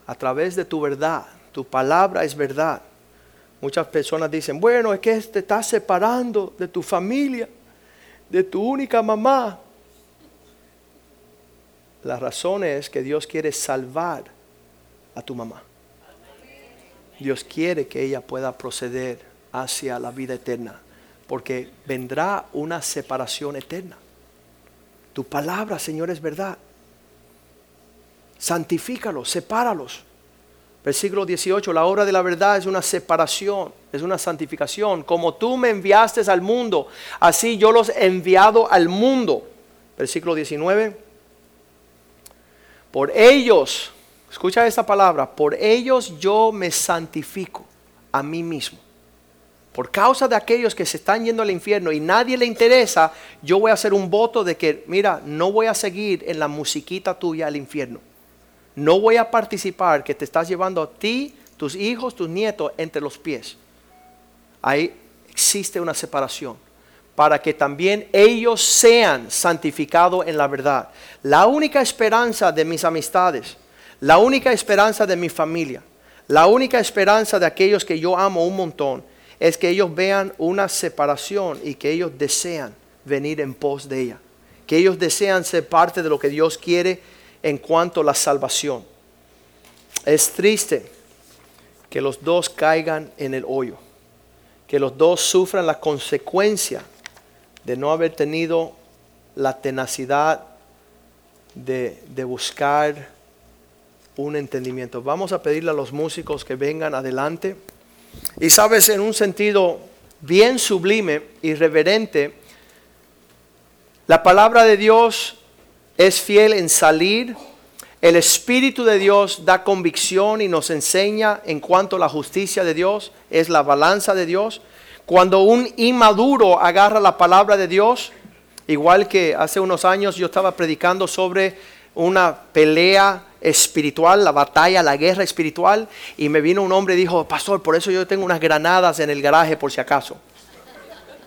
a 0.05 0.13
través 0.13 0.57
de 0.57 0.65
tu 0.65 0.81
verdad. 0.81 1.25
Tu 1.53 1.63
palabra 1.63 2.25
es 2.25 2.35
verdad. 2.35 2.81
Muchas 3.61 3.87
personas 3.87 4.29
dicen, 4.29 4.59
bueno, 4.59 4.93
es 4.93 4.99
que 4.99 5.17
te 5.21 5.39
estás 5.39 5.69
separando 5.69 6.53
de 6.59 6.67
tu 6.67 6.81
familia. 6.81 7.47
de 8.29 8.43
tu 8.43 8.61
única 8.61 9.01
mamá. 9.01 9.57
La 12.03 12.19
razón 12.19 12.65
es 12.65 12.89
que 12.89 13.01
Dios 13.01 13.25
quiere 13.25 13.53
salvar 13.53 14.25
a 15.15 15.21
tu 15.21 15.33
mamá. 15.33 15.63
Dios 17.19 17.41
quiere 17.45 17.87
que 17.87 18.03
ella 18.03 18.19
pueda 18.19 18.51
proceder 18.57 19.34
hacia 19.63 19.99
la 19.99 20.11
vida 20.11 20.33
eterna, 20.33 20.79
porque 21.27 21.69
vendrá 21.85 22.45
una 22.53 22.81
separación 22.81 23.55
eterna. 23.55 23.97
Tu 25.13 25.23
palabra, 25.23 25.79
Señor, 25.79 26.09
es 26.09 26.21
verdad. 26.21 26.57
Santifícalos, 28.37 29.29
sepáralos. 29.29 30.03
Versículo 30.83 31.25
18, 31.25 31.73
la 31.73 31.85
obra 31.85 32.05
de 32.05 32.11
la 32.11 32.21
verdad 32.21 32.57
es 32.57 32.67
una 32.67 32.81
separación, 32.81 33.73
es 33.91 34.01
una 34.01 34.17
santificación. 34.17 35.03
Como 35.03 35.33
tú 35.33 35.57
me 35.57 35.69
enviaste 35.69 36.21
al 36.29 36.41
mundo, 36.41 36.87
así 37.19 37.57
yo 37.57 37.71
los 37.71 37.89
he 37.89 38.05
enviado 38.05 38.71
al 38.71 38.87
mundo. 38.87 39.47
Versículo 39.97 40.35
19, 40.35 40.95
por 42.91 43.09
ellos, 43.11 43.91
escucha 44.29 44.67
esta 44.67 44.85
palabra, 44.85 45.33
por 45.33 45.55
ellos 45.55 46.19
yo 46.19 46.51
me 46.51 46.69
santifico 46.69 47.65
a 48.11 48.21
mí 48.21 48.43
mismo. 48.43 48.84
Por 49.75 49.91
causa 49.91 50.27
de 50.27 50.35
aquellos 50.35 50.73
que 50.73 50.85
se 50.85 50.97
están 50.97 51.25
yendo 51.25 51.43
al 51.43 51.51
infierno 51.51 51.91
y 51.91 51.99
nadie 51.99 52.37
le 52.37 52.45
interesa, 52.45 53.11
yo 53.41 53.59
voy 53.59 53.71
a 53.71 53.73
hacer 53.73 53.93
un 53.93 54.09
voto 54.09 54.43
de 54.43 54.55
que, 54.55 54.85
mira, 54.87 55.21
no 55.25 55.51
voy 55.51 55.67
a 55.67 55.73
seguir 55.73 56.23
en 56.25 56.39
la 56.39 56.47
musiquita 56.47 57.13
tuya 57.13 57.47
al 57.47 57.57
infierno 57.57 57.99
no 58.75 58.99
voy 58.99 59.17
a 59.17 59.31
participar 59.31 60.03
que 60.03 60.13
te 60.13 60.25
estás 60.25 60.47
llevando 60.47 60.81
a 60.81 60.89
ti, 60.89 61.33
tus 61.57 61.75
hijos, 61.75 62.15
tus 62.15 62.27
nietos 62.27 62.73
entre 62.77 63.01
los 63.01 63.17
pies. 63.17 63.57
Ahí 64.61 64.93
existe 65.29 65.79
una 65.79 65.93
separación 65.93 66.57
para 67.15 67.41
que 67.41 67.53
también 67.53 68.09
ellos 68.11 68.61
sean 68.61 69.31
santificados 69.31 70.27
en 70.27 70.37
la 70.37 70.47
verdad. 70.47 70.89
La 71.23 71.45
única 71.45 71.81
esperanza 71.81 72.51
de 72.51 72.65
mis 72.65 72.83
amistades, 72.83 73.55
la 74.01 74.17
única 74.17 74.51
esperanza 74.51 75.05
de 75.05 75.15
mi 75.15 75.29
familia, 75.29 75.81
la 76.27 76.47
única 76.47 76.79
esperanza 76.79 77.39
de 77.39 77.45
aquellos 77.45 77.85
que 77.85 77.97
yo 77.97 78.17
amo 78.17 78.45
un 78.45 78.57
montón 78.57 79.03
es 79.39 79.57
que 79.57 79.69
ellos 79.69 79.93
vean 79.93 80.33
una 80.37 80.69
separación 80.69 81.59
y 81.63 81.75
que 81.75 81.91
ellos 81.91 82.11
desean 82.17 82.73
venir 83.03 83.41
en 83.41 83.53
pos 83.53 83.87
de 83.87 84.01
ella, 84.01 84.19
que 84.65 84.77
ellos 84.77 84.97
desean 84.97 85.43
ser 85.43 85.67
parte 85.67 86.01
de 86.01 86.09
lo 86.09 86.19
que 86.19 86.29
Dios 86.29 86.57
quiere 86.57 87.01
en 87.43 87.57
cuanto 87.57 88.01
a 88.01 88.03
la 88.03 88.13
salvación. 88.13 88.83
Es 90.05 90.31
triste 90.31 90.91
que 91.89 92.01
los 92.01 92.23
dos 92.23 92.49
caigan 92.49 93.11
en 93.17 93.33
el 93.33 93.45
hoyo, 93.47 93.77
que 94.67 94.79
los 94.79 94.97
dos 94.97 95.21
sufran 95.21 95.65
la 95.65 95.79
consecuencia 95.79 96.83
de 97.63 97.77
no 97.77 97.91
haber 97.91 98.15
tenido 98.15 98.73
la 99.35 99.61
tenacidad 99.61 100.43
de, 101.53 102.01
de 102.07 102.23
buscar 102.23 103.09
un 104.17 104.35
entendimiento. 104.35 105.01
Vamos 105.01 105.31
a 105.31 105.41
pedirle 105.41 105.71
a 105.71 105.73
los 105.73 105.91
músicos 105.91 106.45
que 106.45 106.55
vengan 106.55 106.95
adelante. 106.95 107.55
Y 108.39 108.49
sabes, 108.49 108.89
en 108.89 108.99
un 108.99 109.13
sentido 109.13 109.79
bien 110.21 110.59
sublime 110.59 111.21
y 111.41 111.53
reverente, 111.53 112.33
la 114.07 114.21
palabra 114.23 114.63
de 114.63 114.77
Dios 114.77 115.37
es 115.97 116.21
fiel 116.21 116.53
en 116.53 116.69
salir. 116.69 117.35
El 118.01 118.15
Espíritu 118.15 118.83
de 118.83 118.99
Dios 118.99 119.45
da 119.45 119.63
convicción 119.63 120.41
y 120.41 120.47
nos 120.47 120.69
enseña 120.69 121.41
en 121.45 121.59
cuanto 121.59 121.95
a 121.95 121.99
la 121.99 122.09
justicia 122.09 122.63
de 122.63 122.73
Dios, 122.73 123.11
es 123.31 123.49
la 123.49 123.63
balanza 123.63 124.13
de 124.13 124.25
Dios. 124.25 124.61
Cuando 125.05 125.41
un 125.41 125.67
inmaduro 125.77 126.59
agarra 126.59 126.99
la 126.99 127.17
palabra 127.17 127.57
de 127.57 127.67
Dios, 127.67 128.11
igual 128.67 129.07
que 129.07 129.35
hace 129.35 129.59
unos 129.59 129.85
años 129.85 130.15
yo 130.15 130.27
estaba 130.27 130.51
predicando 130.51 131.07
sobre 131.07 131.57
una 131.95 132.35
pelea 132.51 133.23
espiritual, 133.45 134.23
la 134.23 134.31
batalla, 134.31 134.81
la 134.81 134.97
guerra 134.97 135.23
espiritual, 135.23 135.87
y 136.17 136.29
me 136.29 136.41
vino 136.41 136.63
un 136.63 136.71
hombre 136.71 136.95
y 136.95 136.97
dijo, 136.97 137.27
pastor, 137.27 137.61
por 137.61 137.75
eso 137.75 137.91
yo 137.91 138.07
tengo 138.07 138.25
unas 138.25 138.39
granadas 138.39 138.99
en 138.99 139.09
el 139.09 139.21
garaje 139.21 139.55
por 139.55 139.71
si 139.71 139.79
acaso. 139.79 140.17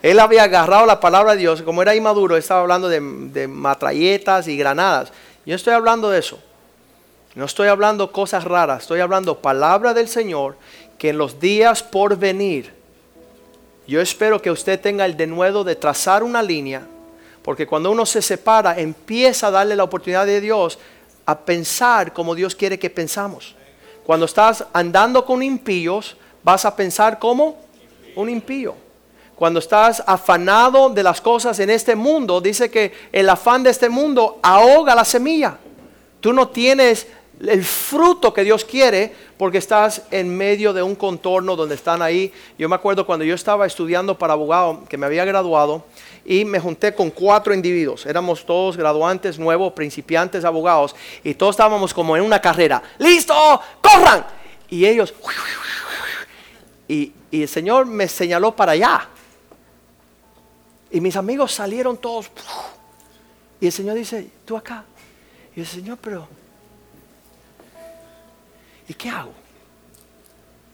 Él 0.01 0.19
había 0.19 0.43
agarrado 0.43 0.85
la 0.85 0.99
palabra 0.99 1.33
de 1.33 1.39
Dios, 1.39 1.61
como 1.61 1.81
era 1.81 1.95
inmaduro, 1.95 2.37
estaba 2.37 2.61
hablando 2.61 2.87
de, 2.87 2.99
de 3.01 3.47
matralletas 3.47 4.47
y 4.47 4.57
granadas. 4.57 5.11
Yo 5.45 5.55
estoy 5.55 5.73
hablando 5.73 6.09
de 6.09 6.19
eso. 6.19 6.39
No 7.35 7.45
estoy 7.45 7.67
hablando 7.67 8.11
cosas 8.11 8.43
raras, 8.43 8.81
estoy 8.81 8.99
hablando 8.99 9.39
palabra 9.39 9.93
del 9.93 10.07
Señor 10.07 10.55
que 10.97 11.09
en 11.09 11.17
los 11.17 11.39
días 11.39 11.81
por 11.81 12.17
venir, 12.17 12.73
yo 13.87 14.01
espero 14.01 14.41
que 14.41 14.51
usted 14.51 14.79
tenga 14.79 15.05
el 15.05 15.17
denuedo 15.17 15.63
de 15.63 15.75
trazar 15.75 16.21
una 16.21 16.43
línea, 16.43 16.85
porque 17.41 17.65
cuando 17.65 17.89
uno 17.89 18.05
se 18.05 18.21
separa, 18.21 18.79
empieza 18.79 19.47
a 19.47 19.51
darle 19.51 19.75
la 19.75 19.85
oportunidad 19.85 20.25
de 20.25 20.41
Dios 20.41 20.77
a 21.29 21.37
pensar 21.37 22.11
como 22.11 22.33
Dios 22.33 22.55
quiere 22.55 22.79
que 22.79 22.89
pensamos. 22.89 23.55
Cuando 24.03 24.25
estás 24.25 24.65
andando 24.73 25.23
con 25.25 25.43
impíos, 25.43 26.17
vas 26.43 26.65
a 26.65 26.75
pensar 26.75 27.19
como 27.19 27.57
un 28.15 28.29
impío. 28.29 28.73
Cuando 29.35 29.59
estás 29.59 30.01
afanado 30.07 30.89
de 30.89 31.03
las 31.03 31.21
cosas 31.21 31.59
en 31.59 31.69
este 31.69 31.95
mundo, 31.95 32.41
dice 32.41 32.71
que 32.71 32.93
el 33.11 33.29
afán 33.29 33.61
de 33.61 33.69
este 33.69 33.89
mundo 33.89 34.39
ahoga 34.41 34.95
la 34.95 35.05
semilla. 35.05 35.59
Tú 36.19 36.33
no 36.33 36.49
tienes 36.49 37.05
el 37.39 37.63
fruto 37.63 38.33
que 38.33 38.43
Dios 38.43 38.65
quiere 38.65 39.13
porque 39.37 39.59
estás 39.59 40.01
en 40.09 40.35
medio 40.35 40.73
de 40.73 40.81
un 40.81 40.95
contorno 40.95 41.55
donde 41.55 41.75
están 41.75 42.01
ahí. 42.01 42.33
Yo 42.57 42.67
me 42.67 42.75
acuerdo 42.75 43.05
cuando 43.05 43.23
yo 43.23 43.35
estaba 43.35 43.67
estudiando 43.67 44.17
para 44.17 44.33
abogado, 44.33 44.83
que 44.89 44.97
me 44.97 45.05
había 45.05 45.25
graduado, 45.25 45.85
y 46.29 46.45
me 46.45 46.59
junté 46.59 46.93
con 46.93 47.09
cuatro 47.09 47.55
individuos. 47.55 48.05
Éramos 48.05 48.45
todos 48.45 48.77
graduantes 48.77 49.39
nuevos, 49.39 49.73
principiantes 49.73 50.45
abogados, 50.45 50.95
y 51.23 51.33
todos 51.33 51.53
estábamos 51.53 51.91
como 51.91 52.15
en 52.15 52.21
una 52.21 52.39
carrera. 52.39 52.83
¡Listo! 52.99 53.33
¡Corran! 53.81 54.23
Y 54.69 54.85
ellos... 54.85 55.11
Y, 56.87 57.11
y 57.31 57.41
el 57.41 57.47
Señor 57.49 57.87
me 57.87 58.07
señaló 58.07 58.55
para 58.55 58.73
allá. 58.73 59.09
Y 60.91 61.01
mis 61.01 61.15
amigos 61.15 61.51
salieron 61.51 61.97
todos. 61.97 62.29
Y 63.59 63.65
el 63.65 63.71
Señor 63.71 63.95
dice, 63.95 64.29
tú 64.45 64.55
acá. 64.55 64.85
Y 65.55 65.61
el 65.61 65.65
Señor, 65.65 65.97
pero, 65.99 66.27
¿y 68.87 68.93
qué 68.93 69.09
hago? 69.09 69.33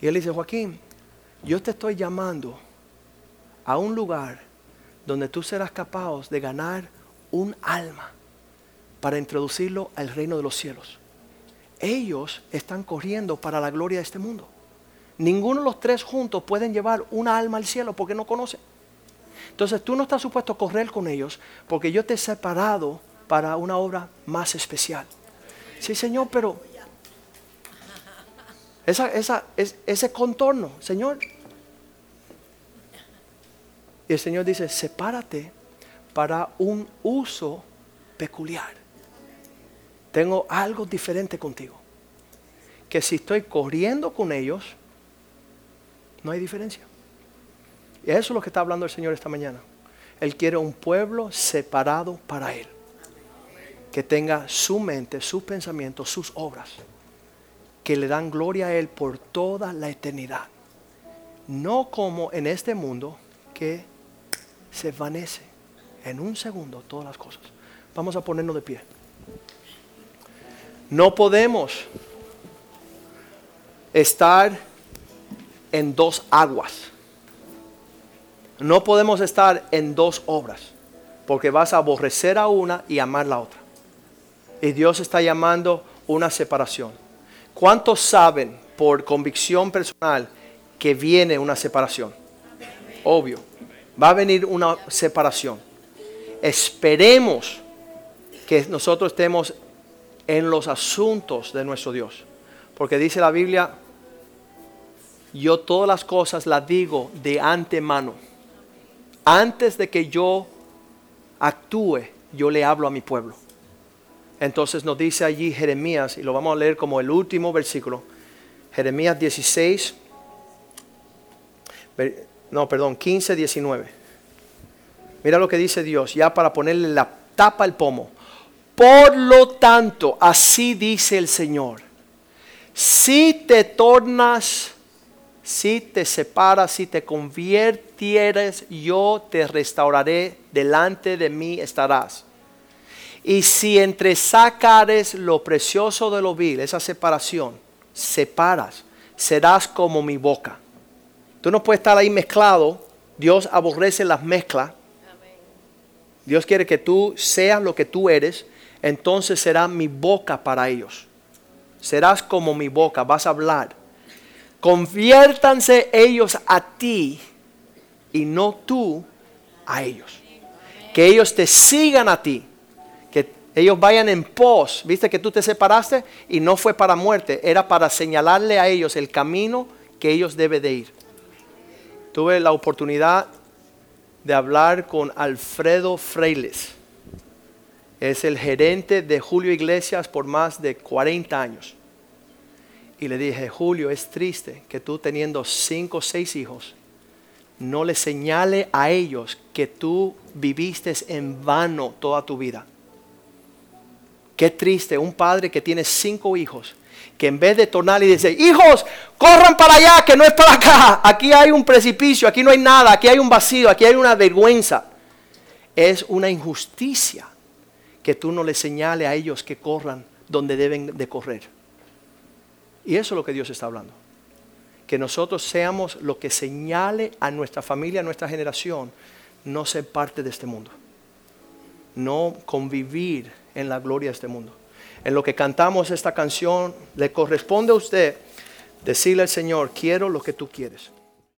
Y 0.01 0.07
él 0.07 0.15
dice, 0.15 0.31
Joaquín, 0.31 0.77
yo 1.43 1.61
te 1.61 1.71
estoy 1.71 1.95
llamando 1.95 2.59
a 3.63 3.77
un 3.77 3.95
lugar 3.95 4.54
donde 5.05 5.29
tú 5.29 5.43
serás 5.43 5.71
capaz 5.71 6.29
de 6.29 6.39
ganar 6.39 6.89
un 7.31 7.55
alma 7.61 8.11
para 8.99 9.17
introducirlo 9.17 9.91
al 9.95 10.09
reino 10.09 10.37
de 10.37 10.43
los 10.43 10.55
cielos. 10.55 10.97
Ellos 11.79 12.41
están 12.51 12.83
corriendo 12.83 13.35
para 13.35 13.59
la 13.59 13.69
gloria 13.69 13.99
de 13.99 14.03
este 14.03 14.19
mundo. 14.19 14.47
Ninguno 15.17 15.61
de 15.61 15.65
los 15.65 15.79
tres 15.79 16.03
juntos 16.03 16.43
pueden 16.43 16.73
llevar 16.73 17.05
una 17.11 17.37
alma 17.37 17.57
al 17.57 17.65
cielo 17.65 17.93
porque 17.93 18.15
no 18.15 18.25
conocen. 18.25 18.59
Entonces 19.51 19.83
tú 19.83 19.95
no 19.95 20.03
estás 20.03 20.21
supuesto 20.21 20.53
a 20.53 20.57
correr 20.57 20.91
con 20.91 21.07
ellos 21.07 21.39
porque 21.67 21.91
yo 21.91 22.05
te 22.05 22.15
he 22.15 22.17
separado 22.17 22.99
para 23.27 23.55
una 23.57 23.77
obra 23.77 24.09
más 24.25 24.55
especial. 24.55 25.05
Sí, 25.79 25.93
Señor, 25.95 26.27
pero 26.31 26.59
esa, 28.85 29.11
esa, 29.11 29.43
es, 29.57 29.75
ese 29.85 30.11
contorno, 30.11 30.71
Señor. 30.79 31.19
Y 34.07 34.13
el 34.13 34.19
Señor 34.19 34.45
dice, 34.45 34.69
sepárate 34.69 35.51
para 36.13 36.49
un 36.59 36.87
uso 37.03 37.63
peculiar. 38.17 38.73
Tengo 40.11 40.45
algo 40.47 40.85
diferente 40.85 41.37
contigo. 41.37 41.75
Que 42.87 43.01
si 43.01 43.15
estoy 43.15 43.41
corriendo 43.41 44.13
con 44.13 44.31
ellos, 44.31 44.63
no 46.23 46.31
hay 46.31 46.39
diferencia. 46.39 46.83
Y 48.05 48.11
eso 48.11 48.19
es 48.19 48.29
lo 48.31 48.41
que 48.41 48.49
está 48.49 48.59
hablando 48.59 48.85
el 48.85 48.91
Señor 48.91 49.13
esta 49.13 49.29
mañana. 49.29 49.59
Él 50.19 50.35
quiere 50.35 50.57
un 50.57 50.71
pueblo 50.71 51.31
separado 51.31 52.19
para 52.27 52.53
Él. 52.53 52.67
Que 53.91 54.03
tenga 54.03 54.47
su 54.47 54.79
mente, 54.79 55.19
sus 55.19 55.43
pensamientos, 55.43 56.09
sus 56.09 56.31
obras. 56.35 56.69
Que 57.83 57.97
le 57.97 58.07
dan 58.07 58.29
gloria 58.29 58.67
a 58.67 58.73
Él 58.73 58.87
por 58.87 59.17
toda 59.17 59.73
la 59.73 59.89
eternidad. 59.89 60.47
No 61.47 61.89
como 61.89 62.31
en 62.31 62.47
este 62.47 62.75
mundo 62.75 63.17
que 63.53 63.83
se 64.75 64.91
vanece 64.91 65.41
en 66.03 66.19
un 66.19 66.35
segundo 66.35 66.83
todas 66.85 67.05
las 67.05 67.17
cosas. 67.17 67.41
Vamos 67.95 68.15
a 68.15 68.21
ponernos 68.21 68.55
de 68.55 68.61
pie. 68.61 68.81
No 70.89 71.15
podemos 71.15 71.85
estar 73.93 74.57
en 75.71 75.95
dos 75.95 76.23
aguas. 76.29 76.91
No 78.59 78.83
podemos 78.83 79.21
estar 79.21 79.65
en 79.71 79.95
dos 79.95 80.21
obras, 80.25 80.61
porque 81.25 81.49
vas 81.49 81.73
a 81.73 81.77
aborrecer 81.77 82.37
a 82.37 82.47
una 82.47 82.83
y 82.87 82.99
amar 82.99 83.25
la 83.25 83.39
otra. 83.39 83.59
Y 84.61 84.73
Dios 84.73 84.99
está 84.99 85.21
llamando 85.21 85.83
una 86.07 86.29
separación. 86.29 86.91
¿Cuántos 87.53 88.01
saben 88.01 88.57
por 88.77 89.05
convicción 89.05 89.71
personal 89.71 90.27
que 90.77 90.93
viene 90.93 91.39
una 91.39 91.55
separación? 91.55 92.13
Obvio, 93.03 93.39
va 94.01 94.09
a 94.09 94.13
venir 94.13 94.45
una 94.45 94.77
separación. 94.87 95.59
esperemos 96.41 97.61
que 98.47 98.65
nosotros 98.69 99.11
estemos 99.11 99.53
en 100.27 100.49
los 100.49 100.67
asuntos 100.67 101.53
de 101.53 101.65
nuestro 101.65 101.91
Dios. 101.91 102.23
Porque 102.77 102.97
dice 102.97 103.19
la 103.19 103.31
Biblia, 103.31 103.71
yo 105.33 105.59
todas 105.59 105.87
las 105.87 106.05
cosas 106.05 106.45
las 106.45 106.65
digo 106.67 107.11
de 107.23 107.39
antemano. 107.39 108.13
Antes 109.23 109.77
de 109.77 109.89
que 109.89 110.07
yo 110.07 110.45
actúe, 111.39 112.01
yo 112.31 112.51
le 112.51 112.63
hablo 112.63 112.87
a 112.87 112.91
mi 112.91 113.01
pueblo. 113.01 113.35
Entonces 114.39 114.83
nos 114.83 114.97
dice 114.97 115.25
allí 115.25 115.51
Jeremías, 115.51 116.17
y 116.17 116.23
lo 116.23 116.33
vamos 116.33 116.55
a 116.55 116.59
leer 116.59 116.75
como 116.75 116.99
el 116.99 117.09
último 117.09 117.51
versículo, 117.53 118.03
Jeremías 118.71 119.17
16, 119.17 119.95
no, 122.51 122.67
perdón, 122.69 122.95
15, 122.95 123.35
19. 123.35 123.85
Mira 125.23 125.39
lo 125.39 125.47
que 125.47 125.57
dice 125.57 125.83
Dios, 125.83 126.13
ya 126.13 126.33
para 126.33 126.53
ponerle 126.53 126.89
la 126.89 127.09
tapa 127.35 127.63
al 127.63 127.75
pomo. 127.75 128.11
Por 128.75 129.15
lo 129.15 129.49
tanto, 129.49 130.17
así 130.19 130.73
dice 130.73 131.17
el 131.17 131.27
Señor, 131.27 131.81
si 132.73 133.45
te 133.47 133.63
tornas, 133.63 134.71
si 135.41 135.79
te 135.79 136.03
separas, 136.05 136.71
si 136.71 136.87
te 136.87 137.03
convirtieres, 137.03 138.65
yo 138.69 139.25
te 139.31 139.47
restauraré, 139.47 140.37
delante 140.51 141.17
de 141.17 141.29
mí 141.29 141.59
estarás. 141.59 142.25
Y 143.23 143.41
si 143.41 143.79
entre 143.79 144.15
sacares 144.15 145.13
lo 145.13 145.43
precioso 145.43 146.11
de 146.11 146.21
lo 146.21 146.35
vil, 146.35 146.59
esa 146.59 146.79
separación, 146.79 147.57
separas, 147.93 148.83
serás 149.15 149.67
como 149.67 150.01
mi 150.01 150.17
boca. 150.17 150.59
Tú 151.45 151.51
no 151.51 151.61
puedes 151.61 151.77
estar 151.77 151.95
ahí 151.95 152.09
mezclado. 152.09 152.83
Dios 153.19 153.47
aborrece 153.51 154.03
las 154.03 154.23
mezclas. 154.23 154.71
Dios 156.25 156.43
quiere 156.43 156.65
que 156.65 156.79
tú 156.79 157.13
seas 157.15 157.61
lo 157.61 157.75
que 157.75 157.85
tú 157.85 158.09
eres. 158.09 158.47
Entonces 158.81 159.39
será 159.39 159.67
mi 159.67 159.87
boca 159.87 160.43
para 160.43 160.67
ellos. 160.67 161.05
Serás 161.79 162.23
como 162.23 162.55
mi 162.55 162.67
boca, 162.67 163.03
vas 163.03 163.27
a 163.27 163.29
hablar. 163.29 163.75
Conviértanse 164.59 165.91
ellos 165.93 166.35
a 166.47 166.59
ti 166.59 167.19
y 168.11 168.25
no 168.25 168.55
tú 168.65 169.05
a 169.67 169.83
ellos. 169.83 170.19
Que 170.95 171.05
ellos 171.05 171.35
te 171.35 171.45
sigan 171.45 172.09
a 172.09 172.19
ti 172.19 172.43
ellos 173.53 173.79
vayan 173.79 174.09
en 174.09 174.23
pos. 174.23 174.81
Viste 174.83 175.11
que 175.11 175.19
tú 175.19 175.31
te 175.31 175.43
separaste 175.43 176.03
y 176.27 176.41
no 176.41 176.57
fue 176.57 176.73
para 176.73 176.95
muerte, 176.95 177.39
era 177.41 177.67
para 177.67 177.89
señalarle 177.89 178.59
a 178.59 178.67
ellos 178.67 178.97
el 178.97 179.09
camino 179.09 179.67
que 179.99 180.11
ellos 180.11 180.35
deben 180.35 180.61
de 180.61 180.73
ir. 180.73 181.04
Tuve 182.15 182.39
la 182.39 182.53
oportunidad 182.53 183.27
de 184.23 184.33
hablar 184.33 184.87
con 184.87 185.11
Alfredo 185.17 185.97
Freiles. 185.97 186.69
Es 187.99 188.23
el 188.23 188.37
gerente 188.37 189.01
de 189.01 189.19
Julio 189.19 189.51
Iglesias 189.51 190.07
por 190.07 190.23
más 190.23 190.61
de 190.61 190.77
40 190.77 191.41
años. 191.41 191.75
Y 193.01 193.09
le 193.09 193.17
dije, 193.17 193.49
Julio, 193.49 193.89
es 193.89 194.09
triste 194.09 194.63
que 194.69 194.79
tú 194.79 194.97
teniendo 194.97 195.43
cinco 195.43 195.97
o 195.97 196.01
seis 196.01 196.37
hijos, 196.37 196.73
no 197.59 197.83
le 197.83 197.95
señale 197.95 198.69
a 198.71 198.91
ellos 198.91 199.37
que 199.51 199.67
tú 199.67 200.15
viviste 200.33 200.93
en 201.09 201.43
vano 201.43 201.95
toda 201.99 202.25
tu 202.25 202.37
vida 202.37 202.65
Qué 204.35 204.49
triste, 204.49 204.97
un 204.97 205.13
padre 205.13 205.49
que 205.49 205.61
tiene 205.61 205.83
cinco 205.83 206.35
hijos, 206.35 206.75
que 207.17 207.27
en 207.27 207.39
vez 207.39 207.57
de 207.57 207.67
tornar 207.67 208.03
y 208.03 208.07
dice, 208.07 208.31
hijos, 208.31 208.85
corran 209.17 209.55
para 209.55 209.75
allá, 209.75 210.03
que 210.05 210.17
no 210.17 210.23
es 210.23 210.33
para 210.33 210.53
acá, 210.53 211.01
aquí 211.03 211.31
hay 211.31 211.51
un 211.51 211.63
precipicio, 211.63 212.27
aquí 212.27 212.43
no 212.43 212.51
hay 212.51 212.57
nada, 212.57 212.91
aquí 212.91 213.07
hay 213.07 213.19
un 213.19 213.29
vacío, 213.29 213.69
aquí 213.69 213.85
hay 213.85 213.95
una 213.95 214.15
vergüenza. 214.15 214.85
Es 215.75 216.05
una 216.07 216.29
injusticia 216.29 217.27
que 218.01 218.15
tú 218.15 218.31
no 218.31 218.43
le 218.43 218.53
señales 218.53 219.07
a 219.07 219.13
ellos 219.13 219.43
que 219.43 219.57
corran 219.57 220.05
donde 220.27 220.55
deben 220.55 220.97
de 220.97 221.09
correr. 221.09 221.43
Y 222.85 222.95
eso 222.95 223.15
es 223.15 223.17
lo 223.17 223.25
que 223.25 223.33
Dios 223.33 223.49
está 223.49 223.65
hablando. 223.65 223.93
Que 224.87 224.97
nosotros 224.97 225.43
seamos 225.43 225.95
lo 226.01 226.19
que 226.19 226.29
señale 226.29 227.11
a 227.19 227.31
nuestra 227.31 227.61
familia, 227.61 228.01
a 228.01 228.03
nuestra 228.03 228.29
generación, 228.29 228.91
no 229.43 229.65
ser 229.65 229.87
parte 229.87 230.21
de 230.21 230.29
este 230.29 230.45
mundo. 230.45 230.71
No 231.95 232.35
convivir 232.45 233.31
en 233.55 233.69
la 233.69 233.79
gloria 233.79 234.09
de 234.09 234.13
este 234.13 234.27
mundo. 234.27 234.55
En 235.05 235.13
lo 235.13 235.23
que 235.23 235.35
cantamos 235.35 235.91
esta 235.91 236.15
canción, 236.15 236.73
le 236.95 237.11
corresponde 237.11 237.71
a 237.71 237.75
usted 237.75 238.17
decirle 238.83 239.21
al 239.21 239.29
Señor, 239.29 239.69
quiero 239.69 240.09
lo 240.09 240.19
que 240.19 240.33
tú 240.33 240.49
quieres. 240.49 240.91